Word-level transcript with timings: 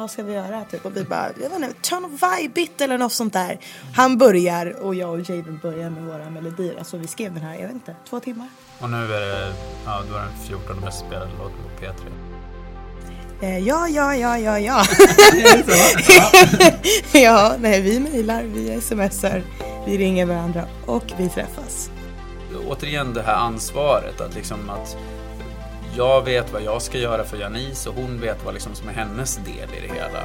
vad 0.00 0.10
ska 0.10 0.22
vi 0.22 0.32
göra? 0.32 0.64
Typ. 0.64 0.86
Och 0.86 0.96
vi 0.96 1.04
bara, 1.04 1.28
jag 1.42 1.50
vet 1.50 1.58
inte, 1.58 1.80
turn 1.82 2.04
of 2.04 2.10
vibe 2.10 2.60
it 2.60 2.80
eller 2.80 2.98
något 2.98 3.12
sånt 3.12 3.32
där. 3.32 3.58
Han 3.96 4.18
börjar 4.18 4.82
och 4.82 4.94
jag 4.94 5.10
och 5.10 5.30
Jaden 5.30 5.60
börjar 5.62 5.90
med 5.90 6.04
våra 6.04 6.30
melodier. 6.30 6.78
Alltså 6.78 6.96
vi 6.96 7.06
skrev 7.06 7.34
den 7.34 7.42
här, 7.42 7.54
jag 7.54 7.62
vet 7.62 7.72
inte, 7.72 7.96
två 8.08 8.20
timmar. 8.20 8.48
Och 8.80 8.90
nu 8.90 8.96
är 8.96 9.20
det, 9.20 9.52
ja, 9.84 10.02
då 10.10 10.16
är 10.16 10.20
den 10.20 10.36
14 10.46 10.80
mest 10.80 10.98
spelade 10.98 11.30
låten 11.38 11.56
på 11.78 11.84
P3. 11.84 12.10
Eh, 13.42 13.58
ja, 13.58 13.88
ja, 13.88 14.14
ja, 14.14 14.38
ja, 14.38 14.58
ja. 14.58 14.84
ja, 17.20 17.54
nej, 17.58 17.80
vi 17.80 18.00
mejlar, 18.00 18.42
vi 18.42 18.80
smsar, 18.80 19.42
vi 19.86 19.98
ringer 19.98 20.26
varandra 20.26 20.64
och 20.86 21.04
vi 21.18 21.28
träffas. 21.28 21.90
Återigen 22.68 23.14
det 23.14 23.22
här 23.22 23.34
ansvaret 23.34 24.20
att 24.20 24.34
liksom 24.34 24.70
att 24.70 24.96
jag 25.96 26.24
vet 26.24 26.52
vad 26.52 26.62
jag 26.62 26.82
ska 26.82 26.98
göra 26.98 27.24
för 27.24 27.36
Janice 27.36 27.90
och 27.90 27.94
hon 27.96 28.20
vet 28.20 28.44
vad 28.44 28.54
liksom 28.54 28.74
som 28.74 28.88
är 28.88 28.92
hennes 28.92 29.36
del 29.36 29.68
i 29.76 29.86
det 29.88 29.94
hela. 29.94 30.24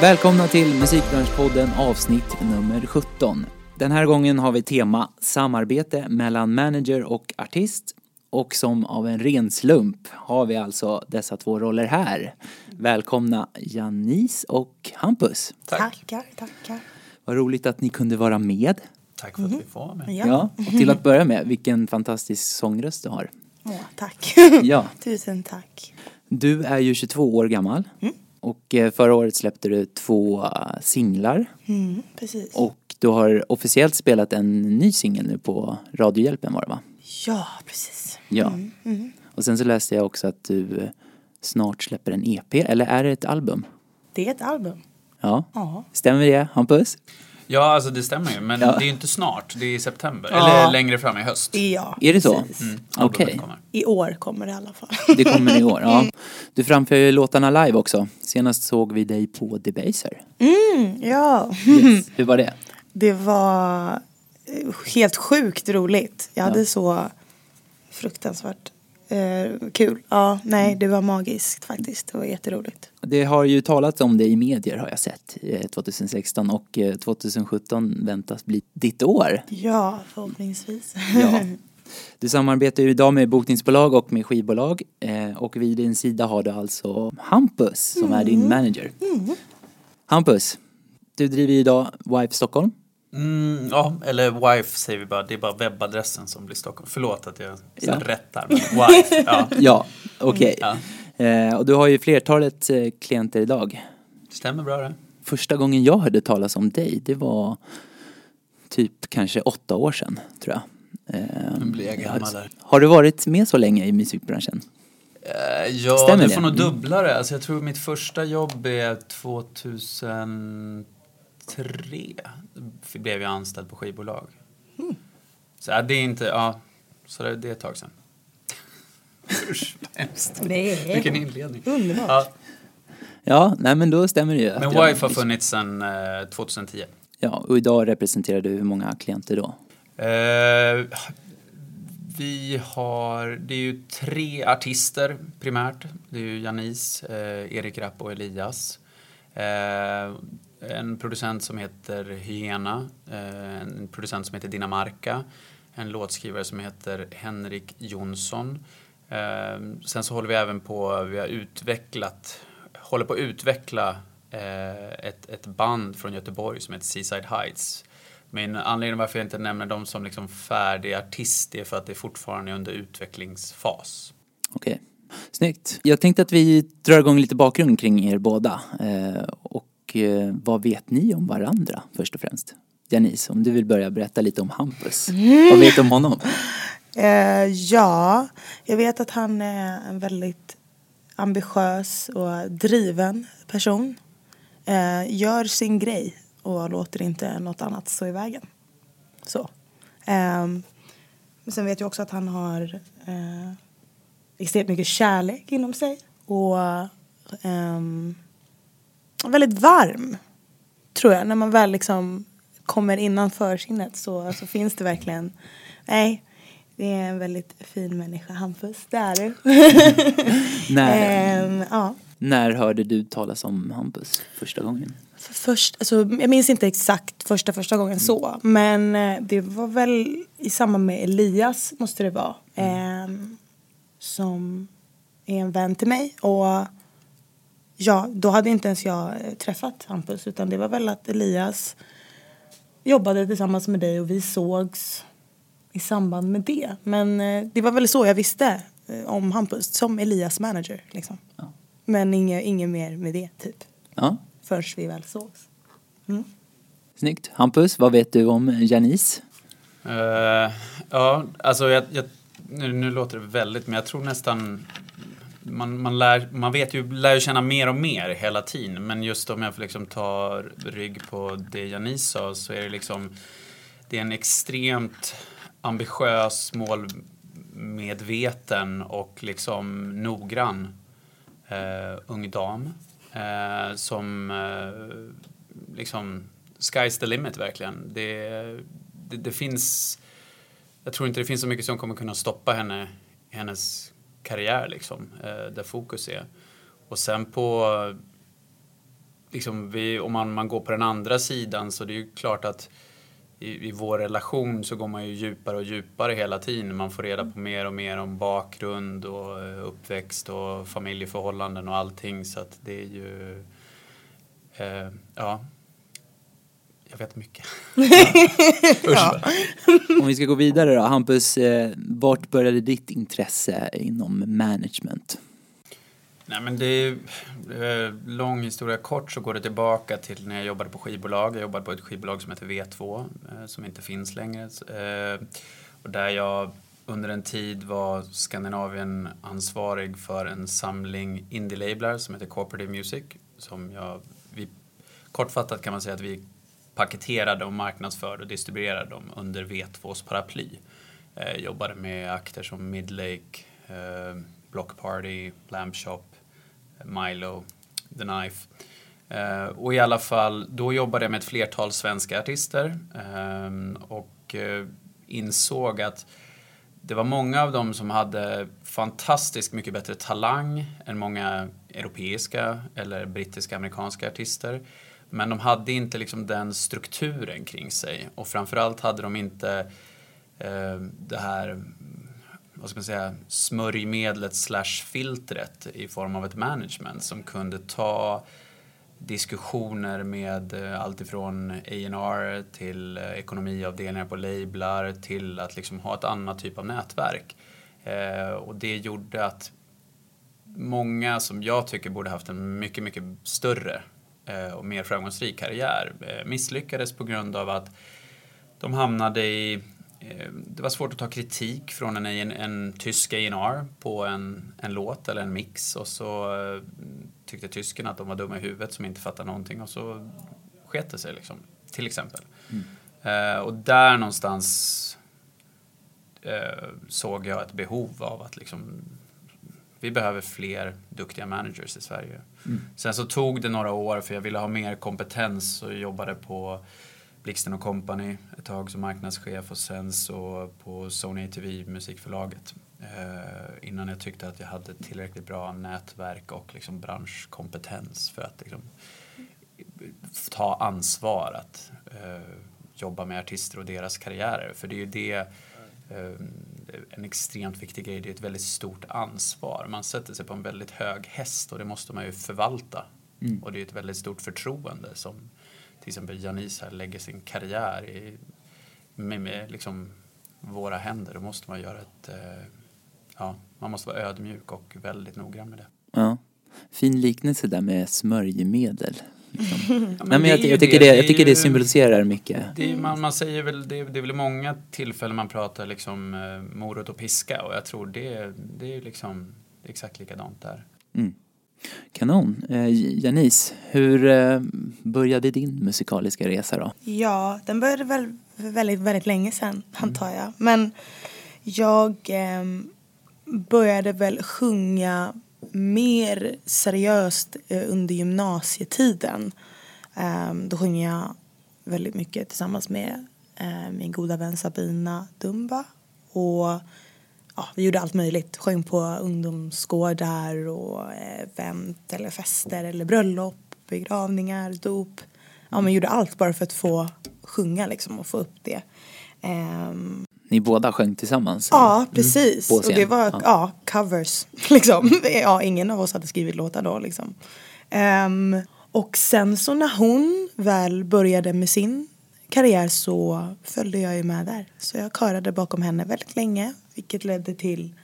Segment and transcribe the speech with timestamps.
[0.00, 3.46] Välkomna till Musikbranschpodden avsnitt nummer 17.
[3.74, 7.94] Den här gången har vi tema samarbete mellan manager och artist.
[8.30, 12.34] Och som av en ren slump har vi alltså dessa två roller här.
[12.70, 15.54] Välkomna Janice och Hampus.
[15.66, 15.78] Tack.
[15.80, 16.80] Tackar, tackar.
[17.24, 18.80] Vad roligt att ni kunde vara med.
[19.16, 20.14] Tack för att vi får vara med.
[20.14, 23.30] Ja, Ja, och till att börja med, vilken fantastisk sångröst du har.
[23.64, 24.34] Åh, tack.
[24.62, 25.94] Ja, Tusen tack.
[26.28, 27.88] du är ju 22 år gammal.
[28.40, 31.46] Och eh, förra året släppte du två eh, singlar.
[31.66, 32.54] Mm, precis.
[32.54, 36.78] Och du har officiellt spelat en ny singel nu på Radiohjälpen var det va?
[37.26, 38.09] Ja, precis.
[38.30, 38.52] Ja.
[39.34, 40.88] Och sen så läste jag också att du eh,
[41.40, 43.66] snart släpper en EP, eller är det ett album?
[44.12, 44.78] Det är ett album.
[45.20, 45.44] Ja.
[45.54, 45.84] Ja.
[45.92, 46.98] Stämmer det, Hampus?
[47.46, 48.40] Ja, alltså det stämmer ju.
[48.40, 48.66] Men Ja.
[48.66, 49.54] det är ju inte snart.
[49.58, 50.30] Det är i september.
[50.32, 50.50] Ja.
[50.60, 51.54] Eller längre fram i höst.
[51.54, 52.34] Ja, Är det så?
[52.60, 53.38] Mm, Okej.
[53.38, 53.56] kommer.
[53.72, 54.88] I år kommer det i alla fall.
[55.16, 56.04] Det kommer i år, ja.
[56.54, 58.08] Du framför ju låtarna live också.
[58.20, 60.20] Senast såg vi dig på Debaser.
[60.38, 61.50] Mm, ja.
[61.66, 62.06] Yes.
[62.16, 62.52] Hur var det?
[62.92, 63.90] Det var
[64.46, 66.30] eh, helt sjukt roligt.
[66.34, 66.98] Jag hade så
[67.90, 68.72] fruktansvärt
[69.08, 70.02] eh, kul.
[70.08, 72.12] Ja, nej, det var magiskt faktiskt.
[72.12, 72.90] Det var jätteroligt.
[73.00, 76.94] Det har ju talats om det i medier har jag sett eh, 2016 och eh,
[76.94, 79.42] 2017 väntas bli ditt år.
[79.48, 80.94] Ja, förhoppningsvis.
[81.14, 81.40] Ja.
[82.18, 86.42] Du samarbetar ju idag med bokningsbolag och med skivbolag eh, och vid din sida har
[86.42, 88.90] du alltså Hampus som är din manager.
[90.06, 90.58] Hampus,
[91.14, 92.70] du driver ju idag Wife Stockholm.
[93.12, 95.22] Mm, ja, eller wife säger vi bara.
[95.22, 96.88] Det är bara webbadressen som blir Stockholm.
[96.90, 97.94] Förlåt att jag Ja.
[98.06, 98.46] rättar.
[98.48, 99.48] Wife, ja.
[99.58, 99.86] Ja,
[100.18, 100.58] okej.
[100.60, 100.76] ja.
[101.24, 103.86] Eh, och du har ju flertalet eh, klienter idag.
[104.30, 104.94] Stämmer bra det.
[105.24, 107.56] Första gången jag hörde talas om dig, det var
[108.68, 110.62] typ kanske åtta år sedan, tror jag.
[111.20, 111.26] Eh,
[111.60, 112.50] Nu blir jag gammal har- där.
[112.60, 114.60] Har du varit med så länge i musikbranschen?
[115.22, 116.34] Eh, ja, Stämmer du det?
[116.34, 116.64] får nog Mm.
[116.64, 117.18] dubbla det.
[117.18, 120.84] Alltså, jag tror mitt första jobb är 2003.
[121.56, 124.28] Då blev jag anställd på skivbolag.
[125.58, 126.60] Så ja, det är inte, ja,
[127.06, 127.90] så det, det är ett tag sedan.
[129.50, 130.40] Usch, hemskt.
[130.44, 130.94] Nej.
[130.94, 131.62] Vilken inledning.
[131.66, 132.08] Underbart.
[132.08, 132.32] Ja,
[133.24, 134.50] Ja, nej men då stämmer det ju.
[134.60, 136.84] men Wife har funnits sedan eh, 2010.
[137.18, 139.54] Ja, och idag representerar du hur många klienter då?
[140.04, 140.86] Eh,
[142.18, 145.86] vi har, det är ju tre artister primärt.
[146.08, 148.78] Det är ju Janice, eh, Erik Rapp och Elias.
[149.34, 150.14] Eh,
[150.60, 155.24] en producent som heter Hyena, eh, en producent som heter Dinamarca,
[155.74, 158.64] en låtskrivare som heter Henrik Jonsson.
[159.08, 162.40] Eh, sen så håller vi även på, vi har utvecklat,
[162.78, 163.96] håller på att utveckla
[164.30, 167.84] eh, ett, ett band från Göteborg som heter Seaside Heights.
[168.30, 171.94] Min anledning varför jag inte nämner dem som liksom färdig artist är för att det
[171.94, 174.14] fortfarande är under utvecklingsfas.
[174.52, 174.80] Okej.
[175.32, 175.80] Snyggt.
[175.82, 178.60] Jag tänkte att vi drar igång lite bakgrund kring er båda.
[178.80, 179.24] Eh,
[179.90, 182.54] och eh, vad vet ni om varandra först och främst?
[182.88, 185.08] Janice, om du vill börja berätta lite om Hampus.
[185.50, 186.20] Vad vet du om honom?
[186.96, 188.28] Eh, ja,
[188.64, 190.56] jag vet att han är en väldigt
[191.16, 193.94] ambitiös och driven person.
[194.64, 198.42] Eh, gör sin grej och låter inte något annat stå i vägen.
[199.26, 199.40] Så.
[200.04, 200.46] Eh,
[201.44, 203.52] men sen vet jag också att han har eh,
[204.38, 205.98] extremt mycket kärlek inom sig.
[206.26, 206.58] Och
[207.42, 208.14] ehm,
[209.28, 210.16] väldigt varm,
[210.92, 211.26] tror jag.
[211.26, 212.24] När man väl liksom
[212.66, 215.32] kommer innanför sinnet så, så finns det verkligen,
[215.86, 216.22] nej,
[216.76, 219.34] det är en väldigt fin människa, Hampus, det är du.
[220.74, 221.94] När, Ehm, ja.
[222.18, 224.94] när hörde du talas om Hampus första gången?
[225.16, 228.38] För först, alltså, jag minns inte exakt första första gången så.
[228.42, 232.34] Men eh, det var väl i samband med Elias måste det vara.
[232.54, 233.36] ehm,
[233.98, 234.68] som
[235.26, 236.14] är en vän till mig.
[236.20, 236.66] Och
[237.80, 240.26] ja, då hade inte ens jag eh, träffat Hampus.
[240.26, 241.76] Utan det var väl att Elias
[242.84, 245.04] jobbade tillsammans med dig och vi sågs
[245.72, 246.76] i samband med det.
[246.82, 249.74] Men eh, det var väl så jag visste eh, om Hampus.
[249.74, 251.18] Som Elias manager liksom.
[251.36, 251.52] Ja.
[251.84, 253.56] Men inget, inget mer med det typ.
[253.94, 255.48] Ja, Förrän vi väl sågs.
[256.96, 257.30] Snyggt.
[257.34, 259.22] Hampus, vad vet du om Janice?
[259.86, 259.92] Uh,
[260.90, 262.04] ja, alltså jag, jag,
[262.48, 264.66] nu, nu låter det väldigt, men jag tror nästan
[265.42, 268.86] man, man, lär, man vet ju, lär ju känna mer och mer hela tiden.
[268.86, 272.68] Men just om jag får liksom ta rygg på det Janice sa så är det
[272.68, 273.16] liksom
[273.88, 275.14] det är en extremt
[275.60, 280.74] ambitiös, målmedveten och liksom noggrann
[281.48, 282.74] eh, ung dam
[283.12, 284.72] eh, som eh,
[285.76, 286.24] liksom
[286.58, 287.94] sky's the limit verkligen.
[287.94, 288.30] Det,
[288.92, 289.98] det, det, finns,
[290.84, 292.88] jag tror inte det finns så mycket som kommer kunna stoppa henne
[293.30, 296.24] hennes karriär liksom, eh, där fokus är.
[296.88, 297.66] Och sen på,
[299.30, 302.44] liksom vi, om man, man går på den andra sidan så det är ju klart
[302.44, 302.70] att
[303.40, 306.76] i, i vår relation så går man ju djupare och djupare hela tiden.
[306.76, 311.76] Man får reda på mer och mer om bakgrund och eh, uppväxt och familjeförhållanden och
[311.76, 313.44] allting så att det är ju,
[314.56, 315.44] eh, ja,
[316.90, 317.46] jag vet mycket.
[318.84, 319.20] ja.
[320.00, 325.18] Om vi ska gå vidare då, Hampus, eh, vart började ditt intresse inom management?
[326.30, 326.96] Nej men det är
[327.86, 331.36] eh, lång historia kort så går det tillbaka till när jag jobbade på skivbolag.
[331.36, 334.42] Jag jobbade på ett skivbolag som heter V2 eh, som inte finns längre.
[334.42, 335.20] Eh,
[335.82, 336.50] och där jag
[336.86, 343.04] under en tid var Skandinavien ansvarig för en samling indie-lablar som heter Cooperative Music.
[343.38, 344.00] Som jag,
[344.34, 344.48] vi,
[345.12, 346.22] kortfattat kan man säga att vi
[346.80, 350.48] paketerade och marknadsförde och distribuerade dem under V2s paraply.
[351.16, 356.02] Eh, jobbade med akter som Midlake, eh, Block Party, Lamp Shop,
[356.78, 357.44] eh, Milo,
[357.98, 358.48] The Knife.
[359.08, 364.34] Eh, och i alla fall, då jobbade jag med ett flertal svenska artister eh, och
[364.34, 364.66] eh,
[365.06, 366.06] insåg att
[366.80, 373.06] det var många av dem som hade fantastiskt mycket bättre talang än många europeiska eller
[373.06, 374.60] brittiska amerikanska artister.
[375.10, 379.70] Men de hade inte liksom den strukturen kring sig och framförallt hade de inte
[380.38, 380.76] eh,
[381.08, 381.62] det här
[382.60, 388.24] vad ska man säga, smörjmedlet slash filtret i form av ett management som kunde ta
[388.98, 396.04] diskussioner med eh, alltifrån A&R till eh, ekonomiavdelningar på lablar till att liksom ha ett
[396.04, 397.36] annat typ av nätverk.
[397.84, 399.52] Eh, och det gjorde att
[400.44, 403.82] många som jag tycker borde haft en mycket, mycket större
[404.56, 407.70] och mer framgångsrik karriär eh, misslyckades på grund av att
[408.60, 409.62] de hamnade i
[410.00, 414.52] Eh, det var svårt att ta kritik från en, en, en tysk A&R på en,
[414.58, 416.62] en låt eller en mix och så eh,
[417.26, 420.10] tyckte tysken att de var dumma i huvudet som inte fattade någonting och så
[420.66, 421.36] sket det sig liksom,
[421.70, 422.20] till exempel.
[422.50, 422.64] Mm.
[423.02, 424.98] Eh, och där någonstans
[426.22, 428.84] eh, såg jag ett behov av att liksom
[429.80, 432.20] vi behöver fler duktiga managers i Sverige.
[432.46, 432.60] Mm.
[432.76, 436.64] Sen så tog det några år för jag ville ha mer kompetens och jobbade på
[437.22, 442.54] Blixten och Company ett tag som marknadschef och sen så på Sony ATV musikförlaget.
[442.80, 448.40] Eh, innan jag tyckte att jag hade tillräckligt bra nätverk och liksom branschkompetens för att
[448.40, 448.62] liksom,
[450.30, 452.20] ta ansvar att eh,
[452.74, 454.52] jobba med artister och deras karriärer.
[454.54, 455.12] För det är ju det
[455.90, 456.12] eh,
[456.90, 458.00] en extremt viktig grej.
[458.00, 459.66] Det är ett väldigt stort ansvar.
[459.68, 462.86] Man sätter sig på en väldigt hög häst och det måste man ju förvalta.
[463.20, 463.42] Mm.
[463.42, 465.14] Och det är ett väldigt stort förtroende som
[465.80, 468.18] till exempel Janice här lägger sin karriär i,
[468.94, 469.90] med, med liksom
[470.40, 472.44] våra händer, då måste man göra ett, eh,
[473.18, 475.66] ja, man måste vara ödmjuk och väldigt noggrann med det.
[475.92, 476.16] Ja,
[476.70, 479.02] fin liknelse där med smörjmedel.
[479.32, 479.96] Liksom.
[479.98, 482.42] ja, Nej, men jag, jag, tycker det, det, jag tycker det symboliserar mycket.
[482.56, 486.14] Det är, man, man säger väl, det, det är väl många tillfällen man pratar liksom
[486.14, 489.34] eh, morot och piska och jag tror det, det är liksom
[489.64, 490.64] exakt likadant där.
[490.94, 491.14] Mm.
[491.92, 492.44] Kanon.
[492.48, 492.68] Eh,
[493.04, 494.40] Janice, hur eh,
[494.82, 496.72] började din musikaliska resa då?
[496.80, 499.62] Ja, den började väl väldigt, väldigt länge sedan, mm.
[499.72, 500.32] antar jag.
[500.36, 500.70] Men
[501.42, 502.44] jag eh,
[503.24, 505.12] började väl sjunga
[505.52, 509.32] mer seriöst eh, under gymnasietiden.
[509.94, 511.14] Eh, då sjöng jag
[511.64, 513.06] väldigt mycket tillsammans med
[513.36, 515.64] eh, min goda vän Sabina Dumba.
[516.12, 516.60] Och
[517.36, 518.36] ja, vi gjorde allt möjligt.
[518.36, 525.00] Sjöng på ungdomsgårdar och eh, event eller fester eller bröllop, begravningar, dop.
[525.48, 526.88] Ja, men gjorde allt bara för att få
[527.22, 528.62] sjunga liksom och få upp det.
[529.22, 531.48] Um, ni båda sjöng tillsammans?
[531.50, 531.88] Ja, mm.
[531.94, 532.50] precis.
[532.50, 533.20] Mm, och det var ja.
[533.24, 533.50] ja.
[533.70, 534.26] covers.
[534.50, 535.00] Liksom.
[535.22, 536.78] Ja, ingen av oss hade skrivit låtar då.
[536.78, 537.14] Liksom.
[538.06, 541.88] Um, och sen så när hon väl började med sin
[542.28, 544.46] karriär så följde jag ju med där.
[544.58, 547.74] Så jag körade bakom henne väldigt länge vilket ledde till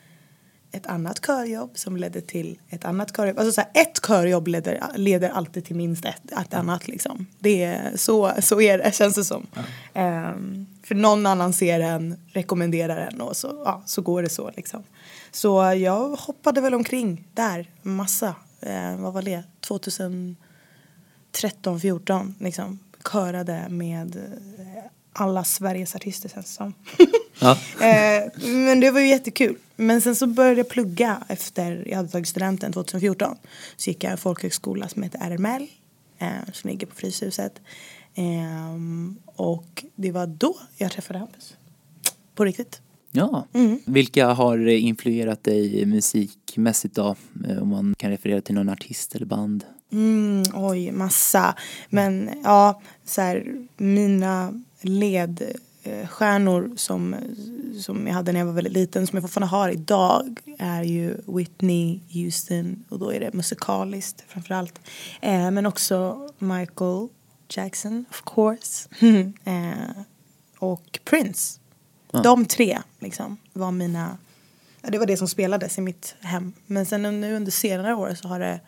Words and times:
ett 0.73 0.87
annat 0.87 1.27
körjobb 1.27 1.71
som 1.75 1.97
ledde 1.97 2.21
till 2.21 2.59
ett 2.69 2.85
annat 2.85 3.17
körjobb. 3.17 3.39
Alltså 3.39 3.53
så 3.53 3.61
här, 3.61 3.83
ett 3.83 4.07
körjobb 4.07 4.49
leder, 4.49 4.81
leder 4.97 5.29
alltid 5.29 5.65
till 5.65 5.77
minst 5.77 6.05
ett, 6.05 6.33
ett 6.33 6.55
annat 6.55 6.89
liksom. 6.89 7.27
Det 7.39 7.65
är, 7.65 7.97
så, 7.97 8.33
så 8.41 8.61
är 8.61 8.79
det, 8.79 8.95
känns 8.95 9.15
det 9.15 9.25
som. 9.25 9.47
Ehm, 9.95 10.67
för 10.87 10.95
någon 10.95 11.27
annan 11.27 11.53
ser 11.53 11.81
en, 11.81 12.17
rekommenderar 12.27 12.97
en 12.97 13.21
och 13.21 13.37
så, 13.37 13.63
ja, 13.65 13.83
så 13.87 14.03
går 14.03 14.23
det 14.23 14.29
så 14.29 14.51
liksom. 14.57 14.83
Så 15.31 15.75
jag 15.77 16.09
hoppade 16.17 16.61
väl 16.61 16.75
omkring 16.75 17.29
där, 17.35 17.71
massa. 17.83 18.35
Eh, 18.61 18.97
vad 18.97 19.13
var 19.13 19.23
det? 19.23 19.43
2013, 19.61 20.37
14 21.81 22.35
liksom. 22.41 22.79
Körade 23.13 23.69
med 23.69 24.17
eh, 24.17 24.23
alla 25.13 25.45
Sveriges 25.45 25.95
artister 25.95 26.29
känns 26.29 26.55
som. 26.55 26.75
Ja. 27.39 27.59
Eh, 27.87 28.25
men 28.43 28.81
det 28.81 28.91
var 28.91 29.01
ju 29.01 29.09
jättekul. 29.09 29.57
Men 29.77 30.01
sen 30.01 30.17
så 30.17 30.27
började 30.27 30.61
jag 30.61 30.69
plugga 30.69 31.23
efter 31.29 31.85
jag 31.87 31.97
hade 31.97 32.09
tagit 32.09 32.29
studenten 32.29 32.73
2014. 32.73 33.37
Så 33.77 33.91
gick 33.91 34.05
jag 34.05 34.13
en 34.13 34.19
folkhögskola 34.19 34.89
som 34.89 35.03
heter 35.03 35.31
RML. 35.31 35.67
Eh, 36.19 36.29
som 36.53 36.71
ligger 36.71 36.87
på 36.87 36.95
Fryshuset. 36.95 37.61
Eh, 38.19 38.77
och 39.27 39.85
det 39.95 40.13
var 40.13 40.27
då 40.27 40.57
jag 40.77 40.93
träffade 40.93 41.19
Hampus. 41.19 41.57
På 42.35 42.45
riktigt. 42.45 42.81
Ja. 43.13 43.47
Mm. 43.53 43.81
Vilka 43.87 44.27
har 44.29 44.67
influerat 44.69 45.45
dig 45.45 45.87
musikmässigt 45.87 46.95
då? 46.95 47.17
Eh, 47.49 47.63
Om 47.63 47.69
man 47.69 47.95
kan 47.99 48.11
referera 48.11 48.41
till 48.41 48.55
någon 48.55 48.69
artist 48.69 49.15
eller 49.15 49.27
band. 49.27 49.65
Mm, 49.93 50.43
oj, 50.55 50.93
massa. 50.93 51.55
Men 51.89 52.31
ja, 52.45 52.81
så 53.05 53.21
här, 53.21 53.67
mina 53.77 54.63
ledstjärnor 54.81 56.73
som, 56.77 57.17
som 57.81 58.07
jag 58.07 58.15
hade 58.15 58.33
när 58.33 58.41
jag 58.41 58.47
var 58.47 58.53
väldigt 58.53 58.73
liten, 58.73 59.07
som 59.07 59.17
jag 59.17 59.23
fortfarande 59.23 59.57
har 59.57 59.69
idag, 59.69 60.41
är 60.59 60.83
ju 60.83 61.17
Whitney 61.27 62.01
Houston 62.13 62.85
och 62.89 62.99
då 62.99 63.13
är 63.13 63.21
det 63.21 63.33
musikaliskt 63.33 64.25
framförallt. 64.29 64.81
Eh, 65.21 65.51
men 65.51 65.67
också 65.67 66.29
Michael 66.39 67.09
Jackson, 67.49 68.05
of 68.11 68.23
course. 68.25 68.89
eh, 69.45 70.03
och 70.59 70.99
Prince. 71.05 71.61
Ja. 72.11 72.23
De 72.23 72.47
tre 72.47 72.79
liksom 72.99 73.37
var 73.53 73.71
mina, 73.71 74.19
det 74.81 74.99
var 74.99 75.07
det 75.07 75.17
som 75.17 75.29
spelades 75.29 75.79
i 75.79 75.81
mitt 75.81 76.15
hem. 76.21 76.53
Men 76.67 76.87
sen 76.87 77.21
nu 77.21 77.37
under 77.37 77.53
senare 77.53 77.95
år 77.95 78.15
så 78.15 78.29
har 78.29 78.41
det 78.41 78.61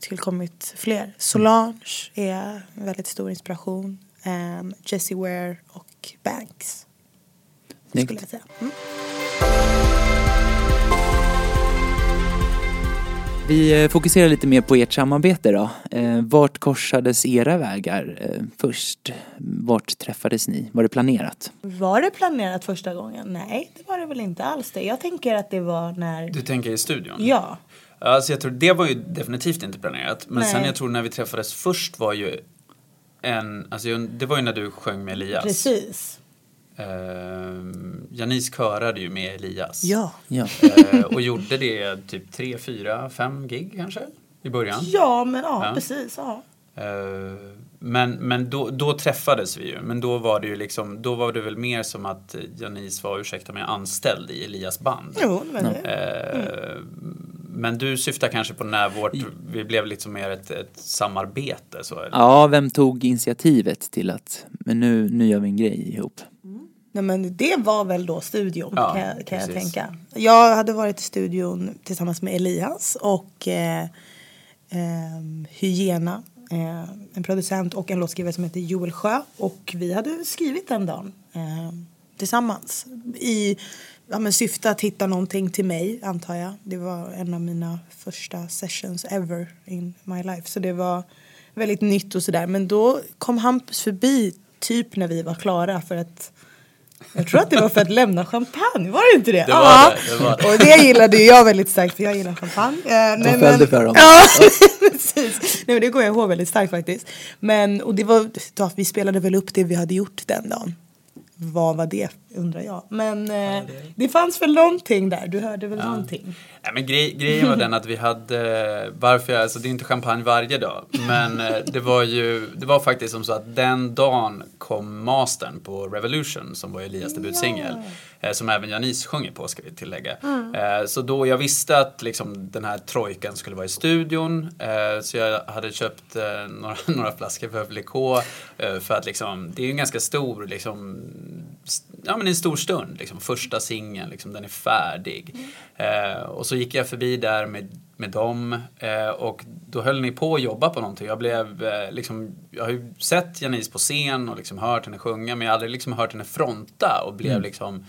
tillkommit 0.00 0.74
fler. 0.76 1.14
Solange 1.18 2.10
är 2.14 2.62
en 2.74 2.84
väldigt 2.84 3.06
stor 3.06 3.30
inspiration. 3.30 3.98
Um, 4.26 4.74
Jessie 4.84 5.16
Ware 5.16 5.56
och 5.68 6.14
Banks. 6.22 6.86
Snyggt. 7.92 8.06
Skulle 8.06 8.20
jag 8.20 8.28
säga. 8.28 8.42
Mm. 8.60 10.21
Vi 13.48 13.82
eh, 13.82 13.88
fokuserar 13.88 14.28
lite 14.28 14.46
mer 14.46 14.60
på 14.60 14.74
ert 14.74 14.92
samarbete 14.92 15.52
då. 15.52 15.70
Eh, 15.90 16.20
Vart 16.22 16.58
korsades 16.58 17.26
era 17.26 17.58
vägar 17.58 18.18
eh, 18.20 18.42
först? 18.58 19.12
Vart 19.38 19.98
träffades 19.98 20.48
ni? 20.48 20.70
Var 20.72 20.82
det 20.82 20.88
planerat? 20.88 21.52
Var 21.60 22.02
det 22.02 22.10
planerat 22.10 22.64
första 22.64 22.94
gången? 22.94 23.26
Nej, 23.32 23.70
det 23.76 23.88
var 23.88 23.98
det 23.98 24.06
väl 24.06 24.20
inte 24.20 24.44
alls 24.44 24.70
det. 24.70 24.82
Jag 24.82 25.00
tänker 25.00 25.34
att 25.34 25.50
det 25.50 25.60
var 25.60 25.92
när... 25.92 26.30
Du 26.30 26.40
tänker 26.40 26.70
i 26.70 26.78
studion? 26.78 27.16
Ja. 27.18 27.58
Alltså 27.98 28.32
jag 28.32 28.40
tror 28.40 28.50
det 28.50 28.72
var 28.72 28.86
ju 28.86 28.94
definitivt 28.94 29.62
inte 29.62 29.78
planerat. 29.78 30.26
Men 30.28 30.42
Nej. 30.42 30.52
sen 30.52 30.64
jag 30.64 30.74
tror 30.74 30.88
när 30.88 31.02
vi 31.02 31.08
träffades 31.08 31.54
först 31.54 31.98
var 31.98 32.12
ju 32.12 32.40
en, 33.22 33.66
alltså 33.70 33.88
det 33.96 34.26
var 34.26 34.36
ju 34.36 34.42
när 34.42 34.52
du 34.52 34.70
sjöng 34.70 35.04
med 35.04 35.12
Elias. 35.12 35.44
Precis. 35.44 36.18
Uh, 36.78 37.72
Janice 38.10 38.52
körade 38.56 39.00
ju 39.00 39.10
med 39.10 39.34
Elias. 39.34 39.84
Ja. 39.84 40.12
Ja. 40.28 40.46
Eh, 40.92 41.00
och 41.04 41.20
gjorde 41.20 41.56
det 41.56 41.96
typ 42.08 42.32
tre, 42.32 42.58
fyra, 42.58 43.10
fem 43.10 43.48
gig 43.48 43.72
kanske 43.76 44.00
i 44.42 44.50
början. 44.50 44.80
Ja, 44.82 45.24
men 45.24 45.42
ja, 45.42 45.66
Ja. 45.66 45.74
precis. 45.74 46.14
Ja. 46.16 46.42
Eh, 46.74 46.84
men 47.78 48.10
men 48.10 48.50
då, 48.50 48.70
då 48.70 48.98
träffades 48.98 49.56
vi 49.56 49.68
ju. 49.70 49.80
Men 49.80 50.00
då 50.00 50.18
var 50.18 50.40
det 50.40 50.46
ju 50.46 50.56
liksom, 50.56 51.02
då 51.02 51.14
var 51.14 51.32
det 51.32 51.40
väl 51.40 51.56
mer 51.56 51.82
som 51.82 52.06
att 52.06 52.36
Janice 52.58 53.04
var, 53.04 53.18
ursäkta 53.20 53.52
mig, 53.52 53.62
anställd 53.66 54.30
i 54.30 54.44
Elias 54.44 54.80
band. 54.80 55.16
Jo, 55.22 55.42
men. 55.52 55.66
Eh, 55.66 56.76
Men 57.54 57.78
du 57.78 57.96
syftar 57.96 58.28
kanske 58.28 58.54
på 58.54 58.64
när 58.64 58.88
vårt, 58.88 59.12
vi 59.52 59.64
blev 59.64 59.86
liksom 59.86 60.12
mer 60.12 60.30
ett, 60.30 60.50
ett 60.50 60.72
samarbete 60.74 61.78
så? 61.84 61.94
eller? 62.00 62.18
Ja, 62.18 62.46
vem 62.46 62.70
tog 62.70 63.04
initiativet 63.04 63.80
till 63.80 64.10
att 64.10 64.46
men 64.50 64.80
nu, 64.80 65.08
nu 65.10 65.26
gör 65.26 65.40
vi 65.40 65.48
en 65.48 65.56
grej 65.56 65.94
ihop? 65.94 66.20
Nej, 66.92 67.04
men 67.04 67.36
det 67.36 67.56
var 67.56 67.84
väl 67.84 68.06
då 68.06 68.20
studion 68.20 68.72
Ja, 68.76 68.92
kan, 68.92 69.00
jag, 69.00 69.26
kan 69.26 69.38
jag 69.38 69.52
tänka. 69.52 69.96
Jag 70.14 70.56
hade 70.56 70.72
varit 70.72 71.00
i 71.00 71.02
studion 71.02 71.78
tillsammans 71.84 72.22
med 72.22 72.34
Elias 72.34 72.96
och 73.00 73.48
eh, 73.48 73.86
ehm, 74.70 75.46
Hyena, 75.50 76.22
eh, 76.50 76.84
en 77.14 77.22
producent 77.22 77.74
och 77.74 77.90
en 77.90 77.98
låtskrivare 77.98 78.32
som 78.32 78.44
heter 78.44 78.60
Joel 78.60 78.92
Sjö. 78.92 79.22
Och 79.36 79.74
vi 79.74 79.92
hade 79.92 80.24
skrivit 80.24 80.68
den 80.68 80.86
dagen 80.86 81.12
eh, 81.32 81.72
tillsammans 82.16 82.86
i 83.14 83.56
ja, 84.06 84.18
men 84.18 84.32
syfte 84.32 84.70
att 84.70 84.80
hitta 84.80 85.06
någonting 85.06 85.50
till 85.50 85.64
mig 85.64 86.00
antar 86.02 86.34
jag. 86.34 86.52
Det 86.62 86.76
var 86.76 87.10
en 87.10 87.34
av 87.34 87.40
mina 87.40 87.78
första 87.90 88.48
sessions 88.48 89.04
ever 89.04 89.46
in 89.64 89.94
my 90.04 90.22
life. 90.22 90.48
Så 90.50 90.60
det 90.60 90.72
var 90.72 91.02
väldigt 91.54 91.80
nytt 91.80 92.14
och 92.14 92.22
sådär. 92.22 92.46
Men 92.46 92.68
då 92.68 93.00
kom 93.18 93.38
Hampus 93.38 93.80
förbi 93.80 94.34
typ 94.58 94.96
när 94.96 95.08
vi 95.08 95.22
var 95.22 95.34
klara 95.34 95.80
för 95.80 95.96
att 95.96 96.32
jag 97.12 97.26
tror 97.26 97.40
att 97.40 97.50
det 97.50 97.60
var 97.60 97.68
för 97.68 97.80
att 97.80 97.90
lämna 97.90 98.24
champagne, 98.26 98.90
var 98.90 99.12
det 99.12 99.18
inte 99.18 99.32
det? 99.32 99.44
Det 99.46 99.52
var 99.52 99.60
Ja. 99.60 99.92
det, 100.08 100.16
det 100.16 100.24
var 100.24 100.36
det. 100.36 100.48
Och 100.48 100.58
det 100.58 100.84
gillade 100.86 101.16
ju 101.16 101.24
jag 101.24 101.44
väldigt 101.44 101.68
starkt 101.68 101.96
för 101.96 102.02
jag 102.04 102.16
gillar 102.16 102.34
champagne. 102.34 102.76
Eh, 102.84 103.18
nej, 103.18 103.38
följde 103.38 103.66
för 103.66 103.84
dem. 103.84 103.94
Ja, 103.98 104.22
precis. 104.92 105.40
Nej, 105.66 105.74
men 105.74 105.80
det 105.80 105.88
går 105.88 106.02
jag 106.02 106.14
ihåg 106.14 106.28
väldigt 106.28 106.48
starkt 106.48 106.70
faktiskt. 106.70 107.06
Men, 107.40 107.80
och 107.82 107.94
det 107.94 108.04
var, 108.04 108.30
då, 108.54 108.70
vi 108.76 108.84
spelade 108.84 109.20
väl 109.20 109.34
upp 109.34 109.54
det 109.54 109.64
vi 109.64 109.74
hade 109.74 109.94
gjort 109.94 110.22
den 110.26 110.48
dagen. 110.48 110.74
Vad 111.34 111.76
var 111.76 111.86
det 111.86 112.08
undrar 112.36 112.60
jag. 112.60 112.82
Men 112.88 113.30
eh, 113.30 113.62
det 113.96 114.08
fanns 114.08 114.42
väl 114.42 114.54
någonting 114.54 115.08
där, 115.08 115.26
du 115.26 115.40
hörde 115.40 115.66
väl 115.66 115.78
någonting? 115.78 116.34
Nej, 116.64 116.72
men 116.74 116.86
grej, 116.86 117.14
grejen 117.14 117.48
var 117.48 117.56
den 117.56 117.74
att 117.74 117.86
vi 117.86 117.96
hade, 117.96 118.92
varför 118.98 119.32
jag, 119.32 119.42
alltså 119.42 119.58
det 119.58 119.68
är 119.68 119.70
inte 119.70 119.84
champagne 119.84 120.22
varje 120.22 120.58
dag, 120.58 120.84
men 121.08 121.40
eh, 121.40 121.56
det 121.66 121.80
var 121.80 122.02
ju, 122.02 122.46
det 122.56 122.66
var 122.66 122.80
faktiskt 122.80 123.12
som 123.12 123.24
så 123.24 123.32
att 123.32 123.56
den 123.56 123.94
dagen 123.94 124.42
kom 124.58 125.04
mastern 125.04 125.60
på 125.60 125.88
Revolution 125.88 126.54
som 126.54 126.72
var 126.72 126.80
Elias 126.80 127.14
debutsingel. 127.14 127.74
Eh, 128.20 128.32
som 128.32 128.48
även 128.48 128.70
Janice 128.70 129.08
sjunger 129.08 129.30
på 129.30 129.48
ska 129.48 129.62
vi 129.62 129.70
tillägga. 129.70 130.12
Eh, 130.54 130.86
så 130.86 131.02
då 131.02 131.26
jag 131.26 131.36
visste 131.36 131.78
att 131.78 132.02
liksom, 132.02 132.50
den 132.50 132.64
här 132.64 132.78
trojkan 132.78 133.36
skulle 133.36 133.56
vara 133.56 133.66
i 133.66 133.68
studion. 133.68 134.50
Eh, 134.58 135.00
så 135.02 135.16
jag 135.16 135.40
hade 135.46 135.72
köpt 135.72 136.16
några, 136.48 136.76
några 136.86 137.12
flaskor. 137.12 137.56
Eh, 138.58 138.78
för 138.80 138.94
att 138.94 139.06
liksom, 139.06 139.52
det 139.54 139.62
är 139.62 139.64
ju 139.64 139.70
en 139.70 139.76
ganska 139.76 140.00
stor, 140.00 140.46
liksom, 140.46 141.00
ja 142.02 142.16
men 142.16 142.26
en 142.26 142.34
stor 142.34 142.56
stund. 142.56 142.98
Liksom, 142.98 143.20
första 143.20 143.60
singeln, 143.60 144.10
liksom, 144.10 144.32
den 144.32 144.44
är 144.44 144.48
färdig. 144.48 145.36
Eh, 145.76 146.22
och 146.22 146.46
så 146.46 146.56
gick 146.56 146.74
jag 146.74 146.88
förbi 146.88 147.16
där 147.16 147.46
med, 147.46 147.78
med 147.96 148.10
dem 148.10 148.60
eh, 148.78 149.08
och 149.08 149.44
då 149.68 149.82
höll 149.82 150.00
ni 150.00 150.12
på 150.12 150.34
att 150.34 150.42
jobba 150.42 150.68
på 150.70 150.80
någonting. 150.80 151.06
Jag 151.06 151.18
blev 151.18 151.64
eh, 151.64 151.90
liksom, 151.92 152.34
jag 152.50 152.64
har 152.64 152.70
ju 152.70 152.94
sett 152.98 153.42
Janice 153.42 153.70
på 153.72 153.78
scen 153.78 154.28
och 154.28 154.36
liksom 154.36 154.58
hört 154.58 154.84
henne 154.84 154.98
sjunga 154.98 155.36
men 155.36 155.44
jag 155.46 155.52
har 155.52 155.54
aldrig 155.54 155.70
liksom 155.70 155.92
hört 155.92 156.12
henne 156.12 156.24
fronta 156.24 157.02
och 157.06 157.14
blev 157.14 157.40
liksom 157.40 157.84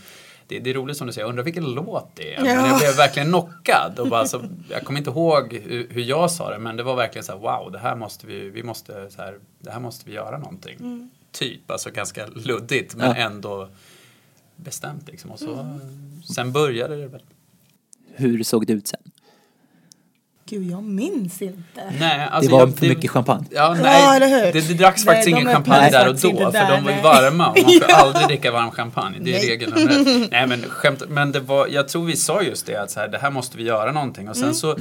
det, 0.48 0.60
det 0.60 0.70
är 0.70 0.74
roligt 0.74 0.98
som 0.98 1.08
du 1.08 1.14
säger, 1.14 1.24
jag 1.26 1.30
undrar 1.30 1.44
vilken 1.44 1.64
låt 1.72 2.12
det 2.16 2.36
är. 2.36 2.42
Men 2.42 2.56
Ja. 2.56 2.68
jag 2.68 2.80
blev 2.80 2.96
verkligen 2.96 3.28
knockad. 3.28 4.00
Och 4.00 4.08
bara, 4.08 4.26
så, 4.26 4.42
jag 4.70 4.84
kommer 4.84 5.00
inte 5.00 5.10
ihåg 5.10 5.54
hur, 5.54 5.88
hur 5.90 6.02
jag 6.02 6.32
sa 6.32 6.50
det, 6.52 6.60
men 6.60 6.78
det 6.78 6.84
var 6.84 6.96
verkligen 6.96 7.24
så 7.24 7.32
här, 7.32 7.40
wow, 7.40 7.72
det 7.72 7.80
här 7.80 7.96
måste 7.96 8.28
vi, 8.28 8.50
vi 8.50 8.64
måste, 8.64 9.12
så 9.12 9.22
här, 9.22 9.38
det 9.60 9.72
här 9.72 9.80
måste 9.80 10.10
vi 10.10 10.16
göra 10.16 10.38
någonting. 10.38 11.10
Typ, 11.32 11.72
alltså 11.72 11.92
ganska 11.92 12.26
luddigt, 12.28 12.96
men 12.96 13.08
Ja. 13.10 13.16
ändå 13.16 13.70
bestämt 14.64 15.08
liksom. 15.08 15.32
Och 15.32 15.40
så, 15.40 15.80
sen 16.34 16.52
började 16.52 16.96
det 17.02 17.08
väl. 17.08 17.22
Hur 18.16 18.44
såg 18.44 18.68
det 18.68 18.74
ut 18.74 18.88
sen? 18.88 19.00
Gud, 20.46 20.72
jag 20.72 20.84
minns 20.84 21.42
inte. 21.42 21.94
Nej, 22.00 22.28
alltså 22.32 22.50
det 22.52 22.58
var 22.58 22.60
jag, 22.68 22.78
för 22.78 22.88
mycket 22.88 23.12
champagne. 23.12 23.46
Ja, 23.52 23.74
nej, 23.82 24.02
Ja, 24.02 24.16
eller 24.16 24.28
hur? 24.28 24.54
Det, 24.54 24.68
det 24.68 24.74
dracks 24.74 25.06
Nej, 25.06 25.16
faktiskt 25.16 25.36
de 25.36 25.42
ingen 25.42 25.54
champagne 25.54 25.90
där 25.90 26.00
och 26.02 26.06
faktiskt 26.06 26.24
då, 26.24 26.30
inte 26.30 26.44
för 26.44 26.52
där, 26.52 26.72
de 26.78 26.84
var 26.84 26.92
ju 26.92 26.96
nej. 26.96 27.04
varma 27.04 27.50
och 27.50 27.58
man 27.58 27.72
får 27.74 27.86
Ja. 27.90 27.96
aldrig 27.96 28.28
dricka 28.28 28.52
varm 28.52 28.72
champagne. 28.72 29.18
Det 29.22 29.36
är 29.36 29.40
Nej. 29.40 29.50
regeln. 29.50 30.28
Nej 30.32 30.48
men 30.48 30.62
skämt, 30.64 31.04
men 31.10 31.32
det 31.32 31.40
var, 31.40 31.68
jag 31.68 31.88
tror 31.88 32.06
vi 32.06 32.16
sa 32.16 32.42
just 32.42 32.66
det 32.66 32.76
att 32.76 32.92
så 32.92 33.00
här, 33.00 33.08
det 33.08 33.18
här 33.18 33.32
måste 33.32 33.58
vi 33.58 33.64
göra 33.64 33.92
någonting 33.92 34.30
och 34.30 34.36
sen 34.36 34.44
Mm. 34.44 34.56
så 34.56 34.78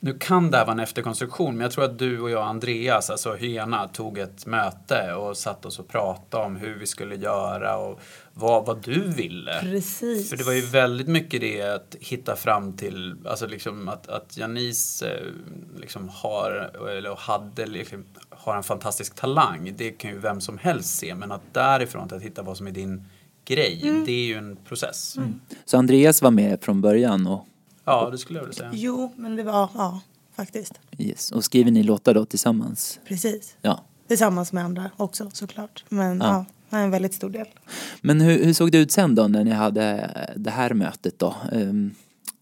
nu 0.00 0.14
kan 0.14 0.50
det 0.50 0.56
här 0.56 0.64
vara 0.64 0.72
en 0.72 0.80
efterkonstruktion, 0.80 1.56
men 1.56 1.64
jag 1.64 1.72
tror 1.72 1.84
att 1.84 1.98
du 1.98 2.20
och 2.20 2.30
jag, 2.30 2.42
Andreas, 2.42 3.10
alltså 3.10 3.34
Hyena, 3.34 3.88
tog 3.88 4.18
ett 4.18 4.46
möte 4.46 5.12
och 5.14 5.36
satt 5.36 5.66
oss 5.66 5.78
och 5.78 5.88
pratade 5.88 6.44
om 6.44 6.56
hur 6.56 6.78
vi 6.78 6.86
skulle 6.86 7.16
göra 7.16 7.76
och 7.76 8.00
vad, 8.34 8.66
vad 8.66 8.82
du 8.82 9.00
ville. 9.00 9.60
Precis. 9.60 10.30
För 10.30 10.36
det 10.36 10.44
var 10.44 10.52
ju 10.52 10.60
väldigt 10.60 11.08
mycket 11.08 11.40
det 11.40 11.62
att 11.62 11.96
hitta 12.00 12.36
fram 12.36 12.76
till, 12.76 13.16
alltså 13.26 13.46
liksom 13.46 13.88
att, 13.88 14.08
att 14.08 14.36
Janice 14.36 15.06
eh, 15.06 15.26
liksom 15.80 16.08
har, 16.08 16.70
eller 16.88 17.16
hade, 17.16 17.66
liksom, 17.66 18.04
har 18.30 18.56
en 18.56 18.62
fantastisk 18.62 19.14
talang. 19.14 19.74
Det 19.76 19.90
kan 19.90 20.10
ju 20.10 20.18
vem 20.18 20.40
som 20.40 20.58
helst 20.58 20.98
se, 20.98 21.14
men 21.14 21.32
att 21.32 21.42
därifrån 21.52 22.08
till 22.08 22.16
att 22.16 22.22
hitta 22.22 22.42
vad 22.42 22.56
som 22.56 22.66
är 22.66 22.70
din 22.72 23.04
grej, 23.44 23.80
Mm. 23.82 24.04
det 24.04 24.12
är 24.12 24.24
ju 24.24 24.34
en 24.34 24.56
process. 24.56 25.16
Så 25.64 25.78
Andreas 25.78 26.22
var 26.22 26.30
med 26.30 26.62
från 26.62 26.80
början 26.80 27.26
och 27.26 27.46
Ja, 27.90 28.10
det 28.10 28.18
skulle 28.18 28.38
jag 28.38 28.44
vilja 28.46 28.56
säga. 28.58 28.70
Jo, 28.74 29.12
men 29.16 29.36
det 29.36 29.42
var, 29.42 29.68
ja, 29.74 30.00
faktiskt. 30.36 30.72
Yes. 30.98 31.32
Och 31.32 31.44
skriver 31.44 31.70
ni 31.70 31.82
låtar 31.82 32.14
då 32.14 32.24
tillsammans? 32.24 33.00
Precis. 33.08 33.56
Ja. 33.62 33.84
Tillsammans 34.08 34.52
med 34.52 34.64
andra 34.64 34.90
också 34.96 35.30
såklart. 35.32 35.84
Men 35.88 36.18
Ja. 36.18 36.26
ja, 36.26 36.44
det 36.70 36.76
är 36.76 36.84
en 36.84 36.90
väldigt 36.90 37.14
stor 37.14 37.30
del. 37.30 37.46
Men 38.00 38.20
hur, 38.20 38.44
hur 38.44 38.52
såg 38.52 38.72
det 38.72 38.78
ut 38.78 38.92
sen 38.92 39.14
då 39.14 39.28
när 39.28 39.44
ni 39.44 39.50
hade 39.50 40.10
det 40.36 40.50
här 40.50 40.74
mötet 40.74 41.18
då? 41.18 41.34
Ehm, 41.52 41.94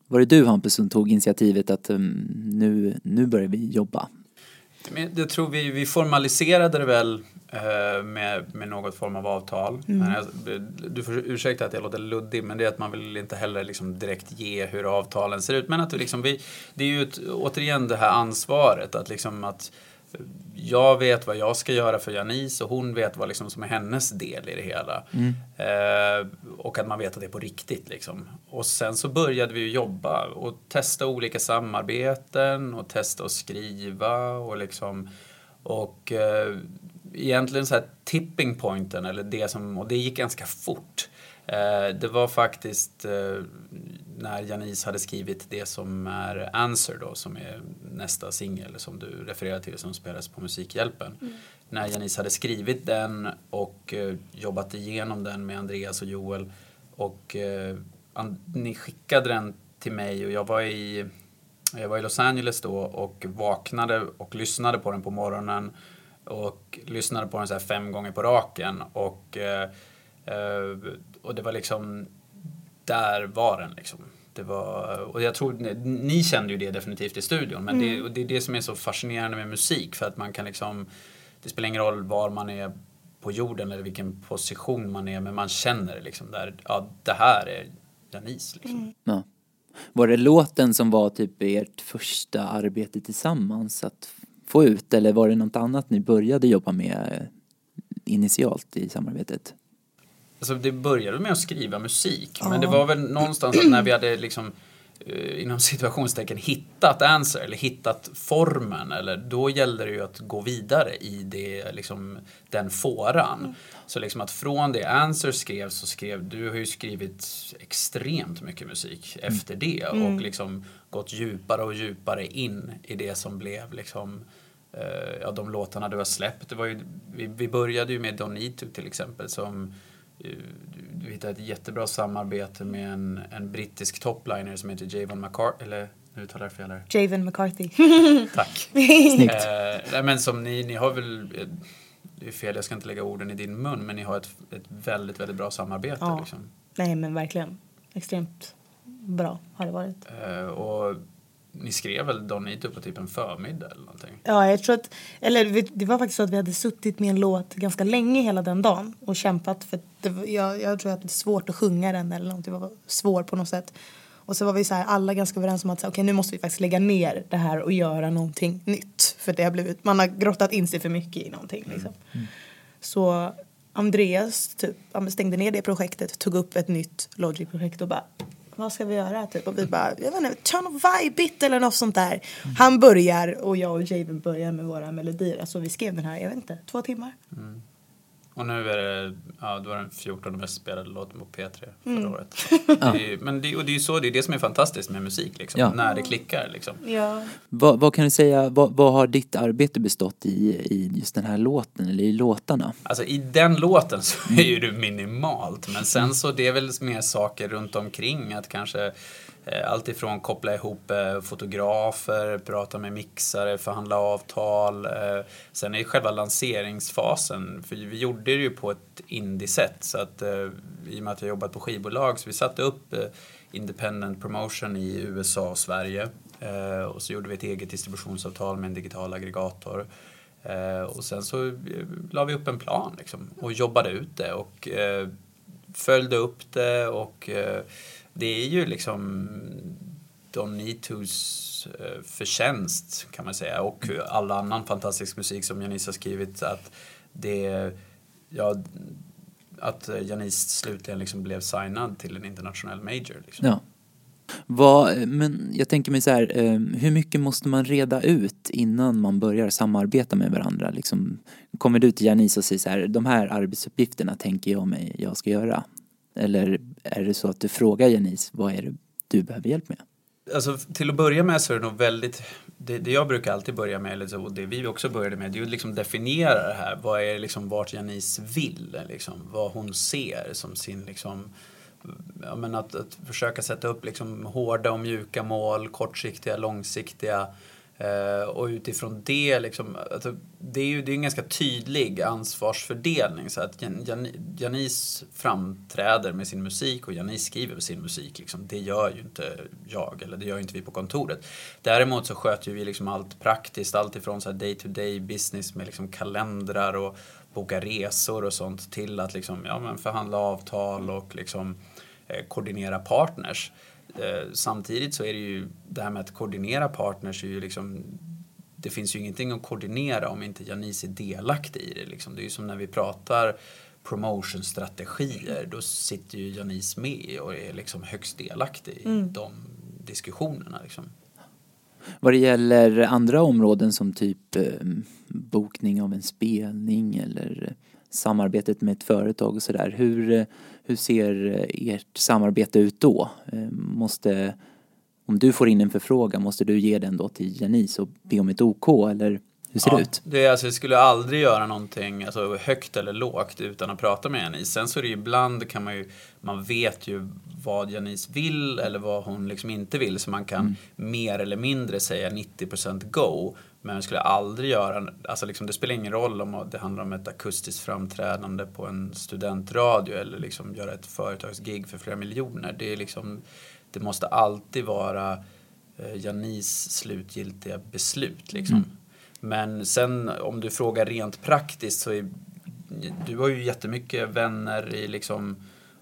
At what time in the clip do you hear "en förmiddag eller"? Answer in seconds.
152.98-153.84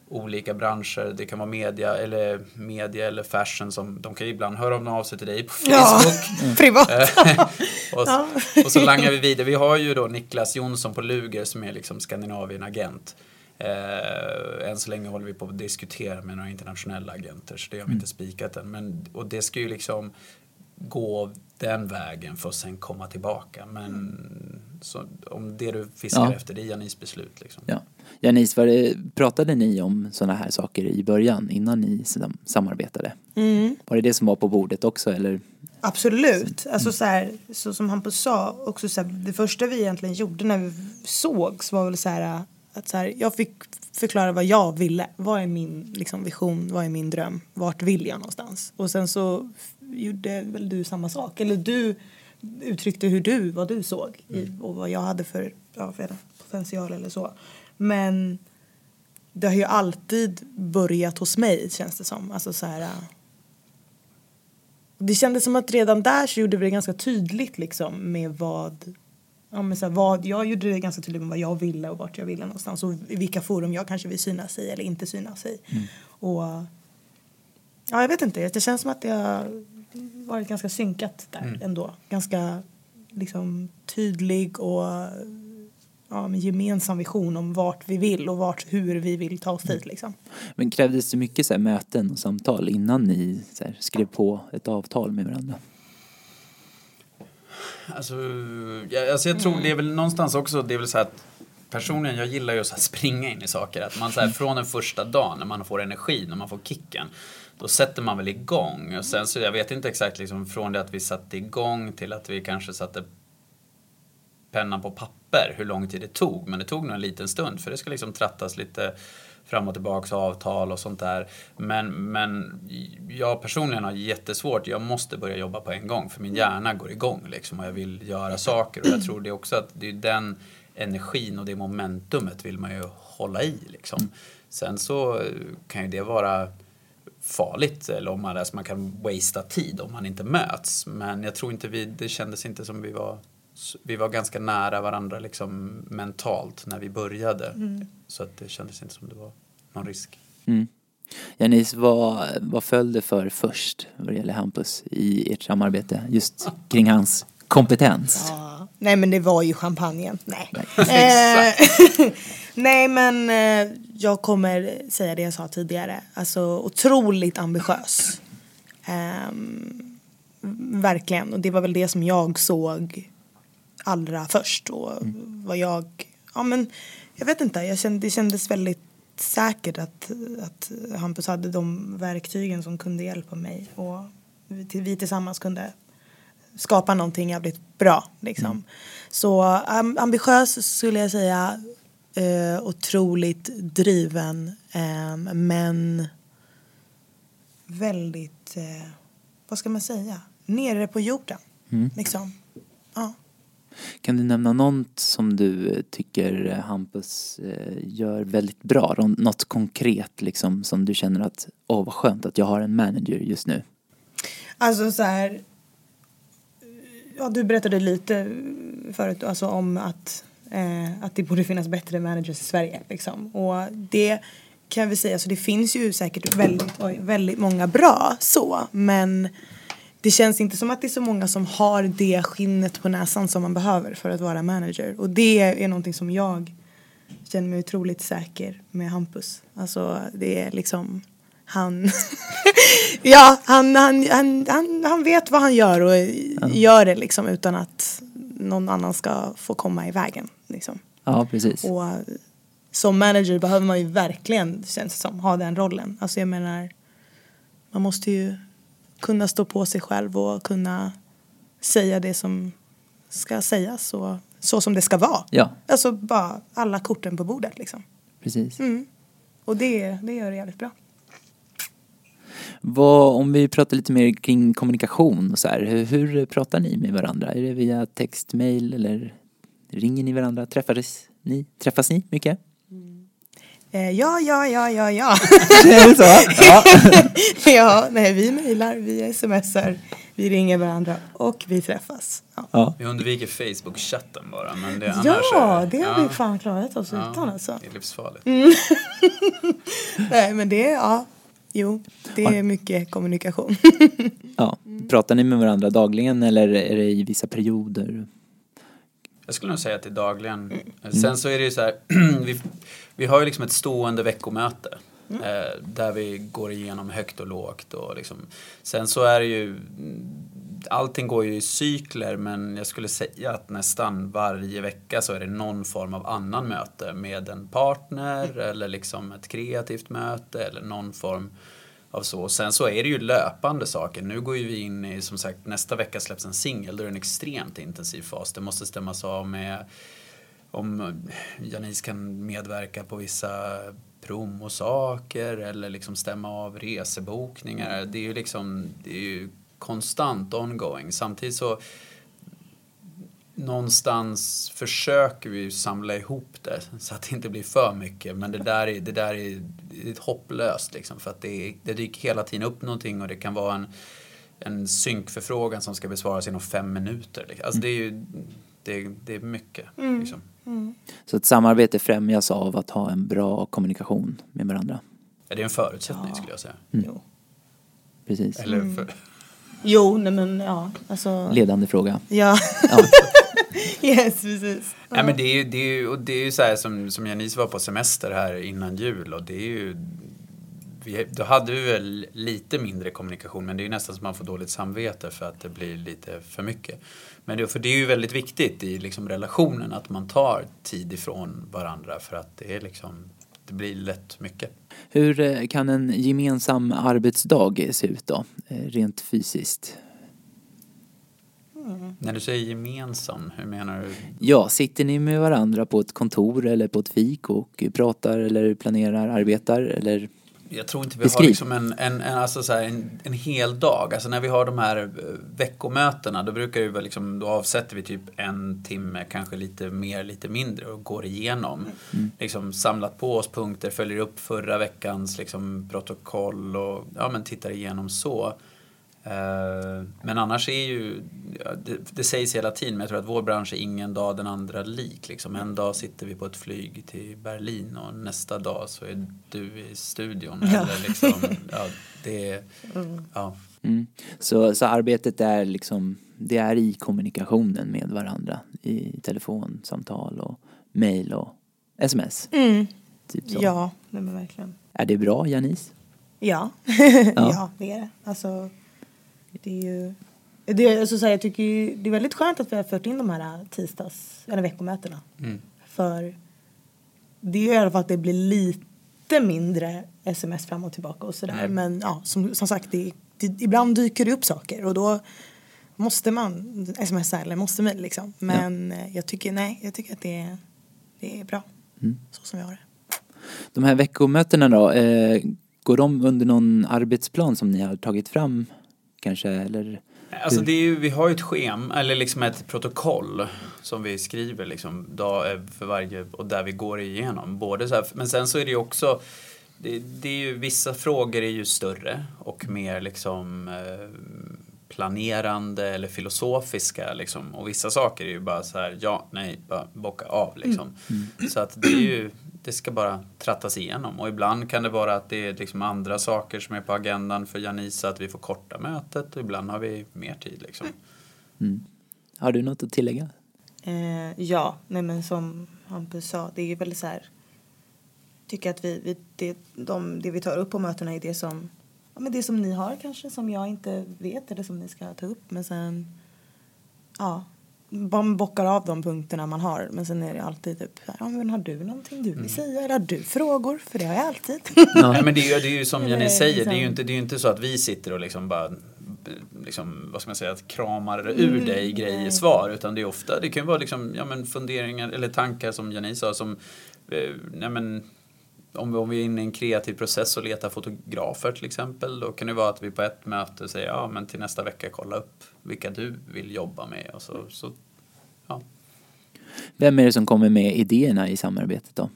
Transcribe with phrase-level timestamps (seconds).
[0.09, 1.13] olika branscher.
[1.17, 5.05] Det kan vara media eller, media eller fashion som de kan ju ibland höra av
[5.05, 5.75] sig till dig på Facebook.
[5.75, 6.03] Ja,
[6.43, 6.57] mm.
[6.57, 6.91] privat.
[7.93, 8.29] och, ja.
[8.65, 9.45] och så langar vi vidare.
[9.45, 13.17] Vi har ju då Niklas Jonsson på Luger som är liksom Skandinavien-agent.
[13.59, 17.77] Eh, än så länge håller vi på att diskutera med några internationella agenter så det
[17.77, 17.97] har vi mm.
[17.97, 18.71] inte spikat än.
[18.71, 20.13] Men, och det ska ju liksom
[20.77, 23.67] gå den vägen för att sen komma tillbaka.
[23.67, 24.19] Men
[24.81, 26.35] så, om det du fiskar ja.
[26.35, 27.41] efter det är Janis beslut.
[27.41, 27.63] Liksom.
[27.67, 27.83] Ja.
[28.21, 32.05] Janice, var det, pratade ni om sådana här saker i början innan ni
[32.45, 33.13] samarbetade?
[33.35, 33.77] Mm.
[33.87, 35.41] Var det det som var på bordet också eller?
[35.81, 36.67] Absolut.
[36.71, 40.45] Alltså så, här, så som Hampus sa, också så här, det första vi egentligen gjorde
[40.45, 40.73] när vi
[41.05, 43.53] sågs var väl så här att så här, jag fick
[43.93, 45.07] förklara vad jag ville.
[45.17, 46.69] Vad är min liksom, vision?
[46.73, 47.41] Vad är min dröm?
[47.55, 48.73] Vart vill jag någonstans?
[48.77, 51.41] Och sen så gjorde väl du samma sak.
[51.41, 51.95] Eller du
[52.63, 55.93] uttryckte hur du, vad du såg i, och vad jag hade för, ja,
[56.39, 57.33] potential eller så.
[57.77, 58.39] Men
[59.33, 62.31] det har ju alltid börjat hos mig känns det som.
[62.31, 62.91] Alltså så här,
[64.99, 68.95] det kändes som att redan där så gjorde vi det ganska tydligt liksom med vad
[69.51, 71.99] Ja, men så här, vad, jag gjorde det ganska tydligt med vad jag ville och
[71.99, 75.07] vart jag ville någonstans och i vilka forum jag kanske vill synas i eller inte
[75.07, 75.59] synas i.
[75.67, 75.85] Mm.
[76.09, 76.43] Och
[77.87, 79.65] ja, jag vet inte, det känns som att har
[80.27, 81.63] varit ganska synkat där mm.
[81.63, 81.95] ändå.
[82.09, 82.63] Ganska
[83.11, 84.85] liksom tydlig och
[86.09, 89.63] ja, med gemensam vision om vart vi vill och vart, hur vi vill ta oss
[89.63, 89.71] dit.
[89.71, 89.89] Mm.
[89.89, 90.15] Liksom.
[90.55, 94.69] Men krävdes det mycket så här, möten och samtal innan ni här, skrev på ett
[94.69, 95.55] avtal med varandra?
[97.87, 98.15] Alltså,
[98.91, 99.65] jag, alltså jag tror mm.
[99.65, 101.25] det är väl någonstans också, det är väl så att
[101.71, 103.83] personligen, jag gillar ju att springa in i saker.
[103.83, 106.59] Att man så här, från den första dagen när man får energi, när man får
[106.65, 107.07] kicken,
[107.59, 108.97] då sätter man väl igång.
[108.97, 112.13] Och sen så, jag vet inte exakt liksom från det att vi satte igång till
[112.13, 113.05] att vi kanske satte
[114.51, 116.49] pennan på papper, hur lång tid det tog.
[116.49, 118.95] Men det tog nog en liten stund för det ska liksom trattas lite
[119.45, 121.29] fram och tillbaka avtal och sånt där.
[121.57, 122.61] Men, men
[123.09, 126.91] jag personligen har jättesvårt, jag måste börja jobba på en gång för min hjärna går
[126.91, 129.93] igång liksom och jag vill göra saker och jag tror det också att det är
[129.93, 130.37] den
[130.75, 134.11] energin och det momentumet vill man ju hålla i liksom.
[134.49, 135.23] Sen så
[135.69, 136.49] kan ju det vara
[137.27, 140.87] farligt eller om man, alltså man kan wastea tid om man inte möts.
[140.87, 143.19] Men jag tror inte vi, det kändes inte som vi var
[143.83, 147.47] vi var ganska nära varandra liksom mentalt när vi började.
[147.47, 147.87] Mm.
[148.07, 149.31] Så att det kändes inte som det var
[149.73, 150.19] någon risk.
[150.45, 150.67] Mm.
[151.37, 156.03] Janice, vad, vad föll det för först vad det gäller Hampus i ert samarbete?
[156.09, 158.27] Just kring hans kompetens.
[158.29, 158.56] Ja.
[158.79, 160.19] Nej men det var ju champagnen.
[160.25, 160.53] Nej.
[160.77, 161.55] Nej,
[161.99, 162.13] eh,
[162.55, 166.01] Nej men eh, jag kommer säga det jag sa tidigare.
[166.15, 168.21] Alltså otroligt ambitiös.
[169.29, 169.99] Um,
[170.83, 171.33] verkligen.
[171.33, 173.11] Och det var väl det som jag såg
[173.85, 175.43] allra först och mm.
[175.47, 175.85] vad jag,
[176.35, 176.71] ja men
[177.15, 178.81] jag vet inte, jag kände, det kändes väldigt
[179.17, 180.11] säkert att,
[180.43, 184.01] att Hampus hade de verktygen som kunde hjälpa mig och
[184.73, 185.73] vi tillsammans kunde
[186.57, 188.51] skapa någonting jävligt bra liksom.
[188.51, 188.63] Mm.
[189.11, 189.43] Så
[189.99, 191.61] ambitiös skulle jag säga
[192.15, 196.07] eh, otroligt driven eh, men
[197.67, 198.89] väldigt, eh,
[199.49, 201.39] vad ska man säga, nere på jorden.
[201.71, 201.91] Mm.
[201.97, 202.33] Liksom.
[202.95, 203.15] Ja.
[204.01, 208.95] Kan du nämna något som du tycker eh, Hampus eh, gör väldigt bra?
[208.99, 212.77] Nå- Något konkret liksom som du känner att åh vad skönt att jag har en
[212.77, 213.63] manager just nu.
[214.59, 215.41] Alltså så här,
[217.19, 218.31] ja du berättade lite
[218.93, 223.37] förut alltså om att, eh, att det borde finnas bättre managers i Sverige liksom.
[223.37, 224.19] Och det
[224.69, 229.29] kan vi säga, så det finns ju säkert väldigt, oj, väldigt många bra så men
[230.01, 233.29] det känns inte som att det är så många som har det skinnet på näsan
[233.29, 235.01] som man behöver för att vara manager.
[235.01, 236.53] Och det är någonting som jag
[237.25, 239.43] känner mig otroligt säker med Hampus.
[239.55, 241.03] Alltså det är liksom
[241.47, 241.91] han
[243.03, 245.97] Ja, han, han, han, han, han vet vad han gör och
[246.51, 248.03] gör det liksom utan att
[248.39, 250.29] någon annan ska få komma i vägen.
[250.47, 250.79] Liksom.
[251.05, 251.65] Ja, precis.
[251.65, 251.85] Och
[252.71, 255.99] som manager behöver man ju verkligen, känns det som, ha den rollen.
[256.01, 256.71] Alltså jag menar,
[257.71, 258.35] man måste ju
[259.01, 260.93] kunna stå på sig själv och kunna
[261.61, 262.53] säga det som
[263.09, 265.25] ska sägas och så som det ska vara.
[265.31, 267.83] Ja, Alltså bara alla korten på bordet liksom.
[268.23, 268.59] precis.
[268.59, 268.87] Mm.
[269.45, 270.71] Och det, det gör det jävligt bra.
[272.61, 276.93] Vad, om vi pratar lite mer kring kommunikation så här, hur, hur pratar ni med
[276.93, 277.33] varandra?
[277.33, 279.15] Är det via text, mail eller
[279.71, 280.47] ringer ni varandra?
[280.47, 281.47] Träffades ni?
[281.59, 282.39] Träffas ni mycket?
[283.77, 285.11] Eh, ja, ja, ja, ja, ja.
[285.65, 286.43] är det så?
[286.43, 286.65] Ja.
[287.53, 289.79] ja, nej, vi mejlar, vi smsar,
[290.15, 292.23] vi ringer varandra och vi träffas.
[292.35, 292.75] Ja, ja.
[292.79, 294.55] Vi undviker Facebook-chatten bara.
[294.55, 297.59] Men det, annars ja är, det har vi fan klarat oss ja, utan alltså.
[297.61, 298.25] Det är livsfarligt.
[300.11, 301.07] Nej, men det är, ja,
[301.59, 301.83] jo,
[302.17, 303.57] det är mycket kommunikation.
[304.37, 304.59] ja.
[304.89, 308.07] Pratar ni med varandra dagligen eller är det i vissa perioder?
[309.27, 310.53] Jag skulle nog säga att det är dagligen.
[311.03, 311.75] Sen så är det ju så här,
[312.25, 312.41] vi,
[312.97, 314.79] vi har ju liksom ett stående veckomöte.
[315.11, 317.75] Eh, där vi går igenom högt och lågt.
[317.75, 318.17] Och liksom.
[318.63, 319.57] Sen så är det ju,
[320.71, 325.21] allting går ju i cykler men jag skulle säga att nästan varje vecka så är
[325.21, 330.63] det någon form av annan möte med en partner eller liksom ett kreativt möte eller
[330.63, 331.31] någon form
[331.91, 332.29] av så.
[332.29, 334.03] Sen så är det ju löpande saker.
[334.03, 336.77] Nu går ju vi in i, som sagt, nästa vecka släpps en singel.
[336.77, 338.33] Då är det en extremt intensiv fas.
[338.33, 339.65] Det måste stämmas av med
[340.51, 341.03] om
[341.43, 343.59] Janice kan medverka på vissa
[344.01, 347.85] promosaker eller liksom stämma av resebokningar.
[347.85, 350.93] Det är ju liksom, det är ju konstant ongoing.
[350.93, 351.59] Samtidigt så
[353.35, 358.17] någonstans försöker vi samla ihop det så att det inte blir för mycket.
[358.17, 361.73] Men det där är, det där är, det är hopplöst liksom för att det, det
[361.73, 363.67] dyker hela tiden upp någonting och det kan vara en,
[364.41, 367.25] en synkförfrågan som ska besvaras inom fem minuter.
[367.29, 367.47] liksom.
[367.47, 368.05] Alltså det är ju
[368.63, 369.67] det, det är mycket.
[369.77, 370.23] Liksom.
[371.07, 374.81] Så ett samarbete främjas av att ha en bra kommunikation med varandra.
[375.29, 376.15] Ja, det är en förutsättning Ja.
[376.15, 376.55] skulle jag säga.
[376.71, 377.01] Jo.
[378.07, 378.39] Precis.
[378.39, 378.95] Eller för,
[379.67, 381.31] jo, nej men ja, alltså.
[381.33, 382.01] Ledande fråga.
[382.09, 382.79] Ja, Ja.
[383.89, 384.75] yes, precis.
[384.89, 386.91] Ja, men det är ju, det är ju, och det är ju så här som,
[386.91, 389.77] som Janice var på semester här innan jul och det är ju
[390.85, 394.15] vi, då hade vi väl lite mindre kommunikation men det är ju nästan som man
[394.15, 396.81] får dåligt samvete för att det blir lite för mycket.
[397.25, 400.93] Men det, för det är ju väldigt viktigt i liksom relationen att man tar tid
[400.93, 403.11] ifrån varandra för att det är liksom
[403.47, 404.51] det blir lätt mycket.
[404.91, 409.79] Hur eh, kan en gemensam arbetsdag se ut då, eh, rent fysiskt?
[411.99, 413.89] När du säger gemensam, hur menar du?
[414.27, 418.55] Ja, sitter ni med varandra på ett kontor eller på ett fik och pratar eller
[418.55, 420.09] planerar, arbetar eller?
[420.49, 421.25] Jag tror inte vi Beskriv.
[421.25, 423.95] har liksom en, en, en, alltså så en, en hel dag.
[423.95, 424.89] Alltså när vi har de här eh,
[425.37, 430.29] veckomötena då brukar vara liksom, då avsätter vi typ en timme, kanske lite mer, lite
[430.29, 431.67] mindre och går igenom.
[432.19, 437.51] Liksom samlat på oss punkter, följer upp förra veckans liksom, protokoll och ja, men tittar
[437.51, 438.35] igenom så.
[439.07, 441.03] Eh, Men annars är ju,
[441.45, 444.17] ja, det, det sägs hela tiden, men jag tror att vår bransch är ingen dag
[444.17, 445.09] den andra lik.
[445.09, 445.37] Liksom.
[445.37, 449.61] En dag sitter vi på ett flyg till Berlin och nästa dag så är du
[449.61, 450.41] i studion.
[450.43, 450.49] Ja.
[450.49, 451.13] Eller liksom,
[451.51, 451.67] ja,
[452.05, 452.45] det är,
[453.15, 453.37] ja.
[453.63, 453.87] Mm.
[454.19, 460.41] Så, så arbetet är liksom, det är i kommunikationen med varandra i telefonsamtal och
[460.73, 461.29] mail och
[461.79, 462.29] sms.
[462.33, 462.67] Mm.
[463.07, 463.39] Typ så.
[463.43, 464.55] Ja, nej men verkligen.
[464.73, 465.73] Är det bra, Janice?
[466.19, 466.51] Ja.
[467.17, 467.89] ja, det är det.
[468.05, 468.51] Alltså,
[469.43, 469.95] det är ju...
[470.45, 472.63] Det är, alltså, så här, jag tycker ju, det är väldigt skönt att vi har
[472.63, 475.01] fört in de här tisdags eller veckomötena.
[475.21, 475.41] Mm.
[475.67, 476.15] För
[477.21, 481.15] det gör i alla fall att det blir lite mindre sms fram och tillbaka och
[481.15, 481.39] sådär.
[481.39, 481.55] Mm.
[481.55, 485.01] Men ja, som, som sagt, det, det, ibland dyker det upp saker och då
[485.77, 488.13] måste man smsa eller måste mejla liksom.
[488.19, 490.37] Men eh, jag tycker, nej, jag tycker att det är,
[491.01, 491.43] det är bra.
[492.11, 492.59] Så som vi har det.
[493.53, 495.23] De här veckomötena då, eh,
[495.63, 498.47] går de under någon arbetsplan som ni har tagit fram
[499.07, 499.81] kanske eller?
[500.25, 503.27] Alltså det är ju, vi har ju ett schema, eller liksom ett protokoll
[503.63, 507.39] som vi skriver liksom dag, eh, för varje, och där vi går igenom.
[507.39, 509.01] Både så här, men sen så är det ju också,
[509.59, 513.89] det, det är ju, vissa frågor är ju större och mer liksom eh,
[514.69, 517.35] planerande eller filosofiska liksom.
[517.35, 520.77] Och vissa saker är ju bara så här, ja, nej, bara bocka av liksom.
[521.31, 522.11] Så att det är ju,
[522.47, 524.01] det ska bara trattas igenom.
[524.01, 527.27] Och ibland kan det vara att det är liksom andra saker som är på agendan
[527.27, 529.17] för Janisa, att vi får korta mötet.
[529.17, 530.67] Och ibland har vi mer tid liksom.
[532.19, 533.09] Har du något att tillägga?
[533.63, 537.11] Eh, ja, nej men som Hampus sa, det är ju väldigt så här.
[538.27, 541.51] Tycker att vi, vi det, de, det vi tar upp på mötena är det som,
[541.95, 544.95] ja, men det som ni har kanske, som jag inte vet eller som ni ska
[544.95, 545.31] ta upp.
[545.31, 545.87] Men sen,
[546.99, 547.25] ja,
[547.77, 549.69] man bockar av de punkterna man har.
[549.71, 552.61] Men sen är det alltid typ, ja men har du någonting du vill säga?
[552.61, 553.59] Eller har du frågor?
[553.59, 554.41] För det har jag alltid.
[554.75, 556.83] Nej, men det är, ju, det är ju som Jenny säger, det är ju inte,
[556.83, 558.51] det är inte så att vi sitter och liksom bara
[559.45, 562.13] liksom, vad ska man säga, att kramar ur dig grejer, nej.
[562.13, 562.51] svar.
[562.51, 565.73] Utan det är ofta, det kan ju vara liksom, ja men funderingar eller tankar som
[565.73, 566.37] Jenny sa som,
[566.91, 567.83] eh, nej men
[568.57, 572.01] om vi, om vi är inne i en kreativ process och letar fotografer till exempel,
[572.01, 574.69] då kan det vara att vi på ett möte säger ja men till nästa vecka
[574.71, 577.53] kolla upp vilka du vill jobba med och så, så
[578.29, 578.41] ja.
[579.57, 581.91] Vem är det som kommer med idéerna i samarbetet då?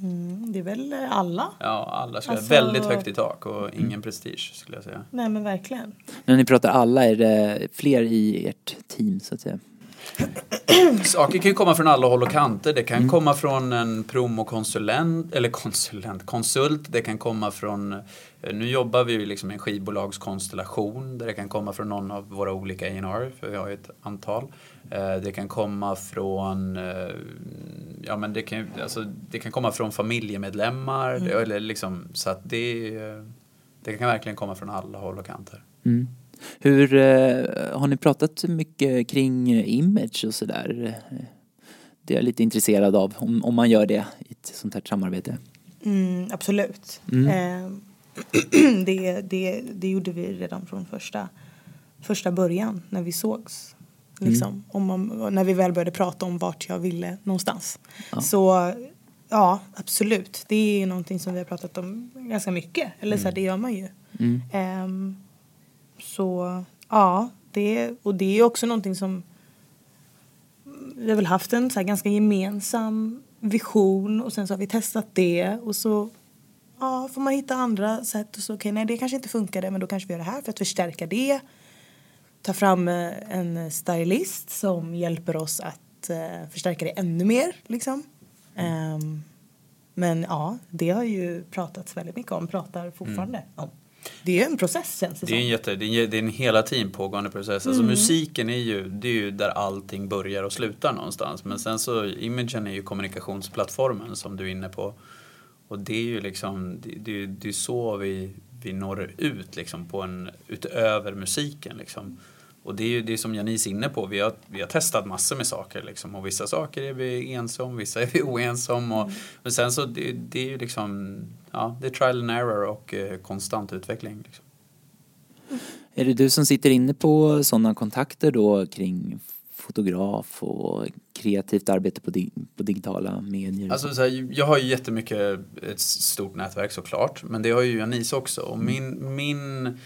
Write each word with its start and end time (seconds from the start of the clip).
Mm, 0.00 0.52
det 0.52 0.58
är 0.58 0.62
väl 0.62 0.94
alla. 1.10 1.48
Ja, 1.58 1.88
alla 2.04 2.20
ska 2.20 2.32
Alltså- 2.32 2.46
väldigt 2.46 2.84
högt 2.84 3.08
i 3.08 3.14
tak 3.14 3.46
och 3.46 3.70
ingen 3.74 4.02
prestige 4.02 4.52
skulle 4.54 4.76
jag 4.76 4.84
säga. 4.84 5.04
Nej 5.10 5.28
men 5.28 5.44
verkligen. 5.44 5.92
När 6.24 6.36
ni 6.36 6.44
pratar 6.44 6.68
alla, 6.68 7.04
är 7.04 7.16
det 7.16 7.68
fler 7.72 8.02
i 8.02 8.46
ert 8.48 8.76
team 8.88 9.20
så 9.20 9.34
att 9.34 9.40
säga? 9.40 9.58
Saker 11.04 11.38
kan 11.38 11.48
ju 11.50 11.54
komma 11.54 11.74
från 11.74 11.88
alla 11.88 12.06
håll 12.06 12.22
och 12.22 12.30
kanter. 12.30 12.72
Det 12.72 12.82
kan 12.82 13.08
komma 13.08 13.34
från 13.34 13.72
en 13.72 14.04
promokonsulent, 14.04 15.34
eller 15.34 15.50
konsulent, 15.50 16.26
konsult. 16.26 16.92
Det 16.92 17.00
kan 17.00 17.18
komma 17.18 17.50
från, 17.50 17.92
eh, 17.92 17.98
nu 18.52 18.68
jobbar 18.68 19.04
vi 19.04 19.12
ju 19.12 19.26
liksom 19.26 19.50
i 19.50 19.54
en 19.54 19.58
skivbolagskonstellation 19.60 21.18
där 21.18 21.26
det 21.26 21.32
kan 21.32 21.48
komma 21.48 21.72
från 21.72 21.88
någon 21.88 22.10
av 22.10 22.28
våra 22.28 22.52
olika 22.52 22.86
A&R, 22.86 23.32
för 23.40 23.50
vi 23.50 23.56
har 23.56 23.68
ju 23.68 23.74
ett 23.74 23.90
antal. 24.02 24.44
Eh, 24.90 25.16
Det 25.16 25.32
kan 25.32 25.48
komma 25.48 25.96
från, 25.96 26.76
eh, 26.76 27.10
ja 28.02 28.16
men 28.16 28.32
det 28.32 28.42
kan, 28.42 28.66
alltså, 28.82 29.04
det 29.30 29.38
kan 29.38 29.52
komma 29.52 29.72
från 29.72 29.92
familjemedlemmar, 29.92 31.10
eller 31.28 31.60
liksom, 31.60 32.08
så 32.12 32.30
att 32.30 32.40
det, 32.50 32.96
eh, 32.96 33.24
det 33.84 33.92
kan 33.96 34.08
verkligen 34.08 34.36
komma 34.36 34.54
från 34.54 34.70
alla 34.70 34.98
håll 34.98 35.18
och 35.18 35.26
kanter. 35.26 35.62
Mm. 35.86 36.08
Hur, 36.60 36.94
eh, 36.94 37.78
har 37.78 37.86
ni 37.86 37.96
pratat 37.96 38.44
mycket 38.48 39.08
kring 39.08 39.52
eh, 39.52 39.74
image 39.74 40.24
och 40.26 40.34
sådär? 40.34 40.94
Eh, 41.10 41.16
Det 42.02 42.14
är 42.14 42.18
jag 42.18 42.24
lite 42.24 42.42
intresserad 42.42 42.96
av, 42.96 43.14
om, 43.16 43.44
om 43.44 43.54
man 43.54 43.70
gör 43.70 43.86
det 43.86 44.04
i 44.18 44.32
ett 44.32 44.46
sånt 44.46 44.74
här 44.74 44.82
samarbete. 44.88 45.38
Mm, 45.84 46.28
absolut. 46.32 47.00
Mm. 47.12 47.26
Eh, 47.28 47.70
det, 48.86 49.20
det, 49.20 49.62
det 49.74 49.88
gjorde 49.88 50.10
vi 50.12 50.32
redan 50.32 50.66
från 50.66 50.86
första, 50.86 51.28
första 52.00 52.32
början 52.32 52.82
när 52.90 53.02
vi 53.02 53.12
sågs. 53.12 53.76
Liksom, 54.18 54.64
om 54.68 54.84
man, 54.84 55.34
när 55.34 55.44
vi 55.44 55.52
väl 55.52 55.72
började 55.72 55.90
prata 55.90 56.26
om 56.26 56.38
vart 56.38 56.68
jag 56.68 56.78
ville 56.78 57.16
någonstans. 57.22 57.78
Ja. 58.12 58.20
Så 58.20 58.72
ja, 59.28 59.60
absolut. 59.74 60.44
Det 60.48 60.82
är 60.82 60.86
någonting 60.86 61.20
som 61.20 61.32
vi 61.32 61.38
har 61.38 61.44
pratat 61.44 61.78
om 61.78 62.10
ganska 62.14 62.50
mycket. 62.50 62.92
Eller 63.00 63.16
så 63.16 63.24
här, 63.24 63.32
det 63.32 63.40
gör 63.40 63.56
man 63.56 63.74
ju. 63.74 63.88
Mm. 64.18 64.42
Ehm, 64.52 65.16
så 65.98 66.64
ja, 66.88 67.28
det, 67.52 67.94
och 68.02 68.14
det 68.14 68.38
är 68.38 68.42
också 68.42 68.66
någonting 68.66 68.94
som 68.94 69.22
vi 70.96 71.08
har 71.08 71.16
väl 71.16 71.26
haft 71.26 71.52
en 71.52 71.70
så 71.70 71.82
ganska 71.82 72.08
gemensam 72.08 73.22
vision 73.40 74.20
och 74.20 74.32
sen 74.32 74.46
så 74.46 74.54
har 74.54 74.58
vi 74.58 74.66
testat 74.66 75.06
det 75.12 75.58
och 75.62 75.76
så 75.76 76.10
ja, 76.80 77.08
får 77.14 77.20
man 77.20 77.32
hitta 77.32 77.54
andra 77.54 78.04
sätt 78.04 78.36
och 78.36 78.42
så 78.42 78.54
okej 78.54 78.72
nej 78.72 78.84
det 78.84 78.96
kanske 78.96 79.16
inte 79.16 79.28
funkade 79.28 79.70
men 79.70 79.80
då 79.80 79.86
kanske 79.86 80.06
vi 80.06 80.14
gör 80.14 80.18
det 80.18 80.24
här 80.24 80.42
för 80.42 80.50
att 80.50 80.58
förstärka 80.58 81.06
det. 81.06 81.40
Ta 82.42 82.52
fram 82.52 82.88
eh, 82.88 83.36
en 83.38 83.70
stylist 83.70 84.50
som 84.50 84.94
hjälper 84.94 85.36
oss 85.36 85.60
att 85.60 86.10
eh, 86.10 86.48
förstärka 86.50 86.84
det 86.84 86.90
ännu 86.90 87.24
mer 87.24 87.56
liksom. 87.66 88.02
Ehm, 88.56 89.22
men 89.94 90.22
ja, 90.22 90.58
det 90.70 90.90
har 90.90 91.04
ju 91.04 91.44
pratats 91.44 91.96
väldigt 91.96 92.16
mycket 92.16 92.32
om, 92.32 92.46
pratar 92.46 92.90
fortfarande 92.90 93.42
om. 93.56 93.70
Det 94.22 94.42
är 94.42 94.46
en 94.46 94.56
process 94.56 94.98
känns 95.00 95.20
det 95.20 95.26
Det 95.26 95.32
är 95.32 95.40
en, 95.40 95.48
jätte, 95.48 95.76
det 95.76 95.84
är 95.84 96.04
en, 96.04 96.10
det 96.10 96.16
är 96.16 96.22
en 96.22 96.28
hela 96.28 96.62
tiden 96.62 96.90
pågående 96.90 97.30
process. 97.30 97.66
Alltså 97.66 97.82
musiken 97.82 98.50
är 98.50 98.56
ju, 98.56 98.88
det 98.88 99.08
är 99.08 99.12
ju 99.12 99.30
där 99.30 99.48
allting 99.48 100.08
börjar 100.08 100.42
och 100.42 100.52
slutar 100.52 100.92
någonstans. 100.92 101.44
Men 101.44 101.58
sen 101.58 101.78
så, 101.78 102.06
imagen 102.06 102.66
är 102.66 102.70
ju 102.70 102.82
kommunikationsplattformen 102.82 104.16
som 104.16 104.36
du 104.36 104.44
är 104.44 104.48
inne 104.48 104.68
på. 104.68 104.94
Och 105.70 105.78
det 105.78 105.96
är 105.96 106.02
ju 106.02 106.20
liksom, 106.20 106.80
det, 106.80 106.90
det, 106.98 107.26
det 107.26 107.48
är 107.48 107.52
så 107.52 107.96
vi, 107.96 108.30
vi 108.62 108.72
når 108.72 109.14
ut 109.18 109.56
liksom 109.56 109.88
på 109.88 110.02
en, 110.02 110.30
utöver 110.48 111.14
musiken 111.14 111.76
liksom. 111.76 112.18
Och 112.62 112.74
det 112.74 112.84
är 112.84 112.88
ju 112.88 113.02
det 113.02 113.18
som 113.18 113.34
Janice 113.34 113.68
är 113.68 113.70
inne 113.70 113.88
på, 113.88 114.06
vi 114.06 114.20
har, 114.20 114.32
vi 114.46 114.60
har 114.60 114.68
testat 114.68 115.06
massor 115.06 115.36
med 115.36 115.46
saker 115.46 115.82
liksom. 115.82 116.14
Och 116.14 116.26
vissa 116.26 116.46
saker 116.46 116.82
är 116.82 116.92
vi 116.92 117.32
ense 117.32 117.62
om, 117.62 117.76
vissa 117.76 118.02
är 118.02 118.06
vi 118.06 118.22
oense 118.24 118.72
om. 118.72 118.92
Och, 118.92 119.10
Men 119.42 119.52
sen 119.52 119.72
så, 119.72 119.84
det, 119.84 120.12
det 120.12 120.40
är 120.40 120.50
ju 120.50 120.58
liksom, 120.58 121.18
ja, 121.50 121.76
det 121.80 121.86
är 121.86 121.90
trial 121.90 122.20
and 122.20 122.30
error 122.30 122.66
och 122.66 122.94
eh, 122.94 123.18
konstant 123.18 123.72
utveckling. 123.72 124.22
Liksom. 124.24 124.44
Är 125.94 126.04
det 126.04 126.12
du 126.12 126.30
som 126.30 126.46
sitter 126.46 126.70
inne 126.70 126.94
på 126.94 127.44
sådana 127.44 127.74
kontakter 127.74 128.30
då 128.30 128.66
kring 128.66 129.20
fotograf 129.60 130.42
och 130.42 130.86
kreativt 131.12 131.68
arbete 131.68 132.00
på, 132.00 132.10
di- 132.10 132.30
på 132.56 132.62
digitala 132.62 133.20
medier? 133.20 133.72
Alltså, 133.72 133.94
så 133.94 134.02
här, 134.02 134.28
jag 134.32 134.46
har 134.46 134.58
ju 134.58 134.66
jättemycket, 134.66 135.38
ett 135.62 135.80
stort 135.80 136.34
nätverk 136.36 136.72
såklart, 136.72 137.22
men 137.22 137.42
det 137.42 137.50
har 137.50 137.62
ju 137.62 137.78
Janice 137.78 138.16
också. 138.16 138.40
Och 138.40 138.58
min, 138.58 139.14
min 139.16 139.78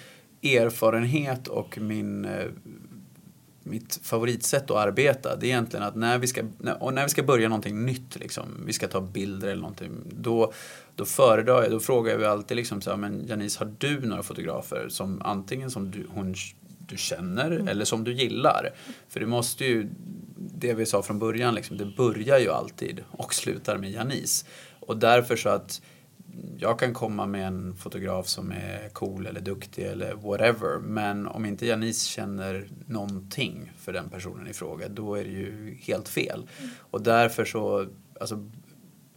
erfarenhet 0.42 1.48
och 1.48 1.78
min, 1.78 2.24
eh, 2.24 2.46
mitt 3.62 4.00
favoritsätt 4.02 4.70
att 4.70 4.76
arbeta, 4.76 5.36
det 5.36 5.46
är 5.46 5.48
egentligen 5.48 5.86
att 5.86 5.96
när 5.96 6.18
vi 6.18 6.26
ska, 6.26 6.42
när, 6.58 6.82
och 6.82 6.94
när 6.94 7.02
vi 7.02 7.08
ska 7.08 7.22
börja 7.22 7.48
någonting 7.48 7.86
nytt, 7.86 8.16
liksom, 8.20 8.44
vi 8.66 8.72
ska 8.72 8.88
ta 8.88 9.00
bilder 9.00 9.48
eller 9.48 9.60
någonting, 9.62 9.90
då, 10.10 10.52
då 10.96 11.04
föredrar 11.04 11.62
jag, 11.62 11.70
då 11.70 11.80
frågar 11.80 12.12
jag 12.12 12.20
ju 12.20 12.26
alltid 12.26 12.56
liksom 12.56 12.80
så 12.80 12.90
här, 12.90 12.96
men 12.96 13.26
Janice, 13.26 13.58
har 13.58 13.72
du 13.78 14.00
några 14.00 14.22
fotografer 14.22 14.86
som 14.88 15.22
antingen 15.22 15.70
som 15.70 15.90
du, 15.90 16.06
hon, 16.14 16.34
du 16.88 16.96
känner 16.96 17.50
eller 17.50 17.84
som 17.84 18.04
du 18.04 18.12
gillar? 18.12 18.70
För 19.08 19.20
det 19.20 19.26
måste 19.26 19.64
ju, 19.64 19.88
det 20.36 20.74
vi 20.74 20.86
sa 20.86 21.02
från 21.02 21.18
början, 21.18 21.54
liksom, 21.54 21.76
det 21.76 21.84
börjar 21.84 22.38
ju 22.38 22.50
alltid 22.50 23.04
och 23.10 23.34
slutar 23.34 23.78
med 23.78 23.90
Janice. 23.90 24.46
Och 24.80 24.96
därför 24.96 25.36
så 25.36 25.48
att 25.48 25.80
jag 26.58 26.78
kan 26.78 26.94
komma 26.94 27.26
med 27.26 27.46
en 27.46 27.76
fotograf 27.76 28.28
som 28.28 28.52
är 28.52 28.88
cool 28.88 29.26
eller 29.26 29.40
duktig 29.40 29.82
eller 29.84 30.14
whatever. 30.14 30.78
Men 30.78 31.26
om 31.26 31.44
inte 31.44 31.66
Janice 31.66 32.08
känner 32.08 32.68
någonting 32.86 33.72
för 33.78 33.92
den 33.92 34.08
personen 34.08 34.48
i 34.48 34.52
fråga, 34.52 34.88
då 34.88 35.14
är 35.14 35.24
det 35.24 35.30
ju 35.30 35.78
helt 35.80 36.08
fel. 36.08 36.46
Och 36.78 37.02
därför 37.02 37.44
så, 37.44 37.86
alltså, 38.20 38.50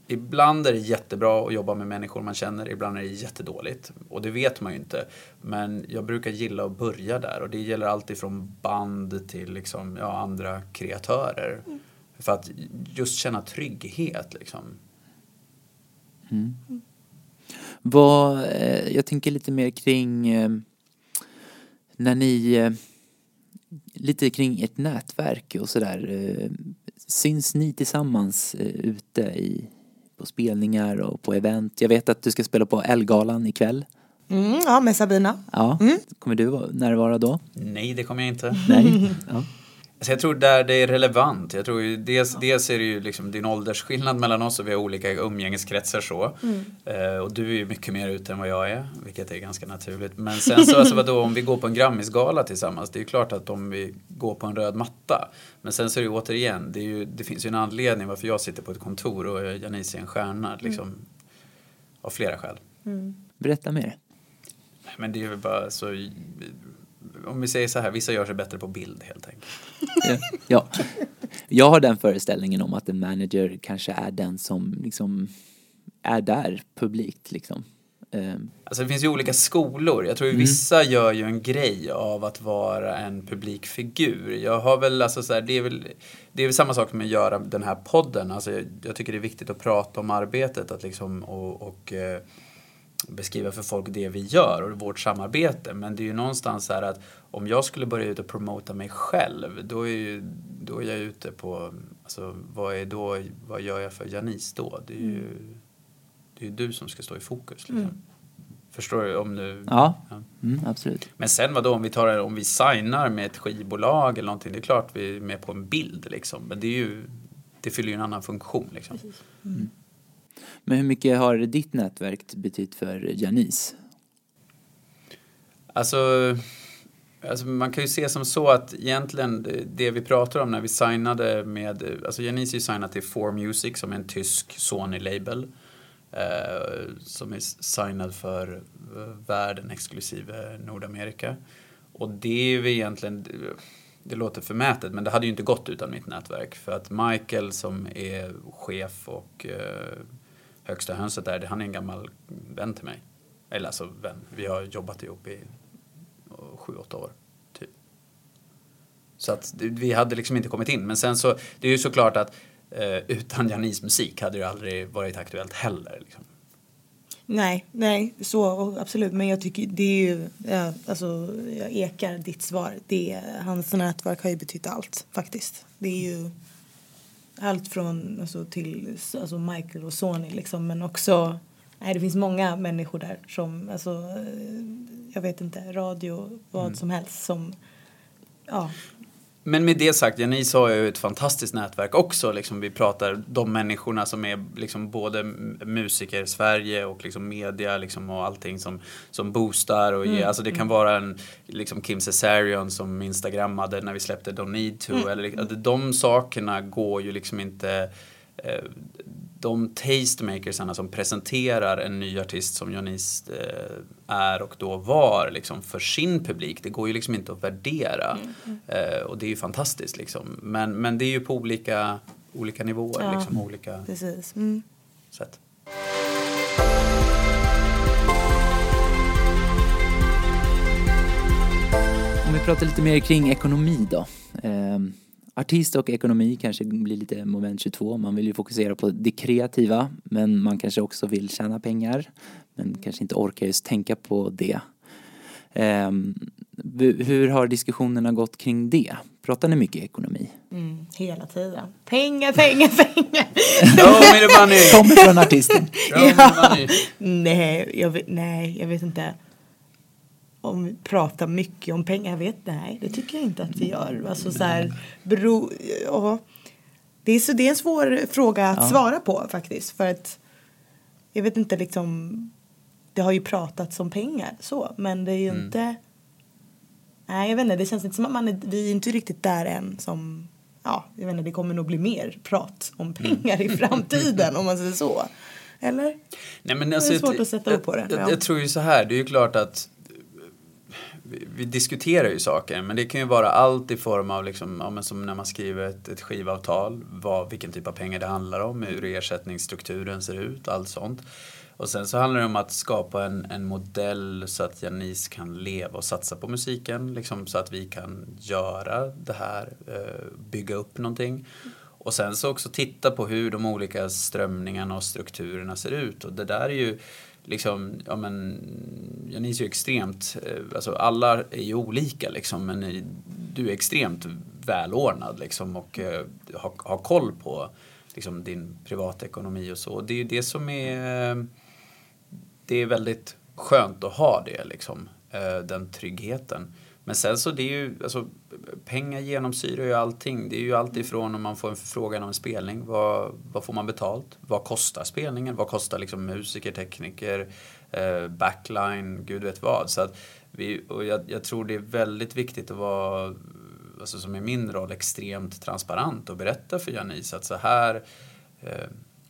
ibland 0.07 0.67
är 0.67 0.73
det 0.73 0.79
jättebra 0.79 1.47
att 1.47 1.53
jobba 1.53 1.75
med 1.75 1.87
människor 1.87 2.21
man 2.21 2.33
känner, 2.33 2.69
ibland 2.69 2.97
är 2.97 3.01
det 3.01 3.07
jättedåligt. 3.07 3.91
Och 4.09 4.21
det 4.21 4.31
vet 4.31 4.61
man 4.61 4.73
ju 4.73 4.79
inte. 4.79 5.07
Men 5.41 5.85
jag 5.89 6.05
brukar 6.05 6.31
gilla 6.31 6.65
att 6.65 6.77
börja 6.77 7.19
där 7.19 7.41
och 7.41 7.49
det 7.49 7.59
gäller 7.59 7.87
alltid 7.87 8.17
från 8.17 8.55
band 8.61 9.29
till 9.29 9.53
liksom, 9.53 9.97
ja, 9.97 10.17
andra 10.17 10.61
kreatörer. 10.61 11.61
För 12.19 12.31
att 12.31 12.51
just 12.85 13.17
känna 13.17 13.41
trygghet 13.41 14.33
liksom. 14.33 14.79
Vad, 17.81 18.43
eh, 18.43 18.89
jag 18.89 19.05
tänker 19.05 19.31
lite 19.31 19.51
mer 19.51 19.69
kring 19.69 20.29
eh, 20.29 20.49
när 21.95 22.15
ni, 22.15 22.53
eh, 22.53 22.71
lite 23.93 24.29
kring 24.29 24.61
ett 24.61 24.77
nätverk 24.77 25.55
och 25.59 25.69
sådär. 25.69 26.49
Syns 27.07 27.55
ni 27.55 27.73
tillsammans 27.73 28.55
ute 28.59 29.21
i, 29.21 29.69
på 30.17 30.25
spelningar 30.25 30.97
och 31.01 31.21
på 31.21 31.33
event? 31.33 31.81
Jag 31.81 31.89
vet 31.89 32.09
att 32.09 32.21
du 32.21 32.31
ska 32.31 32.43
spela 32.43 32.65
på 32.65 32.81
Elgalan 32.81 33.47
ikväll. 33.47 33.85
Mm, 34.29 34.61
ja, 34.65 34.79
med 34.79 34.95
Sabina. 34.95 35.43
Ja, 35.51 35.79
kommer 36.19 36.35
du 36.35 36.45
vara- 36.45 36.67
närvara 36.71 37.17
då? 37.17 37.39
Nej, 37.53 37.93
det 37.93 38.03
kommer 38.03 38.23
jag 38.23 38.33
inte. 38.33 38.55
Nej? 38.69 39.11
Ja. 39.29 39.43
Alltså 39.99 40.11
jag 40.11 40.19
tror 40.19 40.35
där 40.35 40.63
det 40.63 40.73
är 40.73 40.87
relevant. 40.87 41.53
Jag 41.53 41.65
tror 41.65 41.81
ju 41.81 41.97
dels, 41.97 42.35
dels 42.35 42.69
är 42.69 42.77
det 42.77 42.83
ju 42.83 42.99
liksom 42.99 43.31
din 43.31 43.45
åldersskillnad 43.45 44.19
mellan 44.19 44.41
oss 44.41 44.59
och 44.59 44.67
vi 44.67 44.71
har 44.71 44.77
olika 44.77 45.11
umgängeskretsar 45.13 46.01
så. 46.01 46.37
Eh, 46.85 47.17
och 47.17 47.33
du 47.33 47.49
är 47.49 47.53
ju 47.53 47.65
mycket 47.65 47.93
mer 47.93 48.09
ute 48.09 48.33
än 48.33 48.39
vad 48.39 48.47
jag 48.47 48.71
är, 48.71 48.87
vilket 49.05 49.31
är 49.31 49.37
ganska 49.37 49.65
naturligt. 49.65 50.17
Men 50.17 50.33
sen 50.33 50.65
så, 50.65 50.79
alltså 50.79 50.95
vadå, 50.95 51.21
om 51.21 51.33
vi 51.33 51.41
går 51.41 51.57
på 51.57 51.67
en 51.67 51.73
Grammisgala 51.73 52.43
tillsammans, 52.43 52.89
det 52.89 52.97
är 52.97 53.01
ju 53.01 53.05
klart 53.05 53.31
att 53.31 53.49
om 53.49 53.69
vi 53.69 53.95
går 54.07 54.35
på 54.35 54.47
en 54.47 54.55
röd 54.55 54.75
matta. 54.75 55.29
Men 55.61 55.73
sen 55.73 55.89
så 55.89 55.99
är 55.99 56.01
det 56.01 56.09
ju 56.09 56.13
återigen, 56.13 56.71
det, 56.71 56.79
är 56.79 56.83
ju, 56.83 57.05
det 57.05 57.23
finns 57.23 57.45
ju 57.45 57.47
en 57.47 57.55
anledning 57.55 58.07
varför 58.07 58.27
jag 58.27 58.41
sitter 58.41 58.61
på 58.63 58.71
ett 58.71 58.79
kontor 58.79 59.27
och 59.27 59.57
Janice 59.57 59.97
är 59.97 60.01
en 60.01 60.07
stjärna, 60.07 60.57
liksom. 60.61 60.95
Av 62.01 62.09
flera 62.09 62.37
skäl. 62.37 62.59
Berätta 63.37 63.71
mer. 63.71 63.97
Men 64.97 65.11
det 65.11 65.23
är 65.23 65.29
väl 65.29 65.37
bara 65.37 65.69
så... 65.69 66.07
Om 67.25 67.41
vi 67.41 67.47
säger 67.47 67.67
så 67.67 67.79
här, 67.79 67.91
vissa 67.91 68.13
gör 68.13 68.25
sig 68.25 68.35
bättre 68.35 68.57
på 68.57 68.67
bild 68.67 69.03
helt 69.03 69.27
enkelt. 69.27 69.45
Ja. 70.07 70.17
ja. 70.47 70.67
Jag 71.47 71.69
har 71.69 71.79
den 71.79 71.97
föreställningen 71.97 72.61
om 72.61 72.73
att 72.73 72.89
en 72.89 72.99
manager 72.99 73.59
kanske 73.61 73.91
är 73.91 74.11
den 74.11 74.37
som 74.37 74.75
liksom 74.83 75.27
är 76.03 76.21
där 76.21 76.61
publikt 76.75 77.31
liksom. 77.31 77.63
Ehm, 78.11 78.49
Alltså 78.63 78.83
det 78.83 78.89
finns 78.89 79.03
ju 79.03 79.07
olika 79.07 79.33
skolor. 79.33 80.05
Jag 80.05 80.17
tror 80.17 80.29
ju 80.29 80.37
vissa 80.37 80.83
gör 80.83 81.11
ju 81.11 81.23
en 81.23 81.41
grej 81.41 81.91
av 81.91 82.25
att 82.25 82.41
vara 82.41 82.97
en 82.97 83.25
publikfigur. 83.25 84.31
Jag 84.43 84.59
har 84.59 84.77
väl, 84.77 85.01
alltså 85.01 85.23
så 85.23 85.33
här, 85.33 85.41
det 85.41 85.53
är 85.53 85.61
väl, 85.61 85.87
det 86.31 86.43
är 86.43 86.47
väl 86.47 86.53
samma 86.53 86.73
sak 86.73 86.93
med 86.93 87.05
att 87.05 87.11
göra 87.11 87.39
den 87.39 87.63
här 87.63 87.75
podden. 87.75 88.31
Alltså 88.31 88.51
jag, 88.51 88.65
jag 88.83 88.95
tycker 88.95 89.11
det 89.11 89.17
är 89.17 89.21
viktigt 89.21 89.49
att 89.49 89.59
prata 89.59 89.99
om 89.99 90.11
arbetet 90.11 90.71
att 90.71 90.83
liksom, 90.83 91.23
och, 91.23 91.61
och 91.61 91.93
eh, 91.93 92.21
beskriva 93.07 93.51
för 93.51 93.63
folk 93.63 93.85
det 93.89 94.09
vi 94.09 94.19
gör 94.19 94.61
och 94.61 94.79
vårt 94.79 94.99
samarbete. 94.99 95.73
Men 95.73 95.95
det 95.95 96.03
är 96.03 96.05
ju 96.05 96.13
någonstans 96.13 96.65
så 96.65 96.73
här 96.73 96.81
att 96.81 96.99
om 97.31 97.47
jag 97.47 97.65
skulle 97.65 97.85
börja 97.85 98.05
ut 98.05 98.19
och 98.19 98.27
promota 98.27 98.73
mig 98.73 98.89
själv, 98.89 99.67
då 99.67 99.87
är, 99.87 99.91
ju, 99.91 100.23
då 100.61 100.81
är 100.81 100.85
jag 100.85 100.99
ute 100.99 101.31
på, 101.31 101.73
alltså 102.03 102.35
vad 102.53 102.75
är 102.75 102.85
då, 102.85 103.17
vad 103.47 103.61
gör 103.61 103.79
jag 103.79 103.93
för 103.93 104.05
Janice 104.05 104.53
då? 104.55 104.81
Det 104.87 104.93
är 104.93 105.01
ju, 105.01 105.37
det 106.39 106.47
är 106.47 106.51
du 106.51 106.73
som 106.73 106.89
ska 106.89 107.03
stå 107.03 107.15
i 107.15 107.19
fokus 107.19 107.69
liksom. 107.69 108.01
Förstår 108.71 109.03
du? 109.03 109.15
Om 109.15 109.35
du... 109.35 109.63
ja, 109.67 110.01
mm, 110.43 110.59
absolut. 110.65 111.09
Men 111.17 111.29
sen 111.29 111.53
vadå, 111.53 111.73
om 111.73 111.81
vi 111.81 111.89
tar 111.89 112.17
om 112.19 112.35
vi 112.35 112.43
signar 112.43 113.09
med 113.09 113.25
ett 113.25 113.37
skivbolag 113.37 114.17
eller 114.17 114.25
någonting, 114.25 114.51
det 114.51 114.59
är 114.59 114.61
klart 114.61 114.89
vi 114.93 115.17
är 115.17 115.21
med 115.21 115.41
på 115.41 115.51
en 115.51 115.69
bild 115.69 116.07
liksom. 116.11 116.43
Men 116.43 116.59
det 116.59 116.67
är 116.67 116.77
ju, 116.77 117.09
det 117.61 117.69
fyller 117.69 117.89
ju 117.89 117.95
en 117.95 118.01
annan 118.01 118.23
funktion 118.23 118.69
liksom. 118.71 118.97
Men 120.63 120.77
hur 120.77 120.83
mycket 120.83 121.17
har 121.17 121.37
ditt 121.37 121.73
nätverk 121.73 122.35
betytt 122.35 122.75
för 122.75 123.11
Janice? 123.15 123.75
Alltså, 125.73 125.97
alltså 127.29 127.45
man 127.45 127.71
kan 127.71 127.83
ju 127.83 127.87
se 127.87 128.09
som 128.09 128.25
så 128.25 128.47
att 128.49 128.73
egentligen 128.73 129.47
det- 129.65 129.91
vi 129.91 130.01
pratar 130.01 130.39
om 130.39 130.51
när 130.51 130.61
vi 130.61 130.67
signade 130.67 131.43
med, 131.45 131.83
alltså 132.05 132.21
Janice 132.21 132.53
är 132.53 132.57
ju 132.57 132.61
signat 132.61 132.91
till 132.91 133.03
4Music 133.03 133.77
som 133.79 133.91
är 133.91 133.95
en 133.95 134.07
tysk 134.07 134.51
Sony-label. 134.59 135.47
Eh, 136.11 136.87
som 136.99 137.33
är 137.33 137.39
signad 137.63 138.15
för 138.15 138.63
eh, 138.95 139.01
världen 139.27 139.71
exklusive 139.71 140.57
Nordamerika. 140.65 141.35
Och 141.93 142.09
det 142.09 142.29
är 142.55 142.59
ju 142.61 142.71
egentligen, 142.71 143.25
det 144.03 144.15
låter 144.15 144.41
förmätet 144.41 144.93
men 144.93 145.03
det 145.03 145.09
hade 145.11 145.25
ju 145.25 145.29
inte 145.31 145.43
gått 145.43 145.69
utan 145.69 145.91
mitt 145.91 146.07
nätverk. 146.07 146.55
För 146.55 146.71
att 146.71 146.89
Michael 146.89 147.51
som 147.51 147.87
är 147.95 148.33
chef 148.51 149.09
och 149.09 149.45
eh, 149.49 149.97
högsta 150.63 150.93
hönset 150.93 151.25
där, 151.25 151.45
han 151.49 151.61
är 151.61 151.65
en 151.65 151.71
gammal 151.71 152.09
vän 152.55 152.73
till 152.73 152.85
mig. 152.85 153.03
Eller 153.49 153.67
alltså 153.67 153.89
vän, 154.01 154.17
vi 154.35 154.45
har 154.45 154.61
jobbat 154.63 155.03
ihop 155.03 155.27
i 155.27 155.39
sju, 156.67 156.75
åtta 156.75 156.97
år. 156.97 157.11
Typ. 157.59 157.69
Så 159.17 159.31
att 159.31 159.53
vi 159.57 159.93
hade 159.93 160.15
liksom 160.15 160.37
inte 160.37 160.49
kommit 160.49 160.69
in. 160.69 160.87
Men 160.87 160.97
sen 160.97 161.17
så, 161.17 161.37
det 161.59 161.67
är 161.67 161.71
ju 161.71 161.77
såklart 161.77 162.17
att 162.17 162.35
eh, 162.71 162.97
utan 163.07 163.49
Janis 163.49 163.81
musik 163.81 164.21
hade 164.21 164.37
det 164.37 164.49
aldrig 164.49 164.89
varit 164.89 165.17
aktuellt 165.17 165.53
heller. 165.53 165.97
Liksom. 165.99 166.23
Nej, 167.29 167.65
nej, 167.71 168.13
så 168.21 168.77
absolut. 168.79 169.13
Men 169.13 169.27
jag 169.27 169.41
tycker 169.41 169.67
det 169.67 169.83
är 169.83 170.15
ju, 170.15 170.27
ja, 170.47 170.73
alltså 170.85 171.35
jag 171.57 171.71
ekar 171.71 172.17
ditt 172.17 172.41
svar. 172.41 172.73
Det, 172.87 173.21
hans 173.41 173.73
nätverk 173.73 174.23
har 174.23 174.29
ju 174.29 174.35
betytt 174.35 174.67
allt 174.67 175.05
faktiskt. 175.11 175.65
Det 175.77 175.89
är 175.89 176.11
ju 176.11 176.29
allt 177.39 177.67
från 177.67 178.17
alltså, 178.21 178.45
till 178.45 178.97
alltså 179.19 179.37
Michael 179.39 179.85
och 179.85 179.93
Sony 179.93 180.29
liksom. 180.29 180.67
Men 180.67 180.81
också, 180.81 181.39
nej 181.79 181.93
det 181.93 181.99
finns 181.99 182.15
många 182.15 182.55
människor 182.55 182.99
där 182.99 183.19
som, 183.27 183.69
alltså 183.69 184.03
jag 185.13 185.21
vet 185.21 185.41
inte, 185.41 185.59
radio, 185.59 186.39
vad 186.51 186.77
som 186.77 186.89
helst 186.89 187.23
som, 187.23 187.53
ja. 188.45 188.71
Men 189.43 189.65
med 189.65 189.77
det 189.77 189.93
sagt, 189.93 190.19
Janice 190.19 190.57
har 190.57 190.69
ju 190.69 190.87
ett 190.87 190.97
fantastiskt 190.97 191.53
nätverk 191.53 191.95
också. 191.95 192.31
Liksom, 192.31 192.59
vi 192.59 192.69
pratar 192.69 193.23
de 193.27 193.53
människorna 193.53 194.05
som 194.05 194.25
är 194.25 194.45
liksom 194.55 194.91
både 194.91 195.23
musiker 195.65 196.23
i 196.23 196.27
Sverige 196.27 196.85
och 196.85 197.03
liksom 197.03 197.27
media 197.27 197.77
liksom, 197.77 198.09
och 198.09 198.25
allting 198.25 198.59
som, 198.59 198.81
som 199.11 199.31
boostar. 199.31 199.93
Och 199.93 200.05
ger, 200.05 200.25
alltså 200.25 200.43
det 200.43 200.51
kan 200.51 200.67
vara 200.67 200.97
en 200.97 201.17
liksom 201.45 201.81
Kim 201.81 202.01
Cesarion 202.01 202.71
som 202.71 203.01
instagrammade 203.01 203.81
när 203.81 203.93
vi 203.93 203.99
släppte 203.99 204.31
Don't 204.31 204.51
Need 204.51 204.79
To. 204.79 205.07
Eller, 205.07 205.39
alltså, 205.39 205.55
de 205.55 205.93
sakerna 205.93 206.61
går 206.61 207.01
ju 207.01 207.11
liksom 207.11 207.39
inte 207.39 207.89
eh, 208.37 208.63
de 209.39 209.69
tastemakersarna 209.75 210.73
som 210.73 210.87
presenterar 210.87 211.77
en 211.77 211.99
ny 211.99 212.19
artist 212.19 212.55
som 212.55 212.71
Janice 212.73 213.31
eh, 213.33 214.15
är 214.15 214.41
och 214.41 214.55
då 214.57 214.77
var 214.77 215.31
liksom 215.31 215.61
för 215.61 215.79
sin 215.79 216.23
publik, 216.23 216.63
det 216.63 216.69
går 216.69 216.87
ju 216.87 216.93
liksom 216.93 217.15
inte 217.15 217.31
att 217.31 217.43
värdera. 217.43 218.17
Eh, 218.67 219.01
och 219.07 219.17
det 219.17 219.25
är 219.25 219.29
ju 219.29 219.35
fantastiskt 219.35 219.97
liksom. 219.97 220.39
Men, 220.41 220.71
men 220.81 220.97
det 220.97 221.05
är 221.05 221.09
ju 221.09 221.19
på 221.19 221.35
olika, 221.35 221.99
olika 222.33 222.63
nivåer, 222.63 223.03
Ja. 223.03 223.19
liksom, 223.19 223.41
olika 223.41 223.83
Precis. 223.85 224.35
Mm. 224.35 224.61
sätt. 225.09 225.39
Om 232.27 232.33
vi 232.33 232.39
pratar 232.39 232.65
lite 232.65 232.81
mer 232.81 232.99
kring 232.99 233.29
ekonomi 233.31 233.87
då. 233.91 234.05
Ehm, 234.43 234.93
artist 235.37 235.75
och 235.75 235.89
ekonomi 235.89 236.37
kanske 236.41 236.63
blir 236.65 236.97
lite 236.97 237.25
moment 237.25 237.59
22. 237.61 237.97
Man 237.97 238.15
vill 238.15 238.25
ju 238.27 238.33
fokusera 238.33 238.75
på 238.75 238.89
det 238.89 239.11
kreativa 239.11 239.89
men 240.03 240.39
man 240.43 240.57
kanske 240.57 240.81
också 240.81 241.07
vill 241.07 241.29
tjäna 241.29 241.59
pengar 241.59 242.09
men 242.55 242.77
kanske 242.83 243.03
inte 243.03 243.15
orkar 243.15 243.45
just 243.45 243.65
tänka 243.65 243.95
på 243.95 244.29
det. 244.29 244.59
Bu- 246.63 247.03
hur 247.03 247.27
har 247.29 247.47
diskussionerna 247.47 248.11
gått 248.11 248.37
kring 248.37 248.69
det? 248.69 248.93
Pratar 249.25 249.47
ni 249.47 249.55
mycket 249.55 249.83
ekonomi? 249.83 250.29
Mm, 250.51 250.85
hela 250.97 251.25
tiden. 251.25 251.67
Pengar, 251.85 252.31
pengar, 252.33 252.67
pengar. 252.93 253.27
Kommer 254.81 254.95
från 255.05 255.17
artisten. 255.17 255.65
Money! 255.95 256.67
Nej, 256.97 257.71
jag 257.73 257.89
vet, 257.89 258.03
nej, 258.07 258.57
jag 258.59 258.67
vet 258.67 258.81
inte. 258.81 259.13
Om 260.41 260.63
vi 260.63 260.75
pratar 260.83 261.27
mycket 261.27 261.73
om 261.75 261.83
pengar, 261.83 262.11
jag 262.11 262.17
vet 262.17 262.35
nej, 262.43 262.77
det 262.81 262.89
tycker 262.89 263.17
jag 263.17 263.23
inte 263.25 263.43
att 263.43 263.55
vi 263.55 263.69
gör. 263.69 264.05
Alltså 264.09 264.31
så 264.31 264.43
här, 264.43 264.73
bero, 265.03 265.51
ja. 265.85 266.17
det, 267.03 267.11
är 267.11 267.19
så, 267.19 267.33
det 267.33 267.45
är 267.45 267.49
en 267.49 267.55
svår 267.55 267.99
fråga 268.11 268.47
att 268.49 268.57
Ja. 268.61 268.69
svara 268.69 268.99
på 268.99 269.27
faktiskt. 269.29 269.77
För 269.77 269.87
att 269.87 270.19
jag 271.13 271.23
vet 271.23 271.37
inte 271.37 271.57
liksom, 271.57 272.11
det 272.93 273.01
har 273.01 273.11
ju 273.11 273.21
pratats 273.21 273.79
om 273.79 273.89
pengar 273.89 274.37
så, 274.39 274.73
men 274.77 275.05
det 275.05 275.11
är 275.11 275.17
ju 275.17 275.29
inte, 275.29 275.75
nej 277.05 277.29
jag 277.29 277.35
vet 277.37 277.43
inte, 277.43 277.55
det 277.55 277.65
känns 277.65 277.83
inte 277.85 277.95
som 277.95 278.05
att 278.05 278.11
man 278.11 278.27
är, 278.27 278.39
vi 278.45 278.67
är 278.67 278.71
inte 278.71 278.91
riktigt 278.91 279.23
där 279.23 279.45
än 279.45 279.79
som, 279.79 280.27
ja, 280.63 280.85
jag 280.95 281.05
vet 281.05 281.11
inte, 281.13 281.23
det 281.23 281.31
kommer 281.31 281.53
nog 281.55 281.65
bli 281.65 281.77
mer 281.77 282.17
prat 282.23 282.71
om 282.77 282.93
pengar 282.93 283.41
i 283.41 283.49
framtiden 283.57 284.35
om 284.35 284.45
man 284.45 284.57
säger 284.57 284.71
så. 284.71 285.03
Eller? 285.59 285.95
Nej, 286.43 286.55
men 286.55 286.71
är 286.71 286.75
alltså, 286.75 286.99
svårt 286.99 287.13
jag- 287.13 287.21
att 287.21 287.27
sätta 287.27 287.55
ord 287.55 287.63
på 287.63 287.75
det, 287.75 287.87
Jag, 287.89 287.99
ja. 287.99 288.09
jag 288.09 288.21
tror 288.21 288.39
ju 288.39 288.47
så 288.47 288.59
här, 288.59 288.85
det 288.85 288.95
är 288.95 288.97
ju 288.97 289.05
klart 289.05 289.35
att 289.35 289.69
vi, 291.09 291.27
vi 291.35 291.45
diskuterar 291.45 292.09
ju 292.09 292.19
saker, 292.19 292.61
men 292.61 292.75
det 292.75 292.85
kan 292.85 293.01
ju 293.01 293.07
vara 293.07 293.29
allt 293.29 293.71
i 293.71 293.77
form 293.77 294.11
av 294.11 294.23
liksom, 294.23 294.59
ja, 294.63 294.69
men 294.69 294.83
som 294.83 295.05
när 295.05 295.15
man 295.15 295.25
skriver 295.25 295.67
ett, 295.69 295.87
ett 295.87 296.01
skivavtal, 296.01 296.85
vad, 296.91 297.29
vilken 297.29 297.51
typ 297.51 297.67
av 297.67 297.71
pengar 297.71 297.99
det 297.99 298.05
handlar 298.05 298.39
om, 298.39 298.63
hur 298.63 298.85
ersättningsstrukturen 298.85 300.01
ser 300.01 300.21
ut, 300.21 300.47
allt 300.47 300.69
sånt. 300.69 301.01
Och 301.57 301.69
sen 301.69 301.87
så 301.87 301.97
handlar 301.97 302.19
det 302.19 302.25
om 302.25 302.35
att 302.35 302.51
skapa 302.51 303.05
en, 303.05 303.25
en 303.25 303.45
modell 303.45 304.23
så 304.27 304.43
att 304.43 304.63
Janice 304.63 305.09
kan 305.09 305.37
leva 305.37 305.77
och 305.77 305.83
satsa 305.83 306.15
på 306.15 306.27
musiken, 306.27 306.93
liksom, 306.93 307.27
så 307.27 307.37
att 307.37 307.53
vi 307.53 307.65
kan 307.65 308.17
göra 308.19 308.85
det 308.87 309.13
här, 309.13 309.53
eh, 309.67 310.05
bygga 310.31 310.55
upp 310.55 310.77
någonting. 310.77 311.25
Och 311.87 311.93
sen 311.93 312.15
så 312.15 312.29
också 312.29 312.49
titta 312.49 312.91
på 312.91 313.07
hur 313.07 313.31
de 313.31 313.45
olika 313.45 313.89
strömningarna 313.89 314.75
och 314.75 314.83
strukturerna 314.83 315.55
ser 315.55 315.71
ut. 315.71 316.03
Och 316.03 316.13
det 316.13 316.25
där 316.25 316.49
är 316.49 316.49
ju 316.49 316.79
liksom, 317.27 317.81
ja 317.85 317.95
men, 317.95 318.41
Janice 319.09 319.41
är 319.41 319.43
ju 319.43 319.47
extremt, 319.47 320.17
eh, 320.25 320.43
alltså 320.55 320.71
alla 320.71 321.23
är 321.23 321.43
ju 321.43 321.53
olika 321.53 322.09
liksom, 322.09 322.45
men 322.45 322.63
eh, 322.63 322.83
du 323.33 323.49
är 323.49 323.53
extremt 323.53 324.05
välordnad 324.45 325.19
liksom 325.19 325.55
och 325.55 325.79
eh, 325.79 326.05
har, 326.33 326.51
har 326.57 326.77
koll 326.77 327.11
på 327.23 327.49
liksom, 327.95 328.23
din 328.23 328.57
privatekonomi 328.65 329.51
och 329.51 329.57
så. 329.57 329.81
Det 329.81 329.93
är 329.93 329.97
ju 329.97 330.03
det 330.03 330.23
som 330.23 330.49
är 330.49 331.11
eh, 331.11 331.23
det 332.45 332.55
är 332.55 332.65
väldigt 332.65 333.17
skönt 333.35 333.83
att 333.83 333.93
ha 333.93 334.23
det 334.25 334.45
liksom, 334.45 334.89
eh, 335.11 335.37
den 335.37 335.69
tryggheten. 335.71 336.53
Men 336.87 336.95
sen 336.95 337.17
så 337.17 337.31
det 337.31 337.41
är 337.43 337.51
ju, 337.51 337.75
alltså, 337.83 338.07
pengar 338.65 338.99
genomsyrar 338.99 339.65
ju 339.65 339.73
allting. 339.73 340.29
Det 340.29 340.35
är 340.35 340.41
ju 340.41 340.55
allt 340.55 340.77
ifrån 340.77 341.15
om 341.15 341.21
man 341.21 341.35
får 341.35 341.49
en 341.49 341.55
förfrågan 341.55 342.03
om 342.03 342.07
en 342.07 342.13
spelning, 342.13 342.65
vad, 342.65 343.15
vad 343.31 343.43
får 343.43 343.53
man 343.53 343.65
betalt? 343.65 344.17
Vad 344.21 344.43
kostar 344.43 344.83
spelningen? 344.83 345.35
Vad 345.35 345.47
kostar 345.47 345.79
liksom 345.79 346.05
musiker, 346.05 346.51
tekniker, 346.51 347.27
eh, 347.71 348.07
backline, 348.07 349.05
gud 349.05 349.23
vet 349.23 349.41
vad. 349.41 349.69
Så 349.69 349.81
att 349.81 349.97
vi, 350.31 350.65
och 350.69 350.85
jag, 350.85 351.01
jag 351.07 351.23
tror 351.23 351.45
det 351.45 351.55
är 351.55 351.59
väldigt 351.59 352.15
viktigt 352.15 352.51
att 352.51 352.57
vara, 352.57 353.15
alltså 353.79 353.99
som 353.99 354.15
i 354.15 354.21
min 354.21 354.51
roll, 354.51 354.71
extremt 354.71 355.41
transparent 355.41 356.09
och 356.09 356.17
berätta 356.17 356.59
för 356.59 356.71
Janice 356.71 357.15
att 357.15 357.25
så 357.25 357.35
här 357.35 357.83
eh, 358.39 358.67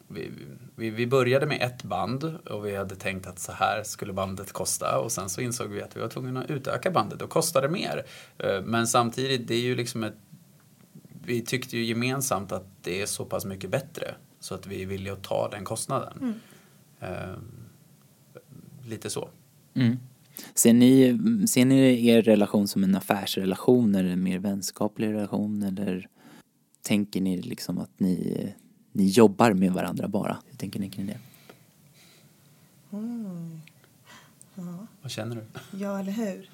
vi, 0.07 0.31
vi, 0.75 0.89
vi, 0.89 1.07
började 1.07 1.45
med 1.45 1.61
ett 1.61 1.83
band 1.83 2.23
och 2.23 2.65
vi 2.65 2.75
hade 2.75 2.95
tänkt 2.95 3.27
att 3.27 3.39
så 3.39 3.51
här 3.51 3.83
skulle 3.83 4.13
bandet 4.13 4.51
kosta 4.51 4.99
och 4.99 5.11
sen 5.11 5.29
så 5.29 5.41
insåg 5.41 5.67
vi 5.67 5.81
att 5.81 5.97
vi 5.97 6.01
var 6.01 6.07
tvungna 6.07 6.43
att 6.43 6.49
utöka 6.49 6.91
bandet 6.91 7.21
och 7.21 7.29
kostade 7.29 7.69
mer. 7.69 8.05
Eh, 8.37 8.61
men 8.61 8.87
samtidigt, 8.87 9.47
det 9.47 9.55
är 9.55 9.61
ju 9.61 9.75
liksom 9.75 10.03
ett 10.03 10.15
vi 11.27 11.41
tyckte 11.41 11.77
ju 11.77 11.85
gemensamt 11.85 12.51
att 12.51 12.67
det 12.81 13.01
är 13.01 13.05
så 13.05 13.25
pass 13.25 13.45
mycket 13.45 13.69
bättre 13.69 14.15
så 14.39 14.55
att 14.55 14.67
vi 14.67 14.81
är 14.81 14.85
villiga 14.85 15.13
att 15.13 15.23
ta 15.23 15.49
den 15.49 15.63
kostnaden. 15.63 16.13
Mm. 16.21 16.33
Uh, 17.13 17.37
lite 18.89 19.09
så. 19.09 19.29
Mm. 19.73 19.97
Ser, 20.53 20.73
ni, 20.73 21.17
ser 21.47 21.65
ni 21.65 22.07
er 22.07 22.21
relation 22.21 22.67
som 22.67 22.83
en 22.83 22.95
affärsrelation 22.95 23.95
eller 23.95 24.09
en 24.09 24.23
mer 24.23 24.39
vänskaplig 24.39 25.07
relation 25.07 25.63
eller 25.63 26.07
tänker 26.81 27.21
ni 27.21 27.41
liksom 27.41 27.77
att 27.77 27.99
ni 27.99 28.53
ni 28.97 29.07
jobbar 29.07 29.53
med 29.53 29.71
varandra 29.71 30.07
bara. 30.07 30.37
Hur 30.49 30.57
tänker 30.57 30.79
ni 30.79 30.89
kring 30.89 31.07
det? 31.07 31.17
Mm. 32.91 33.61
Ja. 34.55 34.87
Vad 35.01 35.11
känner 35.11 35.35
du? 35.35 35.43
Ja, 35.77 35.99
eller 35.99 36.11
hur? 36.11 36.49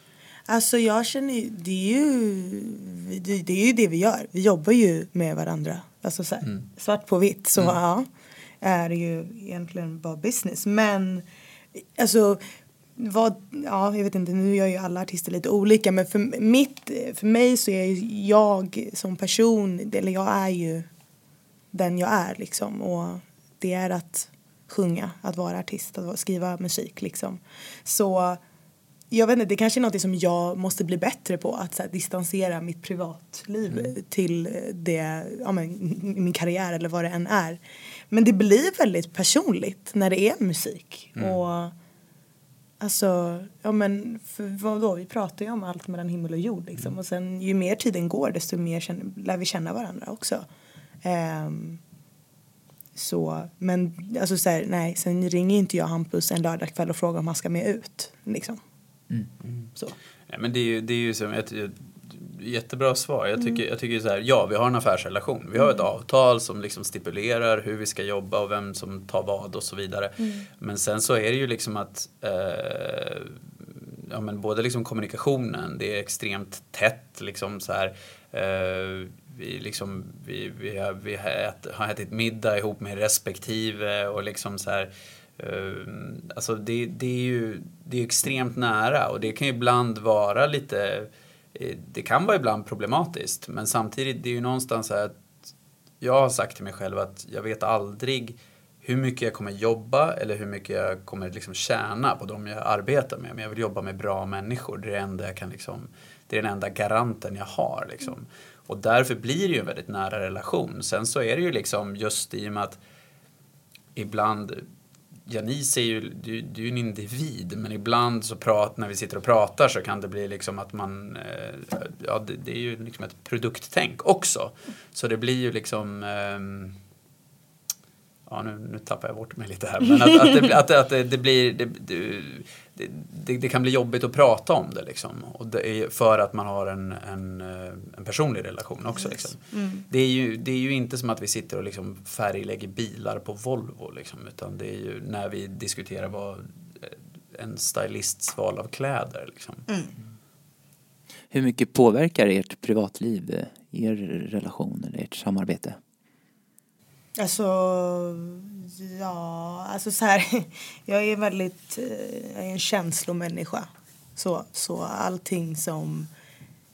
Alltså 0.46 0.78
jag 0.78 1.06
känner 1.06 1.34
ju, 1.34 1.50
det 1.50 1.72
är 1.72 2.00
ju, 2.00 3.20
det, 3.20 3.42
det 3.42 3.62
är 3.64 3.68
ju 3.68 3.74
det 3.74 3.88
vi 3.88 3.98
gör. 3.98 4.28
Vi 4.32 4.42
jobbar 4.42 4.74
ju 4.74 5.08
med 5.12 5.36
varandra. 5.36 5.82
Alltså 6.02 6.24
så 6.24 6.36
här, 6.36 6.44
mm. 6.44 6.70
svart 6.78 7.08
på 7.08 7.18
vitt 7.18 7.48
så 7.48 7.62
mm. 7.62 7.76
ja, 7.76 8.06
är 8.60 8.90
det 8.90 8.96
ju 8.96 9.28
egentligen 9.42 10.00
bara 10.00 10.16
business. 10.16 10.66
Men 10.66 11.22
alltså 11.98 12.40
vad, 12.96 13.34
ja, 13.66 13.98
jag 13.98 14.04
vet 14.04 14.16
inte, 14.16 14.32
nu 14.32 14.56
gör 14.56 14.68
ju 14.68 14.78
alla 14.78 15.02
artister 15.02 15.32
lite 15.32 15.50
olika 15.50 15.92
men 15.92 16.06
för, 16.06 16.20
mitt, 16.40 16.92
för 17.14 17.28
mig 17.28 17.58
så 17.58 17.72
är 17.72 17.98
jag 18.30 18.90
som 18.94 19.16
person, 19.16 19.92
eller 19.94 20.12
jag 20.12 20.28
är 20.28 20.50
ju 20.50 20.84
den 21.74 21.98
jag 21.98 22.10
är 22.10 22.36
liksom. 22.38 22.82
Och 22.82 23.20
det 23.60 23.74
är 23.74 23.90
att 23.90 24.30
sjunga, 24.68 25.12
att 25.22 25.38
vara 25.38 25.60
artist, 25.60 25.98
att 25.98 26.20
skriva 26.20 26.58
musik 26.58 27.02
liksom. 27.02 27.40
Så 27.84 28.38
jag 29.10 29.28
vet 29.28 29.34
inte, 29.34 29.46
det 29.46 29.56
kanske 29.56 29.80
är 29.80 29.82
något 29.82 30.02
som 30.02 30.16
jag 30.16 30.58
måste 30.58 30.84
bli 30.84 30.98
bättre 30.98 31.38
på. 31.38 31.56
Att 31.56 31.80
här, 31.80 31.88
distansera 31.88 32.62
mitt 32.62 32.82
privatliv 32.82 33.80
mm. 33.80 34.04
till 34.10 34.50
det, 34.74 35.24
ja, 35.40 35.52
men, 35.52 35.78
min 36.24 36.34
karriär 36.34 36.74
eller 36.74 36.90
vad 36.90 37.04
det 37.04 37.10
än 37.10 37.28
är. 37.28 37.60
Men 38.10 38.24
det 38.24 38.34
blir 38.34 38.78
väldigt 38.78 39.14
personligt 39.14 39.92
när 39.94 40.10
det 40.10 40.20
är 40.20 40.44
musik. 40.44 41.12
Mm. 41.16 41.30
Och 41.30 41.72
Alltså, 42.78 43.44
ja 43.62 43.72
men 43.72 44.20
för 44.26 44.48
vadå, 44.64 44.96
vi 44.96 45.06
pratar 45.06 45.46
ju 45.46 45.52
om 45.52 45.64
allt 45.64 45.88
mellan 45.88 46.10
himmel 46.10 46.34
och 46.34 46.40
jord 46.40 46.66
liksom. 46.66 46.88
Mm. 46.88 47.00
Och 47.00 47.06
sen 47.06 47.42
ju 47.42 47.54
mer 47.54 47.76
tiden 47.76 48.10
går 48.10 48.32
desto 48.32 48.58
mer 48.58 48.80
känner, 48.80 49.06
lär 49.16 49.38
vi 49.38 49.46
känna 49.46 49.74
varandra 49.74 50.12
också. 50.12 50.46
Um, 51.06 51.80
så, 52.96 53.48
men 53.58 53.94
alltså 54.20 54.38
så 54.38 54.50
här, 54.50 54.66
nej, 54.68 54.96
sen 54.96 55.30
ringer 55.30 55.58
inte 55.58 55.78
jag 55.78 55.86
Hampus 55.86 56.32
en 56.32 56.42
lördagkväll 56.42 56.90
och 56.90 56.96
frågar 56.96 57.20
om 57.20 57.28
han 57.28 57.36
ska 57.36 57.50
med 57.50 57.68
ut. 57.68 58.14
Liksom. 58.24 58.60
Mm. 59.10 59.26
Mm. 59.44 59.70
Så. 59.74 59.88
Ja, 60.28 60.38
men 60.40 60.54
det 60.54 60.60
är 60.60 60.64
ju, 60.64 60.82
det 60.82 60.94
är 60.94 60.98
ju 60.98 61.14
som 61.14 61.34
ett, 61.34 61.54
jättebra 62.46 62.96
svar. 62.96 63.28
Jag 63.28 63.42
tycker, 63.42 63.64
mm. 63.64 63.70
jag 63.70 63.80
tycker 63.80 64.00
så 64.00 64.10
här, 64.10 64.22
ja 64.26 64.46
vi 64.46 64.56
har 64.56 64.68
en 64.68 64.76
affärsrelation. 64.76 65.50
Vi 65.52 65.60
har 65.60 65.70
ett 65.70 65.80
mm. 65.80 65.86
avtal 65.86 66.42
som 66.42 66.62
liksom 66.62 66.84
stipulerar 66.84 67.62
hur 67.62 67.78
vi 67.78 67.86
ska 67.86 68.04
jobba 68.04 68.40
och 68.40 68.52
vem 68.52 68.74
som 68.74 69.08
tar 69.08 69.24
vad 69.24 69.56
och 69.56 69.64
så 69.64 69.76
vidare. 69.76 70.08
Mm. 70.08 70.32
Men 70.60 70.78
sen 70.78 71.02
så 71.02 71.14
är 71.14 71.32
det 71.32 71.38
ju 71.38 71.48
liksom 71.48 71.78
att 71.78 72.10
eh, 72.22 73.22
ja, 74.10 74.22
men 74.22 74.42
både 74.42 74.62
liksom 74.62 74.84
kommunikationen, 74.84 75.78
det 75.78 75.96
är 75.96 76.00
extremt 76.00 76.64
tätt 76.72 77.22
liksom 77.22 77.60
så 77.60 77.74
här. 77.74 77.88
Eh, 78.32 79.08
vi, 79.38 79.60
liksom, 79.60 80.06
vi, 80.26 80.52
vi, 80.60 80.78
har, 80.78 80.94
vi 80.94 81.16
har, 81.16 81.30
ät, 81.30 81.68
har 81.74 81.88
ätit 81.88 82.12
middag 82.12 82.58
ihop 82.58 82.80
med 82.80 82.98
respektive 82.98 84.08
och 84.08 84.24
liksom 84.24 84.60
så 84.60 84.70
här, 84.70 84.90
uh, 85.44 85.88
alltså 86.36 86.56
det, 86.56 86.86
det 86.86 87.06
är 87.06 87.24
ju 87.24 87.62
det 87.86 88.00
är 88.00 88.04
extremt 88.06 88.58
nära 88.58 89.10
och 89.10 89.20
det 89.20 89.32
kan 89.32 89.48
ju 89.48 89.54
ibland 89.54 89.98
vara 89.98 90.46
lite, 90.46 91.08
eh, 91.54 91.78
det 91.92 92.02
kan 92.02 92.26
vara 92.26 92.36
ibland 92.36 92.66
problematiskt 92.66 93.48
men 93.48 93.68
samtidigt 93.68 94.24
det 94.24 94.30
är 94.30 94.34
ju 94.34 94.42
någonstans 94.42 94.88
så 94.88 94.94
här 94.94 95.06
att 95.06 95.18
jag 96.00 96.14
har 96.14 96.30
sagt 96.30 96.56
till 96.56 96.64
mig 96.64 96.74
själv 96.74 96.98
att 96.98 97.26
jag 97.30 97.42
vet 97.42 97.64
aldrig 97.64 98.40
hur 98.86 98.98
mycket 98.98 99.22
jag 99.22 99.34
kommer 99.34 99.52
jobba 99.52 100.14
eller 100.14 100.36
hur 100.36 100.46
mycket 100.46 100.76
jag 100.76 101.06
kommer 101.06 101.30
liksom 101.30 101.54
tjäna 101.54 102.16
på 102.16 102.26
de 102.26 102.48
jag 102.48 102.58
arbetar 102.66 103.18
med. 103.18 103.36
Men 103.36 103.44
jag 103.44 103.50
vill 103.50 103.60
jobba 103.60 103.82
med 103.82 103.98
bra 103.98 104.26
människor. 104.26 104.78
Det 104.78 104.88
är, 104.88 104.92
det 104.92 104.98
enda 104.98 105.26
jag 105.28 105.38
kan 105.38 105.50
liksom, 105.50 105.88
det 106.28 106.38
är 106.38 106.42
den 106.42 106.52
enda 106.52 106.70
garanten 106.70 107.36
jag 107.36 107.46
har. 107.46 107.88
Liksom. 107.90 108.26
Och 108.68 108.78
därför 108.78 109.16
blir 109.16 109.48
det 109.48 109.54
ju 109.54 109.60
en 109.60 109.66
väldigt 109.66 109.88
nära 109.88 110.20
relation. 110.20 110.84
Sen 110.84 111.06
så 111.06 111.22
är 111.22 111.36
det 111.36 111.42
ju 111.42 111.52
liksom 111.52 111.96
just 111.96 112.34
i 112.34 112.50
och 112.50 112.54
med 112.54 112.64
att 112.64 112.80
ibland 113.96 114.62
Janice 115.26 115.82
är 115.82 115.84
ju, 115.84 116.00
du, 116.02 116.42
du 116.42 116.62
är 116.62 116.66
ju 116.66 116.72
en 116.72 116.78
individ 116.78 117.58
men 117.58 117.72
ibland 117.72 118.26
så 118.26 118.36
prat, 118.36 118.78
när 118.78 118.88
vi 118.88 118.96
sitter 118.96 119.18
och 119.18 119.24
pratar 119.24 119.68
så 119.68 119.82
kan 119.82 120.02
det 120.02 120.08
bli 120.08 120.28
liksom 120.28 120.60
att 120.60 120.74
man, 120.74 121.16
eh, 121.16 121.78
ja 122.06 122.24
det, 122.28 122.34
det, 122.46 122.52
är 122.52 122.60
ju 122.60 122.84
liksom 122.84 123.06
ett 123.06 123.16
produkttänk 123.24 124.06
också. 124.06 124.52
Så 124.92 125.08
det 125.08 125.18
blir 125.18 125.42
ju 125.42 125.52
liksom 125.52 126.04
ehm, 126.04 126.74
ja 128.30 128.42
nu, 128.42 128.68
nu 128.72 128.80
tappar 128.80 129.08
jag 129.08 129.16
bort 129.16 129.38
mig 129.38 129.48
lite 129.48 129.68
här, 129.68 129.82
men 129.82 130.02
att, 130.02 130.22
att, 130.22 130.42
det, 130.42 130.58
att, 130.58 130.72
att 130.72 130.90
det, 130.90 131.04
det 131.04 131.18
blir, 131.18 131.54
det, 131.54 132.22
det, 132.74 133.38
det, 133.38 133.50
kan 133.50 133.62
bli 133.62 133.72
jobbigt 133.72 134.04
att 134.04 134.12
prata 134.12 134.54
om 134.54 134.74
det 134.74 134.84
liksom. 134.84 135.24
Och 135.24 135.48
det 135.48 135.70
är 135.70 135.90
för 135.90 136.20
att 136.20 136.34
man 136.34 136.48
har 136.48 136.68
en, 136.68 136.92
en, 136.92 137.42
eh, 137.42 137.74
en 137.98 138.06
personlig 138.06 138.46
relation 138.46 138.86
också. 138.86 139.10
Liksom. 139.10 139.32
Mm. 139.54 139.84
Det, 139.90 140.00
är 140.00 140.08
ju, 140.08 140.38
det 140.38 140.52
är 140.52 140.58
ju 140.58 140.74
inte 140.74 140.98
som 140.98 141.10
att 141.10 141.22
vi 141.22 141.28
sitter 141.28 141.58
och 141.58 141.64
liksom 141.64 142.06
färglägger 142.06 142.68
bilar 142.68 143.20
på 143.20 143.34
Volvo 143.34 143.92
liksom, 143.92 144.20
utan 144.28 144.58
det 144.58 144.76
är 144.76 144.80
ju 144.80 145.02
när 145.08 145.30
vi 145.30 145.48
diskuterar 145.48 146.08
vad 146.08 146.38
eh, 146.38 147.44
en 147.44 147.58
stylists 147.58 148.38
val 148.38 148.60
av 148.60 148.68
kläder. 148.68 149.30
Liksom. 149.34 149.56
Mm. 149.68 149.82
Hur 151.30 151.42
mycket 151.42 151.74
påverkar 151.74 152.28
ert 152.28 152.62
privatliv 152.62 153.36
eh, 153.72 153.84
er 153.86 153.96
relation 154.32 154.86
eller 154.88 155.04
ert 155.04 155.16
samarbete? 155.16 155.74
Alltså, 157.20 157.44
ja, 159.00 159.66
alltså 159.70 159.92
så 159.92 160.06
här, 160.06 160.46
jag 160.86 161.04
är 161.04 161.18
väldigt, 161.18 161.78
eh, 161.78 162.34
jag 162.36 162.46
är 162.46 162.52
en 162.52 162.60
känslomänniska. 162.60 163.68
Så, 164.16 164.46
så 164.52 164.84
allting 164.84 165.56
som 165.56 166.08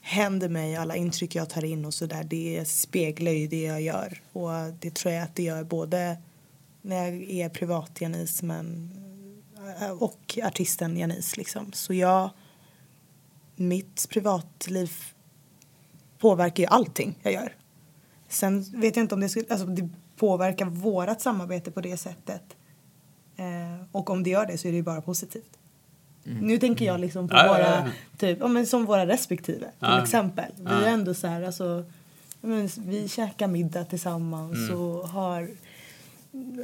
händer 0.00 0.48
mig, 0.48 0.76
alla 0.76 0.96
intryck 0.96 1.34
jag 1.34 1.48
tar 1.48 1.64
in 1.64 1.84
och 1.84 1.94
så 1.94 2.06
där, 2.06 2.24
det 2.24 2.68
speglar 2.68 3.32
ju 3.32 3.46
det 3.46 3.62
jag 3.62 3.82
gör. 3.82 4.20
Och 4.32 4.50
det 4.80 4.94
tror 4.94 5.14
jag 5.14 5.22
att 5.22 5.36
det 5.36 5.42
gör 5.42 5.64
både 5.64 6.16
när 6.82 7.04
jag 7.04 7.30
är 7.30 7.48
privat 7.48 8.00
Janice 8.00 8.44
men, 8.44 8.90
eh, 9.80 9.90
och 9.90 10.38
artisten 10.42 10.96
Janice 10.96 11.36
liksom. 11.36 11.72
Så 11.72 11.94
jag, 11.94 12.30
mitt 13.56 14.06
privatliv 14.10 14.92
påverkar 16.18 16.62
ju 16.62 16.66
allting 16.66 17.18
jag 17.22 17.32
gör. 17.32 17.56
Sen 18.28 18.62
vet 18.62 18.96
jag 18.96 19.04
inte 19.04 19.14
om 19.14 19.20
det 19.20 19.28
skulle, 19.28 19.46
alltså 19.48 19.66
det 19.66 19.88
påverka 20.20 20.64
vårt 20.64 21.20
samarbete 21.20 21.70
på 21.70 21.80
det 21.80 21.96
sättet. 21.96 22.42
Eh, 23.36 23.84
och 23.92 24.10
om 24.10 24.22
det 24.22 24.30
gör 24.30 24.46
det 24.46 24.58
så 24.58 24.68
är 24.68 24.72
det 24.72 24.82
bara 24.82 25.00
positivt. 25.00 25.58
Mm. 26.26 26.46
Nu 26.46 26.58
tänker 26.58 26.84
jag 26.84 27.00
liksom 27.00 27.28
på 27.28 27.36
mm. 27.36 27.48
våra, 27.48 27.60
ja, 27.60 27.82
ja, 27.86 27.90
typ, 28.18 28.38
ja, 28.40 28.48
men 28.48 28.66
som 28.66 28.84
våra 28.84 29.06
respektive 29.06 29.66
till 29.78 30.02
exempel. 30.02 30.52
Vi 30.56 30.84
är 30.84 30.86
ändå 30.86 31.14
så 31.14 31.26
här, 31.26 31.42
alltså, 31.42 31.84
men, 32.40 32.68
vi 32.78 33.08
käkar 33.08 33.48
middag 33.48 33.84
tillsammans 33.84 34.56
mm. 34.56 34.80
och 34.80 35.08
har 35.08 35.48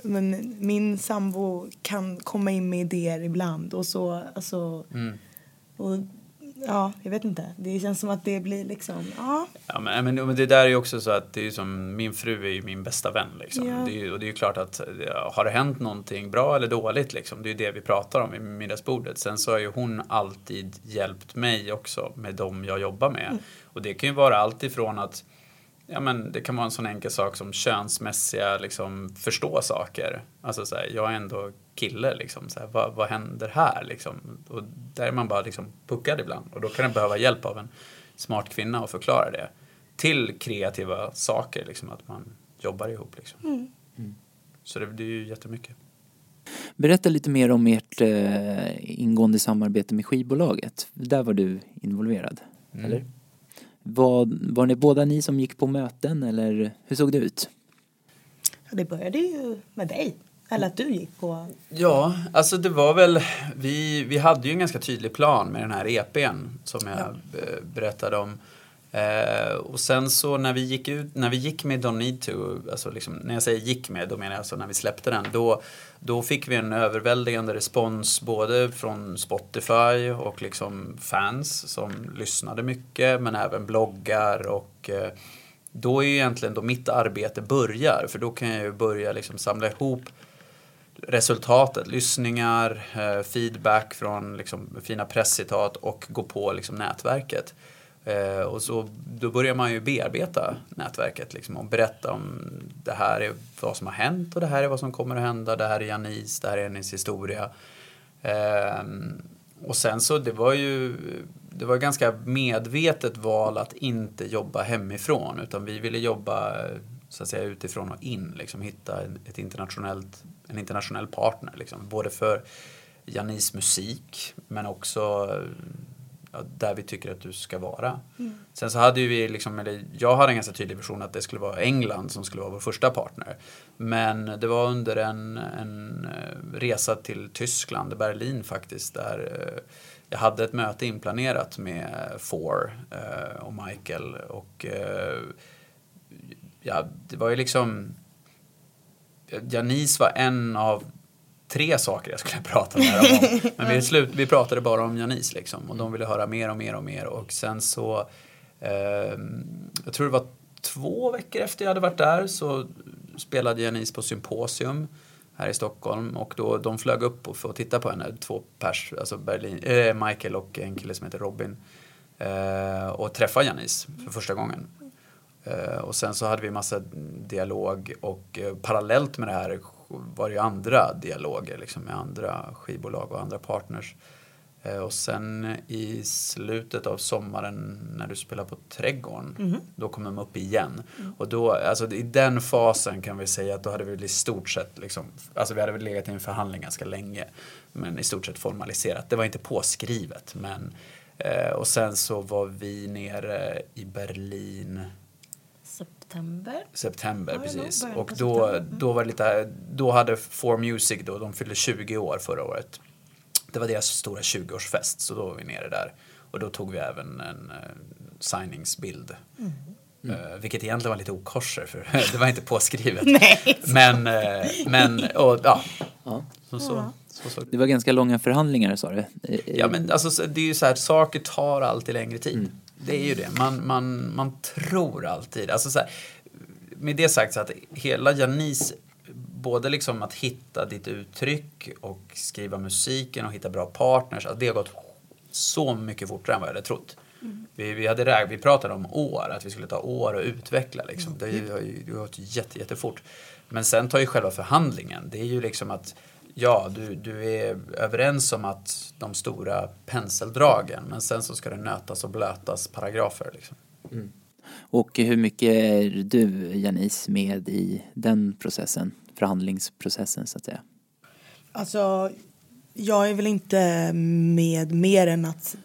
men 0.03 0.57
min 0.59 0.99
sambo 0.99 1.67
kan 1.83 2.17
komma 2.17 2.51
in 2.51 2.69
med 2.69 2.81
idéer 2.81 3.21
ibland 3.21 3.75
och 3.75 3.87
så, 3.87 4.23
alltså, 4.35 4.85
mm. 4.95 5.19
och 5.77 5.99
ja, 6.67 6.93
jag 7.03 7.11
vet 7.11 7.25
inte. 7.25 7.55
Det 7.57 7.81
känns 7.81 8.01
som 8.01 8.11
att 8.11 8.25
det 8.25 8.41
blir 8.41 8.65
liksom, 8.65 9.05
ja. 9.17 9.47
Ja 9.67 9.81
men, 9.81 10.15
men 10.15 10.37
det 10.37 10.47
där 10.47 10.65
är 10.65 10.69
ju 10.69 10.77
också 10.77 11.01
så 11.01 11.11
att 11.11 11.33
det 11.33 11.47
är 11.47 11.51
som, 11.51 11.97
min 11.97 12.13
fru 12.13 12.47
är 12.47 12.53
ju 12.53 12.63
min 12.63 12.83
bästa 12.83 13.11
vän 13.11 13.29
liksom. 13.39 13.69
Ja. 13.69 13.75
Det 13.87 14.01
är, 14.01 14.13
och 14.13 14.19
det 14.19 14.25
är 14.25 14.29
ju 14.29 14.33
klart 14.33 14.57
att 14.57 14.81
har 15.33 15.45
det 15.45 15.51
hänt 15.51 15.81
någonting 15.81 16.31
bra 16.31 16.57
eller 16.57 16.69
dåligt 16.69 17.13
liksom, 17.13 17.43
det 17.43 17.49
är 17.49 17.51
ju 17.51 17.57
det 17.57 17.73
vi 17.73 17.81
pratar 17.81 18.21
om 18.21 18.35
i 18.35 18.39
middagsbordet. 18.39 19.19
Sen 19.19 19.39
så 19.39 19.51
har 19.51 19.59
ju 19.59 19.71
hon 19.71 20.03
alltid 20.09 20.77
hjälpt 20.83 21.35
mig 21.35 21.73
också 21.73 22.13
med 22.17 22.35
dem 22.35 22.65
jag 22.65 22.81
jobbar 22.81 23.11
med. 23.11 23.27
Mm. 23.27 23.39
Och 23.65 23.83
det 23.83 23.95
kan 23.95 24.09
ju 24.09 24.15
vara 24.15 24.37
allt 24.37 24.63
ifrån 24.63 24.99
att 24.99 25.25
Ja, 25.87 26.01
men 26.01 26.32
det 26.32 26.41
kan 26.41 26.57
vara 26.57 26.64
en 26.64 26.70
sån 26.70 26.87
enkel 26.87 27.11
sak 27.11 27.37
som 27.37 27.53
könsmässiga, 27.53 28.59
liksom, 28.59 29.09
förstå 29.16 29.61
saker. 29.62 30.24
Alltså 30.41 30.66
så 30.66 30.74
här, 30.76 30.91
jag 30.95 31.12
är 31.12 31.16
ändå 31.16 31.51
kille, 31.74 32.14
liksom, 32.14 32.49
så 32.49 32.61
här, 32.61 32.66
vad, 32.66 32.95
vad 32.95 33.09
händer 33.09 33.49
här? 33.49 33.84
Liksom? 33.84 34.39
Och 34.49 34.62
där 34.95 35.07
är 35.07 35.12
man 35.12 35.28
bara 35.28 35.41
liksom 35.43 35.66
puckad 35.87 36.20
ibland. 36.20 36.47
Och 36.55 36.61
då 36.61 36.68
kan 36.68 36.89
det 36.89 36.95
behöva 36.95 37.16
hjälp 37.18 37.45
av 37.45 37.59
en 37.59 37.68
smart 38.16 38.49
kvinna 38.49 38.84
att 38.84 38.91
förklara 38.91 39.30
det. 39.30 39.49
Till 39.97 40.34
kreativa 40.39 41.11
saker, 41.12 41.64
liksom, 41.66 41.91
att 41.91 42.09
man 42.09 42.24
jobbar 42.61 42.89
ihop. 42.89 43.16
Liksom. 43.16 43.39
Mm. 43.97 44.14
Så 44.64 44.78
det, 44.78 44.87
det 44.87 45.03
är 45.03 45.07
ju 45.07 45.28
jättemycket. 45.28 45.76
Berätta 46.76 47.09
lite 47.09 47.30
mer 47.30 47.51
om 47.51 47.66
ert 47.66 48.01
eh, 48.01 49.01
ingående 49.01 49.39
samarbete 49.39 49.95
med 49.95 50.07
skivbolaget. 50.07 50.89
Där 50.95 51.22
var 51.22 51.34
du 51.34 51.61
involverad, 51.82 52.41
Mm. 52.72 52.84
eller? 52.87 53.05
Var, 53.89 54.28
var 54.55 54.66
det 54.66 54.76
båda 54.76 55.05
ni 55.05 55.22
som 55.22 55.41
gick 55.41 55.59
på 55.59 55.66
möten 55.66 56.22
eller 56.22 56.70
hur 56.87 56.97
såg 56.97 57.12
det 57.12 57.18
ut? 57.18 57.51
Ja, 58.51 58.76
det 58.76 58.84
började 58.84 59.18
ju 59.18 59.61
med 59.74 59.89
dig. 59.89 60.16
Eller 60.49 60.66
att 60.66 60.76
du 60.76 60.91
gick 60.91 61.20
på... 61.20 61.47
Ja, 61.68 62.14
alltså 62.32 62.57
det 62.57 62.68
var 62.68 62.95
väl, 62.95 63.20
vi, 63.57 64.05
vi 64.05 64.18
hade 64.18 64.49
ju 64.49 64.53
en 64.53 64.59
ganska 64.59 64.78
tydlig 64.78 65.12
plan 65.12 65.49
med 65.49 65.62
den 65.62 65.70
här 65.70 65.87
EPn 65.89 66.37
som 66.64 66.80
jag 66.89 66.99
eh, 67.43 67.64
berättade 67.74 68.16
om. 68.16 68.39
Eh, 68.97 69.57
och 69.57 69.81
sen 69.81 70.11
så 70.11 70.37
när 70.37 70.53
vi 70.53 70.61
gick 70.61 70.89
ut, 70.89 71.15
när 71.15 71.31
vi 71.31 71.37
gick 71.37 71.65
med 71.65 71.85
Don't 71.85 71.99
Need 71.99 72.21
To, 72.21 72.71
alltså 72.71 72.91
liksom, 72.91 73.15
när 73.15 73.35
jag 73.35 73.43
säger 73.43 73.61
gick 73.61 73.89
med, 73.89 74.09
då 74.09 74.17
menar 74.17 74.33
jag 74.33 74.39
alltså 74.39 74.57
när 74.57 74.67
vi 74.67 74.75
släppte 74.75 75.11
den, 75.11 75.27
då, 75.33 75.63
då 76.01 76.23
fick 76.23 76.49
vi 76.49 76.57
en 76.57 76.73
överväldigande 76.73 77.55
respons 77.55 78.21
både 78.21 78.73
från 78.73 79.19
Spotify 79.19 80.11
och 80.11 80.43
liksom 80.43 80.97
fans 81.01 81.69
som 81.69 81.93
lyssnade 82.19 82.63
mycket, 82.63 83.21
men 83.21 83.35
även 83.35 83.67
bloggar 83.67 84.47
och 84.47 84.91
eh, 84.91 85.11
då 85.73 86.03
är 86.03 86.07
ju 86.07 86.15
egentligen 86.15 86.55
då 86.55 86.63
mitt 86.63 86.89
arbete 86.89 87.43
börjar, 87.43 88.07
för 88.09 88.19
då 88.19 88.31
kan 88.31 88.49
jag 88.49 88.63
ju 88.63 88.73
börja 88.73 89.13
liksom 89.13 89.39
samla 89.39 89.71
ihop 89.71 90.03
resultatet, 91.03 91.87
lyssningar, 91.87 92.87
eh, 92.95 93.23
feedback 93.23 93.95
från 93.95 94.37
liksom, 94.37 94.77
fina 94.83 95.05
presscitat 95.05 95.77
och 95.77 96.07
gå 96.09 96.23
på 96.23 96.53
liksom, 96.53 96.77
nätverket. 96.77 97.55
Eh, 98.07 98.41
och 98.41 98.63
så, 98.63 98.89
då 99.15 99.31
börjar 99.31 99.55
man 99.55 99.73
ju 99.73 99.81
bearbeta 99.81 100.57
nätverket 100.69 101.35
liksom, 101.35 101.57
och 101.57 101.65
berätta 101.65 102.13
om 102.13 102.41
det 102.85 102.93
här 102.93 103.21
är 103.21 103.33
vad 103.61 103.77
som 103.77 103.87
har 103.87 103.95
hänt 103.95 104.35
och 104.35 104.41
det 104.41 104.47
här 104.47 104.63
är 104.63 104.69
vad 104.69 104.81
som 104.81 104.93
kommer 104.93 105.17
att 105.17 105.23
hända, 105.23 105.57
det 105.57 105.67
här 105.67 105.81
är 105.81 105.85
Janis, 105.85 106.41
det 106.41 106.49
här 106.49 106.59
är 106.59 106.63
hennes 106.63 106.93
historia. 106.93 107.51
Eh, 108.23 108.83
och 109.65 109.77
sen 109.77 110.01
så, 110.01 110.19
det 110.19 110.33
var 110.33 110.53
ju 110.53 110.97
det 111.51 111.65
var 111.65 111.77
ganska 111.77 112.13
medvetet 112.25 113.17
val 113.17 113.59
att 113.59 113.73
inte 113.73 114.27
jobba 114.27 114.63
hemifrån 114.63 115.41
utan 115.41 115.65
vi 115.65 115.79
ville 115.79 115.99
jobba 115.99 116.57
så 117.09 117.23
att 117.23 117.29
säga 117.29 117.43
utifrån 117.43 117.91
och 117.91 118.03
in, 118.03 118.35
liksom 118.37 118.61
hitta 118.61 119.03
en- 119.05 119.19
ett 119.25 119.39
internationellt, 119.39 120.25
en 120.49 120.59
internationell 120.59 121.07
partner. 121.07 121.53
Liksom. 121.57 121.89
Både 121.89 122.11
för 122.11 122.43
Janis 123.07 123.55
musik 123.55 124.35
men 124.49 124.67
också 124.67 125.29
där 126.57 126.74
vi 126.74 126.82
tycker 126.82 127.12
att 127.12 127.20
du 127.20 127.32
ska 127.32 127.59
vara. 127.59 128.01
Sen 128.53 128.70
så 128.70 128.78
hade 128.78 129.01
ju 129.01 129.09
vi, 129.09 129.28
liksom, 129.28 129.59
eller 129.59 129.84
jag 129.99 130.16
hade 130.16 130.32
en 130.32 130.37
ganska 130.37 130.53
tydlig 130.53 130.76
vision 130.76 131.03
att 131.03 131.12
det 131.12 131.22
skulle 131.22 131.41
vara 131.41 131.61
England 131.61 132.11
som 132.11 132.24
skulle 132.24 132.41
vara 132.41 132.53
vår 132.53 132.61
första 132.61 132.91
partner. 132.91 133.37
Men 133.76 134.26
det 134.41 134.47
var 134.47 134.66
under 134.66 134.97
en, 134.97 135.37
en 135.37 136.05
eh, 136.05 136.59
resa 136.59 136.97
till 136.97 137.30
Tyskland, 137.32 137.97
Berlin 137.97 138.45
faktiskt, 138.45 138.95
där 138.95 139.32
eh, 139.32 139.72
jag 140.09 140.18
hade 140.18 140.45
ett 140.45 140.53
möte 140.53 140.87
inplanerat 140.87 141.59
med 141.59 142.12
Four 142.18 142.72
eh, 142.91 143.43
och 143.43 143.53
Michael 143.66 144.14
och 144.14 144.66
ja, 146.62 146.87
det 147.09 147.16
var 147.16 147.30
ju 147.30 147.37
liksom 147.37 147.95
Janis 149.51 150.01
var 150.01 150.12
en 150.14 150.57
av 150.57 150.84
tre 151.49 151.79
saker 151.79 152.11
jag 152.11 152.21
skulle 152.21 152.43
prata 152.43 152.79
med 152.79 152.95
dem 152.95 153.19
om. 153.23 153.51
Men 153.57 153.69
vi, 153.69 153.83
slut, 153.83 154.11
vi 154.13 154.27
pratade 154.27 154.61
bara 154.61 154.85
om 154.85 154.99
Janis 154.99 155.35
liksom 155.35 155.71
och 155.71 155.77
de 155.77 155.93
ville 155.93 156.07
höra 156.07 156.27
mer 156.27 156.51
och 156.51 156.57
mer 156.57 156.75
och 156.75 156.85
mer 156.85 157.07
och 157.07 157.33
sen 157.33 157.61
så 157.61 158.09
eh, 158.61 158.71
jag 159.85 159.93
tror 159.93 160.07
det 160.07 160.13
var 160.13 160.27
två 160.61 161.13
veckor 161.13 161.43
efter 161.43 161.65
jag 161.65 161.71
hade 161.71 161.81
varit 161.81 161.99
där 161.99 162.27
så 162.27 162.67
spelade 163.17 163.63
Janis 163.63 163.93
på 163.93 164.03
Symposium 164.03 164.89
här 165.37 165.49
i 165.49 165.55
Stockholm 165.55 166.17
och 166.17 166.35
då 166.37 166.59
de 166.59 166.79
flög 166.79 167.03
upp 167.03 167.29
och 167.29 167.37
för 167.37 167.51
att 167.51 167.57
titta 167.57 167.81
på 167.81 167.91
henne, 167.91 168.17
två 168.21 168.43
pers, 168.59 168.93
alltså 168.99 169.19
Berlin, 169.19 169.59
eh, 169.63 169.95
Michael 169.95 170.37
och 170.37 170.59
en 170.59 170.75
kille 170.75 170.95
som 170.95 171.05
heter 171.05 171.19
Robin 171.19 171.57
eh, 172.19 172.89
och 172.89 173.15
träffa 173.15 173.43
Janis 173.43 173.87
för 174.05 174.13
första 174.13 174.35
gången. 174.35 174.67
Eh, 175.45 175.79
och 175.79 175.95
sen 175.95 176.15
så 176.15 176.27
hade 176.27 176.43
vi 176.43 176.51
massa 176.51 176.79
dialog 177.27 177.93
och 178.01 178.39
eh, 178.39 178.55
parallellt 178.55 179.19
med 179.19 179.29
det 179.29 179.35
här 179.35 179.51
var 179.89 180.28
det 180.28 180.34
ju 180.34 180.41
andra 180.41 180.93
dialoger 180.93 181.59
liksom, 181.59 181.82
med 181.82 181.95
andra 181.95 182.51
skivbolag 182.55 183.12
och 183.12 183.20
andra 183.20 183.39
partners. 183.39 183.95
Eh, 184.62 184.78
och 184.78 184.93
sen 184.93 185.57
i 185.66 186.03
slutet 186.05 186.87
av 186.87 186.97
sommaren 186.97 187.78
när 187.97 188.07
du 188.07 188.16
spelar 188.16 188.45
på 188.45 188.57
Trädgården, 188.68 189.61
då 189.76 189.89
kom 189.89 190.05
de 190.05 190.18
upp 190.18 190.37
igen. 190.37 190.82
Och 191.18 191.28
då, 191.28 191.53
alltså 191.53 191.93
i 191.93 192.03
den 192.03 192.41
fasen 192.41 193.03
kan 193.03 193.18
vi 193.18 193.26
säga 193.26 193.55
att 193.55 193.62
då 193.62 193.70
hade 193.70 193.84
vi 193.84 194.05
i 194.05 194.09
stort 194.09 194.51
sett, 194.51 194.78
liksom, 194.78 195.07
alltså 195.34 195.55
vi 195.55 195.61
hade 195.61 195.72
väl 195.72 195.82
legat 195.82 196.09
i 196.09 196.11
en 196.11 196.20
förhandling 196.20 196.61
ganska 196.61 196.84
länge, 196.84 197.24
men 197.72 197.99
i 197.99 198.03
stort 198.03 198.26
sett 198.26 198.39
formaliserat. 198.39 199.11
Det 199.11 199.16
var 199.16 199.24
inte 199.24 199.39
påskrivet, 199.39 200.34
men 200.34 200.74
eh, 201.18 201.51
och 201.51 201.66
sen 201.66 201.97
så 201.97 202.20
var 202.20 202.47
vi 202.47 202.89
nere 202.89 203.62
i 203.74 203.84
Berlin 203.84 204.80
September. 206.09 206.65
september, 206.75 207.39
precis. 207.39 207.85
Och 207.95 208.11
då, 208.19 208.35
september. 208.35 208.59
Mm. 208.59 208.79
då 208.79 208.93
var 208.93 209.03
det 209.03 209.09
lite, 209.09 209.53
då 209.73 209.91
hade 209.91 210.17
For 210.17 210.57
Music 210.59 211.01
då, 211.05 211.19
de 211.19 211.33
fyllde 211.33 211.55
20 211.55 211.97
år 211.97 212.19
förra 212.19 212.45
året. 212.45 212.81
Det 213.53 213.59
var 213.59 213.69
deras 213.69 213.87
stora 213.87 214.21
20-årsfest, 214.21 214.95
så 214.99 215.15
då 215.15 215.27
var 215.27 215.35
vi 215.35 215.45
nere 215.45 215.69
där. 215.69 215.93
Och 216.31 216.41
då 216.41 216.51
tog 216.51 216.73
vi 216.73 216.79
även 216.79 217.21
en 217.21 217.51
uh, 217.51 217.57
signingsbild. 218.21 219.17
Mm. 219.39 219.53
Eh, 220.21 220.37
vilket 220.41 220.65
egentligen 220.65 220.91
var 220.91 220.99
lite 220.99 221.13
okorser 221.13 221.67
för 221.67 221.87
det 222.13 222.19
var 222.19 222.27
inte 222.27 222.41
påskrivet. 222.41 223.03
Nej. 223.07 223.59
Men, 223.67 224.07
eh, 224.07 224.47
men 224.67 225.05
och, 225.15 225.41
ja. 225.45 225.63
Ja. 226.05 226.25
Så, 226.51 226.59
så, 226.59 226.93
så, 227.09 227.31
så. 227.31 227.41
Det 227.51 227.57
var 227.57 227.67
ganska 227.67 227.93
långa 227.93 228.19
förhandlingar 228.19 228.77
sa 228.77 228.91
du? 228.93 229.05
Ja 229.47 229.69
men 229.69 229.91
alltså 229.91 230.11
så- 230.11 230.27
det 230.27 230.41
är 230.41 230.45
ju 230.45 230.55
så 230.55 230.67
här, 230.67 230.75
saker 230.75 231.21
tar 231.21 231.61
alltid 231.63 231.95
längre 231.95 232.19
tid. 232.19 232.35
Mm. 232.35 232.51
Det 232.79 232.97
är 232.97 233.05
ju 233.05 233.14
det. 233.14 233.29
Man, 233.39 233.66
man, 233.66 234.14
man 234.16 234.37
tror 234.43 235.07
alltid. 235.07 235.51
Alltså 235.51 235.70
så 235.70 235.79
här, 235.79 235.91
med 236.77 236.97
det 236.97 237.09
sagt 237.09 237.35
så 237.35 237.41
att 237.41 237.51
hela 237.74 238.12
Janis, 238.12 238.74
både 239.43 239.68
liksom 239.68 240.03
att 240.03 240.14
hitta 240.14 240.64
ditt 240.64 240.89
uttryck 240.89 241.68
och 241.81 242.01
skriva 242.14 242.59
musiken 242.59 243.27
och 243.27 243.33
hitta 243.33 243.51
bra 243.51 243.66
partners, 243.66 244.27
alltså 244.27 244.41
det 244.41 244.47
har 244.47 244.55
gått 244.55 244.70
så 245.31 245.74
mycket 245.74 246.09
fortare 246.09 246.35
än 246.35 246.41
vad 246.41 246.49
jag 246.49 246.55
hade 246.55 246.66
trott. 246.66 246.97
Vi, 247.55 247.72
vi, 247.72 247.87
hade, 247.87 248.05
räk- 248.05 248.27
vi 248.29 248.39
pratade 248.39 248.74
om 248.74 248.87
år, 248.93 249.31
att 249.31 249.47
vi 249.47 249.51
skulle 249.51 249.66
ta 249.66 249.79
år 249.79 250.18
att 250.18 250.24
utveckla. 250.24 250.85
Liksom. 250.85 251.14
Det, 251.18 251.27
har 251.27 251.33
ju- 251.59 251.83
det 251.87 251.93
har 251.93 251.99
gått 251.99 252.18
jätte, 252.18 252.59
jättefort. 252.59 253.03
Men 253.49 253.64
sen 253.64 253.89
tar 253.89 253.99
ju 253.99 254.07
själva 254.07 254.31
förhandlingen, 254.31 255.09
det 255.12 255.20
är 255.20 255.24
ju 255.24 255.41
liksom 255.41 255.70
att 255.70 255.95
ja, 256.39 256.70
du, 256.74 256.95
du 256.95 257.34
är 257.34 257.59
överens 257.76 258.32
om 258.32 258.45
att 258.45 258.95
de 258.99 259.14
stora 259.14 259.68
penseldragen, 259.87 260.84
men 260.89 261.01
sen 261.01 261.22
så 261.22 261.34
ska 261.34 261.51
det 261.51 261.57
nötas 261.57 262.05
och 262.05 262.11
blötas 262.11 262.68
paragrafer. 262.68 263.30
Liksom. 263.32 263.57
Och 264.55 264.99
hur 264.99 265.16
mycket 265.16 265.49
är 265.49 265.91
du, 266.05 266.53
Janice, 266.57 267.11
med 267.11 267.49
i 267.49 267.82
den 267.95 268.37
processen? 268.39 268.93
Förhandlingsprocessen 269.18 270.26
så 270.26 270.39
att 270.39 270.45
säga. 270.45 270.61
Alltså, 271.53 272.11
jag 272.74 273.11
är 273.11 273.14
väl 273.14 273.26
inte 273.26 273.93
med 273.93 274.72
mer 274.72 275.07
än 275.07 275.24
att 275.24 275.57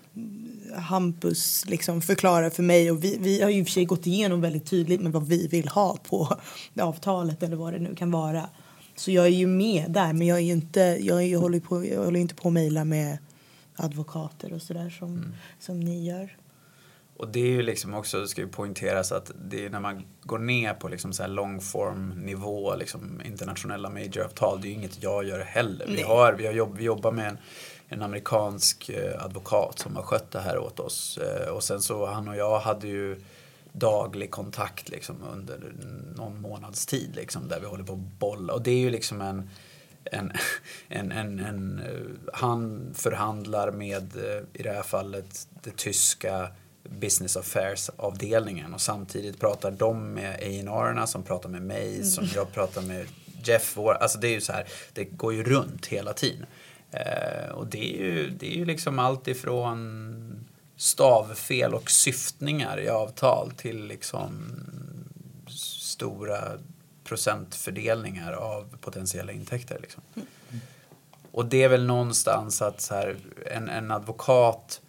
Hampus 0.75 1.65
liksom 1.67 2.01
förklarar 2.01 2.49
för 2.49 2.63
mig 2.63 2.91
och 2.91 3.03
vi, 3.03 3.17
vi 3.19 3.41
har 3.41 3.49
ju 3.49 3.59
i 3.59 3.63
och 3.63 3.67
för 3.67 3.71
sig 3.71 3.85
gått 3.85 4.07
igenom 4.07 4.41
väldigt 4.41 4.65
tydligt 4.65 5.01
med 5.01 5.11
vad 5.11 5.27
vi 5.27 5.47
vill 5.47 5.67
ha 5.67 5.97
på 6.09 6.37
avtalet 6.79 7.43
eller 7.43 7.55
vad 7.55 7.73
det 7.73 7.79
nu 7.79 7.95
kan 7.95 8.11
vara. 8.11 8.49
Så 9.01 9.11
jag 9.11 9.25
är 9.25 9.29
ju 9.29 9.47
med 9.47 9.91
där 9.91 10.13
men 10.13 10.27
jag 10.27 10.37
är 10.37 10.41
inte, 10.41 10.79
jag, 10.79 11.17
är, 11.17 11.25
ju- 11.25 11.37
håller, 11.37 11.59
på, 11.59 11.85
jag 11.85 12.03
håller 12.03 12.19
inte 12.19 12.35
på 12.35 12.47
att 12.47 12.53
mejla 12.53 12.85
med 12.85 13.17
advokater 13.75 14.53
och 14.53 14.61
sådär 14.61 14.89
som, 14.89 15.33
som 15.59 15.79
ni 15.79 16.07
gör. 16.07 16.37
Och 17.17 17.27
det 17.27 17.39
är 17.39 17.47
ju 17.47 17.61
liksom 17.61 17.93
också, 17.93 18.19
det 18.19 18.27
ska 18.27 18.41
ju 18.41 18.47
poängteras 18.47 19.11
att 19.11 19.31
det 19.49 19.65
är 19.65 19.69
när 19.69 19.79
man 19.79 20.03
går 20.23 20.39
ner 20.39 20.73
på 20.73 20.87
liksom 20.87 21.13
så 21.13 21.23
här 21.23 22.15
nivå, 22.15 22.75
liksom 22.75 23.21
internationella 23.25 23.89
majoravtal, 23.89 24.61
det 24.61 24.67
är 24.67 24.69
ju 24.69 24.75
inget 24.75 25.03
jag 25.03 25.25
gör 25.25 25.39
heller. 25.39 25.85
Vi, 25.87 26.01
har, 26.01 26.33
vi, 26.33 26.45
har 26.45 26.53
jobb, 26.53 26.77
vi 26.77 26.83
jobbar 26.83 27.11
med 27.11 27.27
en, 27.27 27.37
en 27.87 28.01
amerikansk 28.01 28.89
eh, 28.89 29.25
advokat 29.25 29.79
som 29.79 29.95
har 29.95 30.03
skött 30.03 30.31
det 30.31 30.39
här 30.39 30.57
åt 30.57 30.79
oss. 30.79 31.17
Eh, 31.17 31.49
och 31.53 31.63
sen 31.63 31.81
så 31.81 32.05
han 32.05 32.27
och 32.27 32.35
jag 32.35 32.59
hade 32.59 32.87
ju 32.87 33.21
daglig 33.71 34.31
kontakt 34.31 34.89
liksom 34.89 35.23
under 35.33 35.73
någon 36.15 36.41
månads 36.41 36.85
tid 36.85 37.15
liksom, 37.15 37.47
där 37.47 37.59
vi 37.59 37.65
håller 37.65 37.83
på 37.83 37.93
att 37.93 38.19
bolla. 38.19 38.53
Och 38.53 38.61
det 38.61 38.71
är 38.71 38.79
ju 38.79 38.89
liksom 38.89 39.21
en 39.21 39.49
en, 40.03 40.31
en, 40.87 41.11
en, 41.11 41.39
en, 41.39 41.81
han 42.33 42.91
förhandlar 42.93 43.71
med, 43.71 44.15
eh, 44.15 44.43
i 44.53 44.63
det 44.63 44.71
här 44.71 44.83
fallet, 44.83 45.47
det 45.63 45.77
tyska 45.77 46.47
business 46.83 47.37
affairs-avdelningen 47.37 48.73
och 48.73 48.81
samtidigt 48.81 49.39
pratar 49.39 49.71
de 49.71 50.13
med 50.13 50.35
A&amppr 50.35 51.05
som 51.05 51.23
pratar 51.23 51.49
med 51.49 51.61
mig, 51.61 52.03
som 52.03 52.27
jag 52.35 52.53
pratar 52.53 52.81
med 52.81 53.05
Jeff. 53.43 53.73
Vår, 53.77 53.93
alltså 53.93 54.17
det 54.17 54.27
är 54.27 54.33
ju 54.33 54.41
så 54.41 54.53
här, 54.53 54.67
det 54.93 55.03
går 55.03 55.33
ju 55.33 55.43
runt 55.43 55.85
hela 55.85 56.13
tiden. 56.13 56.45
Eh, 56.91 57.51
och 57.51 57.67
det 57.67 57.95
är, 57.95 57.99
ju, 57.99 58.29
det 58.29 58.53
är 58.53 58.57
ju 58.57 58.65
liksom 58.65 58.99
allt 58.99 59.27
ifrån 59.27 60.45
stavfel 60.81 61.73
och 61.73 61.91
syftningar 61.91 62.79
i 62.79 62.89
avtal 62.89 63.51
till 63.51 63.85
liksom 63.85 64.51
stora 65.79 66.37
procentfördelningar 67.03 68.33
av 68.33 68.77
potentiella 68.81 69.31
intäkter. 69.31 69.79
Liksom. 69.81 70.03
Mm. 70.15 70.27
Och 71.31 71.45
det 71.45 71.63
är 71.63 71.69
väl 71.69 71.85
någonstans 71.85 72.61
att 72.61 72.81
så 72.81 72.95
här, 72.95 73.17
en, 73.45 73.69
en 73.69 73.91
advokat 73.91 74.81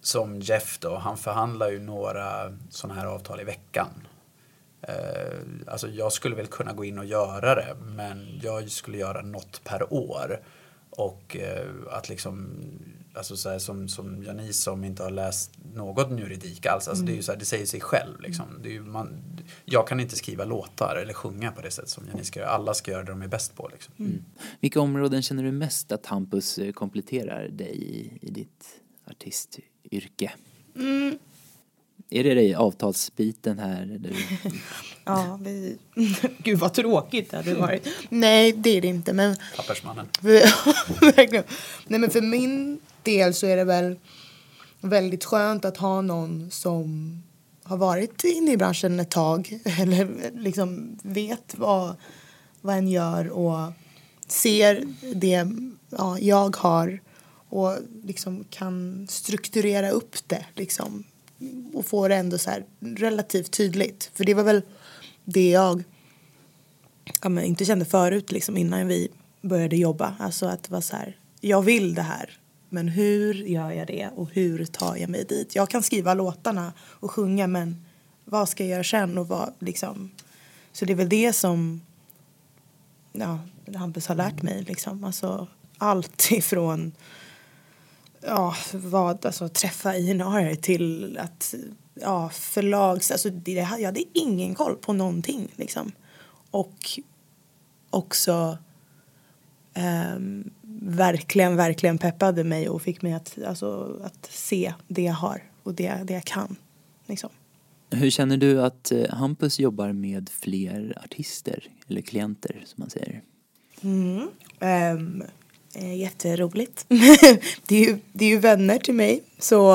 som 0.00 0.40
Jeff 0.40 0.78
då, 0.78 0.96
han 0.96 1.16
förhandlar 1.16 1.70
ju 1.70 1.80
några 1.80 2.56
sådana 2.70 3.00
här 3.00 3.06
avtal 3.06 3.40
i 3.40 3.44
veckan. 3.44 4.08
Eh, 4.82 5.38
alltså 5.66 5.88
jag 5.88 6.12
skulle 6.12 6.36
väl 6.36 6.46
kunna 6.46 6.72
gå 6.72 6.84
in 6.84 6.98
och 6.98 7.06
göra 7.06 7.54
det, 7.54 7.76
men 7.80 8.40
jag 8.42 8.70
skulle 8.70 8.98
göra 8.98 9.22
något 9.22 9.60
per 9.64 9.92
år. 9.92 10.40
Och 10.90 11.36
eh, 11.36 11.66
att 11.90 12.08
liksom, 12.08 12.60
alltså 13.16 13.36
så 13.36 13.50
här, 13.50 13.58
som, 13.58 13.88
som 13.88 14.22
Janice 14.22 14.62
som 14.62 14.84
inte 14.84 15.02
har 15.02 15.10
läst 15.10 15.50
något 15.74 16.18
juridik 16.18 16.66
alls, 16.66 16.88
alltså 16.88 17.02
mm. 17.02 17.06
det, 17.06 17.12
är 17.12 17.16
ju 17.16 17.22
så 17.22 17.32
här, 17.32 17.38
det 17.38 17.44
säger 17.44 17.66
sig 17.66 17.80
själv. 17.80 18.20
Liksom. 18.20 18.46
Det 18.62 18.68
är 18.68 18.72
ju, 18.72 18.82
man, 18.82 19.22
jag 19.64 19.88
kan 19.88 20.00
inte 20.00 20.16
skriva 20.16 20.44
låtar 20.44 20.96
eller 21.02 21.12
sjunga 21.12 21.52
på 21.52 21.60
det 21.62 21.70
sätt 21.70 21.88
som 21.88 22.06
Janice 22.06 22.24
ska 22.24 22.40
göra. 22.40 22.50
Alla 22.50 22.74
ska 22.74 22.90
göra 22.90 23.02
det 23.02 23.12
de 23.12 23.22
är 23.22 23.28
bäst 23.28 23.56
på. 23.56 23.68
Liksom. 23.72 23.94
Mm. 23.98 24.24
Vilka 24.60 24.80
områden 24.80 25.22
känner 25.22 25.42
du 25.42 25.52
mest 25.52 25.92
att 25.92 26.06
Hampus 26.06 26.58
eh, 26.58 26.72
kompletterar 26.72 27.48
dig 27.48 27.76
i, 27.76 28.18
i 28.22 28.30
ditt 28.30 28.80
artistyrke? 29.10 30.32
Mm. 30.76 31.18
Är 32.10 32.24
det 32.24 32.42
i 32.42 32.54
avtalsbiten 32.54 33.58
här? 33.58 33.82
Eller? 33.82 34.12
ja, 35.04 35.38
vi... 35.42 35.78
Gud 36.38 36.58
vad 36.58 36.74
tråkigt 36.74 37.30
det 37.30 37.36
hade 37.36 37.54
varit. 37.54 37.88
Nej, 38.08 38.52
det 38.52 38.70
är 38.70 38.80
det 38.80 38.88
inte. 38.88 39.12
Men... 39.12 39.36
Pappersmannen. 39.56 40.06
Verkligen. 41.00 41.44
Nej, 41.86 42.00
men 42.00 42.10
för 42.10 42.20
min 42.20 42.80
del 43.02 43.34
så 43.34 43.46
är 43.46 43.56
det 43.56 43.64
väl 43.64 43.98
väldigt 44.80 45.24
skönt 45.24 45.64
att 45.64 45.76
ha 45.76 46.00
någon 46.00 46.50
som 46.50 47.22
har 47.62 47.76
varit 47.76 48.24
inne 48.24 48.52
i 48.52 48.56
branschen 48.56 49.00
ett 49.00 49.10
tag 49.10 49.58
eller 49.64 50.30
liksom 50.34 50.98
vet 51.02 51.54
vad, 51.56 51.96
vad 52.60 52.76
en 52.76 52.88
gör 52.88 53.28
och 53.28 53.72
ser 54.26 54.84
det 55.14 55.46
ja, 55.90 56.18
jag 56.18 56.56
har 56.56 57.00
och 57.48 57.78
liksom 58.04 58.44
kan 58.50 59.06
strukturera 59.10 59.90
upp 59.90 60.16
det 60.26 60.44
liksom 60.54 61.04
och 61.74 61.86
få 61.86 62.08
det 62.08 62.16
ändå 62.16 62.38
så 62.38 62.50
här 62.50 62.64
relativt 62.80 63.50
tydligt. 63.50 64.10
För 64.14 64.24
det 64.24 64.34
var 64.34 64.42
väl 64.42 64.62
det 65.24 65.50
jag 65.50 65.84
ja, 67.22 67.28
men 67.28 67.44
inte 67.44 67.64
kände 67.64 67.84
förut 67.84 68.32
liksom 68.32 68.56
innan 68.56 68.88
vi 68.88 69.08
började 69.42 69.76
jobba. 69.76 70.14
Alltså 70.18 70.46
att 70.46 70.62
det 70.62 70.72
var 70.72 70.80
så 70.80 70.96
här, 70.96 71.16
jag 71.40 71.62
vill 71.62 71.94
det 71.94 72.02
här. 72.02 72.40
Men 72.68 72.88
hur 72.88 73.34
gör 73.34 73.70
jag 73.70 73.86
det 73.86 74.10
och 74.16 74.30
hur 74.32 74.64
tar 74.64 74.96
jag 74.96 75.10
mig 75.10 75.24
dit? 75.24 75.54
Jag 75.54 75.70
kan 75.70 75.82
skriva 75.82 76.14
låtarna 76.14 76.72
och 76.80 77.10
sjunga 77.10 77.46
men 77.46 77.84
vad 78.24 78.48
ska 78.48 78.64
jag 78.64 78.70
göra 78.70 78.84
sen 78.84 79.18
och 79.18 79.28
vad 79.28 79.54
liksom. 79.58 80.10
Så 80.72 80.84
det 80.84 80.92
är 80.92 80.96
väl 80.96 81.08
det 81.08 81.32
som 81.32 81.80
ja, 83.12 83.38
Hampus 83.74 84.06
har 84.06 84.14
lärt 84.14 84.42
mig 84.42 84.62
liksom. 84.62 85.04
Alltså 85.04 85.48
allt 85.78 86.30
ifrån 86.30 86.92
ja, 88.26 88.54
vad, 88.72 89.26
alltså, 89.26 89.48
träffa 89.48 89.96
INR 89.96 90.54
till 90.54 91.18
att 91.18 91.54
ja, 91.94 92.28
förlags... 92.28 93.10
Alltså, 93.10 93.30
det, 93.30 93.52
jag 93.52 93.64
hade 93.64 94.04
ingen 94.12 94.54
koll 94.54 94.76
på 94.76 94.92
någonting. 94.92 95.48
Liksom. 95.56 95.92
Och 96.50 97.00
också 97.90 98.58
um, 100.16 100.50
verkligen, 100.80 101.56
verkligen 101.56 101.98
peppade 101.98 102.44
mig 102.44 102.68
och 102.68 102.82
fick 102.82 103.02
mig 103.02 103.12
att, 103.12 103.38
alltså, 103.46 104.00
att 104.04 104.28
se 104.32 104.74
det 104.88 105.02
jag 105.02 105.14
har 105.14 105.42
och 105.62 105.74
det, 105.74 106.00
det 106.04 106.14
jag 106.14 106.24
kan. 106.24 106.56
Liksom. 107.06 107.30
Hur 107.90 108.10
känner 108.10 108.36
du 108.36 108.62
att 108.62 108.92
eh, 108.92 109.10
Hampus 109.10 109.58
jobbar 109.58 109.92
med 109.92 110.30
fler 110.30 110.98
artister 111.04 111.64
eller 111.88 112.00
klienter 112.00 112.62
som 112.64 112.80
man 112.82 112.90
säger? 112.90 113.22
Mm. 113.80 114.28
Um, 114.60 115.22
Eh, 115.78 115.96
jätteroligt. 115.96 116.86
det, 117.66 117.76
är 117.76 117.84
ju, 117.86 117.98
det 118.12 118.24
är 118.24 118.28
ju 118.28 118.38
vänner 118.38 118.78
till 118.78 118.94
mig. 118.94 119.22
Så 119.38 119.72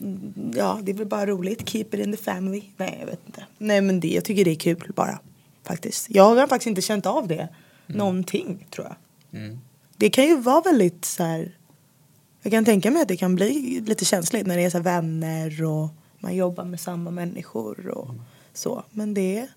mm, 0.00 0.52
ja, 0.54 0.80
det 0.82 0.92
är 0.92 0.96
väl 0.96 1.06
bara 1.06 1.26
roligt. 1.26 1.68
Keep 1.68 1.84
it 1.92 1.94
in 1.94 2.16
the 2.16 2.22
family. 2.22 2.62
Nej, 2.76 2.96
jag 3.00 3.06
vet 3.06 3.20
inte. 3.26 3.44
Nej, 3.58 3.80
men 3.80 4.00
det, 4.00 4.08
jag 4.08 4.24
tycker 4.24 4.44
det 4.44 4.50
är 4.50 4.54
kul 4.54 4.92
bara. 4.94 5.18
Faktiskt. 5.64 6.10
Jag 6.10 6.34
har 6.34 6.46
faktiskt 6.46 6.66
inte 6.66 6.80
känt 6.82 7.06
av 7.06 7.28
det. 7.28 7.34
Mm. 7.34 7.98
Någonting, 7.98 8.66
tror 8.70 8.86
jag. 8.86 8.96
Mm. 9.40 9.58
Det 9.96 10.10
kan 10.10 10.24
ju 10.24 10.36
vara 10.36 10.60
väldigt 10.60 11.04
så 11.04 11.22
här. 11.22 11.56
Jag 12.42 12.52
kan 12.52 12.64
tänka 12.64 12.90
mig 12.90 13.02
att 13.02 13.08
det 13.08 13.16
kan 13.16 13.34
bli 13.34 13.80
lite 13.86 14.04
känsligt 14.04 14.46
när 14.46 14.56
det 14.56 14.64
är 14.64 14.70
så 14.70 14.80
vänner 14.80 15.64
och 15.64 15.88
man 16.18 16.36
jobbar 16.36 16.64
med 16.64 16.80
samma 16.80 17.10
människor 17.10 17.88
och 17.88 18.10
mm. 18.10 18.22
så. 18.54 18.84
Men 18.90 19.14
det 19.14 19.48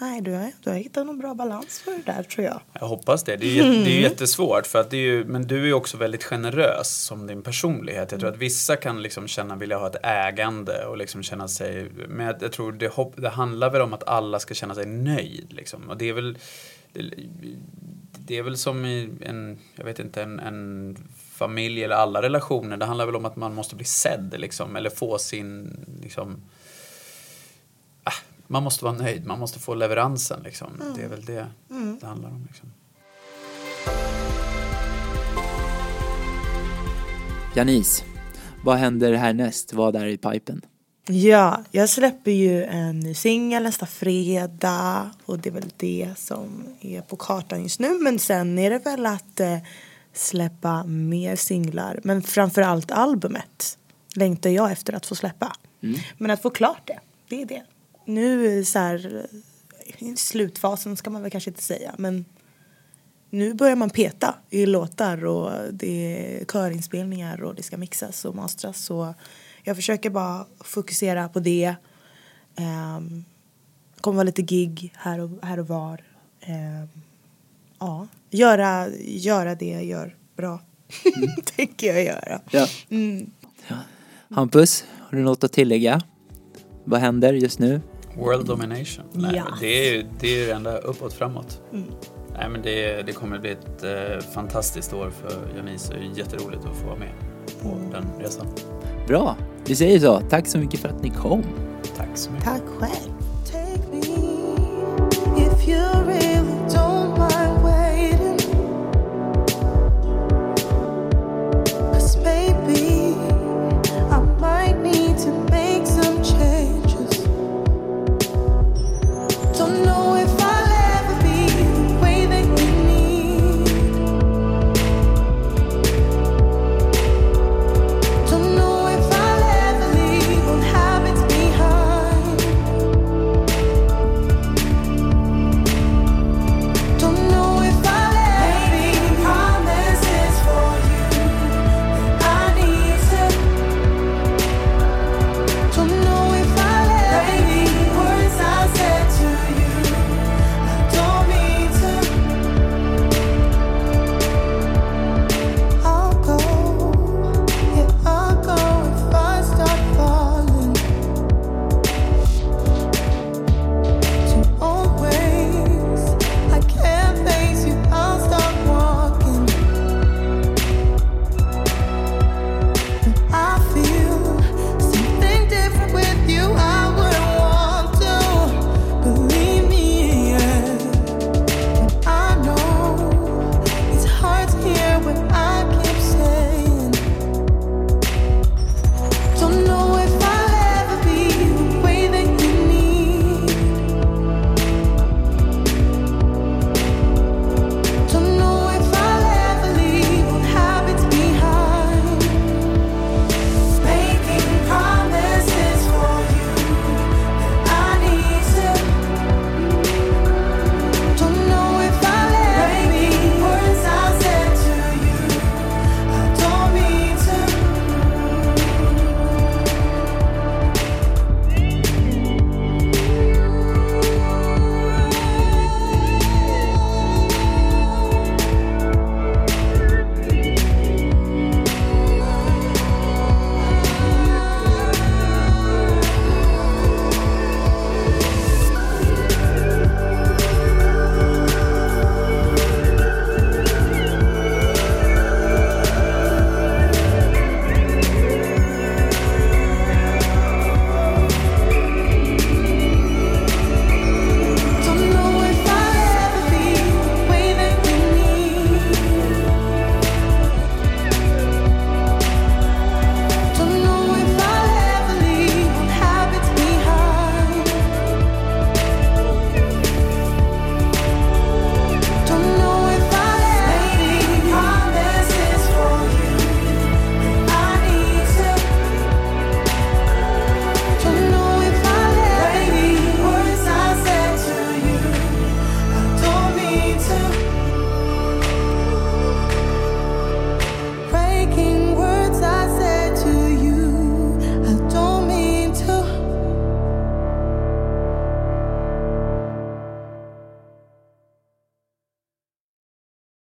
Nej, 0.00 0.20
du 0.20 0.32
har, 0.32 0.52
du 0.62 0.70
har 0.70 0.76
hittat 0.76 1.06
någon 1.06 1.18
bra 1.18 1.34
balans 1.34 1.78
för 1.78 1.90
det 1.90 2.12
där 2.12 2.22
tror 2.22 2.46
jag. 2.46 2.60
Jag 2.72 2.86
hoppas 2.86 3.24
det. 3.24 3.36
Det 3.36 3.58
är, 3.58 3.64
mm. 3.64 3.84
det 3.84 3.90
är 3.90 4.00
jättesvårt. 4.00 4.66
För 4.66 4.80
att 4.80 4.90
det 4.90 4.96
är 4.96 5.00
ju, 5.00 5.24
men 5.24 5.46
du 5.46 5.68
är 5.68 5.72
också 5.72 5.96
väldigt 5.96 6.24
generös 6.24 6.88
som 6.88 7.26
din 7.26 7.42
personlighet. 7.42 8.12
Jag 8.12 8.20
tror 8.20 8.30
att 8.30 8.38
vissa 8.38 8.76
kan 8.76 9.02
liksom 9.02 9.28
känna, 9.28 9.56
vilja 9.56 9.78
ha 9.78 9.86
ett 9.86 10.04
ägande 10.04 10.86
och 10.86 10.96
liksom 10.96 11.22
känna 11.22 11.48
sig... 11.48 11.90
Men 12.08 12.26
jag, 12.26 12.42
jag 12.42 12.52
tror 12.52 12.72
det, 12.72 12.92
det 13.16 13.28
handlar 13.28 13.70
väl 13.70 13.80
om 13.80 13.92
att 13.92 14.08
alla 14.08 14.38
ska 14.38 14.54
känna 14.54 14.74
sig 14.74 14.86
nöjd. 14.86 15.52
Liksom. 15.52 15.90
Och 15.90 15.96
det 15.96 16.08
är 16.08 16.12
väl... 16.12 16.38
Det, 16.92 17.10
det 18.26 18.38
är 18.38 18.42
väl 18.42 18.56
som 18.56 18.84
i 18.84 19.10
en, 19.20 19.58
jag 19.76 19.84
vet 19.84 19.98
inte, 19.98 20.22
en, 20.22 20.40
en 20.40 20.96
familj 21.32 21.84
eller 21.84 21.96
alla 21.96 22.22
relationer. 22.22 22.76
Det 22.76 22.84
handlar 22.84 23.06
väl 23.06 23.16
om 23.16 23.24
att 23.24 23.36
man 23.36 23.54
måste 23.54 23.76
bli 23.76 23.84
sedd 23.84 24.34
liksom. 24.38 24.76
Eller 24.76 24.90
få 24.90 25.18
sin, 25.18 25.76
liksom 26.02 26.42
man 28.52 28.62
måste 28.62 28.84
vara 28.84 28.94
nöjd, 28.94 29.26
man 29.26 29.38
måste 29.38 29.58
få 29.58 29.74
leveransen. 29.74 30.42
Liksom. 30.42 30.80
Mm. 30.80 30.96
Det 30.96 31.02
är 31.02 31.08
väl 31.08 31.24
det 31.24 31.46
mm. 31.70 31.98
det 32.00 32.06
handlar 32.06 32.28
om. 32.28 32.46
Liksom. 32.46 32.72
Janice, 37.54 38.04
vad 38.64 38.76
händer 38.76 39.12
härnäst? 39.12 39.72
Vad 39.72 39.96
är 39.96 40.06
i 40.06 40.16
pipen? 40.16 40.62
Ja, 41.06 41.64
jag 41.70 41.88
släpper 41.88 42.30
ju 42.30 42.64
en 42.64 43.00
ny 43.00 43.14
singel 43.14 43.62
nästa 43.62 43.86
fredag 43.86 45.10
och 45.26 45.38
det 45.38 45.48
är 45.48 45.52
väl 45.52 45.70
det 45.76 46.14
som 46.16 46.64
är 46.80 47.00
på 47.00 47.16
kartan 47.16 47.62
just 47.62 47.80
nu. 47.80 47.98
Men 48.00 48.18
sen 48.18 48.58
är 48.58 48.70
det 48.70 48.78
väl 48.78 49.06
att 49.06 49.40
eh, 49.40 49.58
släppa 50.12 50.84
mer 50.84 51.36
singlar. 51.36 52.00
Men 52.04 52.22
framförallt 52.22 52.90
albumet 52.90 53.78
längtar 54.14 54.50
jag 54.50 54.72
efter 54.72 54.92
att 54.92 55.06
få 55.06 55.14
släppa. 55.14 55.52
Mm. 55.82 56.00
Men 56.18 56.30
att 56.30 56.42
få 56.42 56.50
klart 56.50 56.82
det, 56.84 56.98
det 57.28 57.42
är 57.42 57.46
det 57.46 57.62
nu 58.04 58.64
så 58.64 58.78
här, 58.78 59.26
i 59.98 60.16
slutfasen 60.16 60.96
ska 60.96 61.10
man 61.10 61.22
väl 61.22 61.30
kanske 61.30 61.50
inte 61.50 61.62
säga 61.62 61.94
men 61.98 62.24
nu 63.30 63.54
börjar 63.54 63.76
man 63.76 63.90
peta 63.90 64.34
i 64.50 64.66
låtar 64.66 65.24
och 65.24 65.52
det 65.72 66.38
är 66.40 66.44
körinspelningar 66.44 67.42
och 67.42 67.54
det 67.54 67.62
ska 67.62 67.76
mixas 67.76 68.24
och 68.24 68.34
mastras 68.34 68.84
så 68.84 69.14
jag 69.62 69.76
försöker 69.76 70.10
bara 70.10 70.46
fokusera 70.60 71.28
på 71.28 71.40
det. 71.40 71.74
Um, 72.58 73.24
kommer 74.00 74.16
vara 74.16 74.24
lite 74.24 74.42
gig 74.42 74.92
här 74.96 75.18
och, 75.18 75.30
här 75.42 75.58
och 75.58 75.68
var. 75.68 76.04
Um, 76.48 76.88
ja, 77.78 78.06
göra, 78.30 78.88
göra 79.00 79.54
det 79.54 79.70
jag 79.70 79.84
gör 79.84 80.16
bra. 80.36 80.60
Mm. 81.16 81.30
Tänker 81.56 81.86
jag 81.86 82.04
göra. 82.04 82.40
Ja. 82.50 82.66
Mm. 82.88 83.30
ja. 83.68 83.76
Hampus, 84.30 84.84
har 84.98 85.18
du 85.18 85.24
något 85.24 85.44
att 85.44 85.52
tillägga? 85.52 86.02
Vad 86.84 87.00
händer 87.00 87.32
just 87.32 87.58
nu? 87.58 87.80
World 88.16 88.46
domination. 88.46 89.04
Nej, 89.12 89.36
ja. 89.36 89.44
det, 89.60 89.66
är, 89.66 90.06
det 90.20 90.42
är 90.42 90.46
det 90.46 90.52
enda 90.52 90.78
uppåt 90.78 91.12
framåt. 91.12 91.60
Mm. 91.72 91.84
Nej, 92.38 92.48
men 92.48 92.62
det, 92.62 93.02
det 93.02 93.12
kommer 93.12 93.38
bli 93.38 93.50
ett 93.50 93.84
eh, 93.84 94.26
fantastiskt 94.34 94.92
år 94.92 95.10
för 95.10 95.56
Janice 95.56 95.92
och 95.92 96.00
det 96.00 96.06
är 96.06 96.18
jätteroligt 96.18 96.64
att 96.64 96.76
få 96.76 96.86
vara 96.86 96.98
med 96.98 97.12
på 97.62 97.68
mm. 97.68 97.90
den 97.90 98.04
resan. 98.20 98.46
Bra, 99.06 99.36
vi 99.64 99.76
säger 99.76 100.00
så. 100.00 100.20
Tack 100.20 100.46
så 100.46 100.58
mycket 100.58 100.80
för 100.80 100.88
att 100.88 101.02
ni 101.02 101.10
kom. 101.10 101.42
Tack 101.96 102.08
så 102.14 102.30
mycket. 102.30 102.44
Tack 102.44 102.62
själv. 102.78 103.12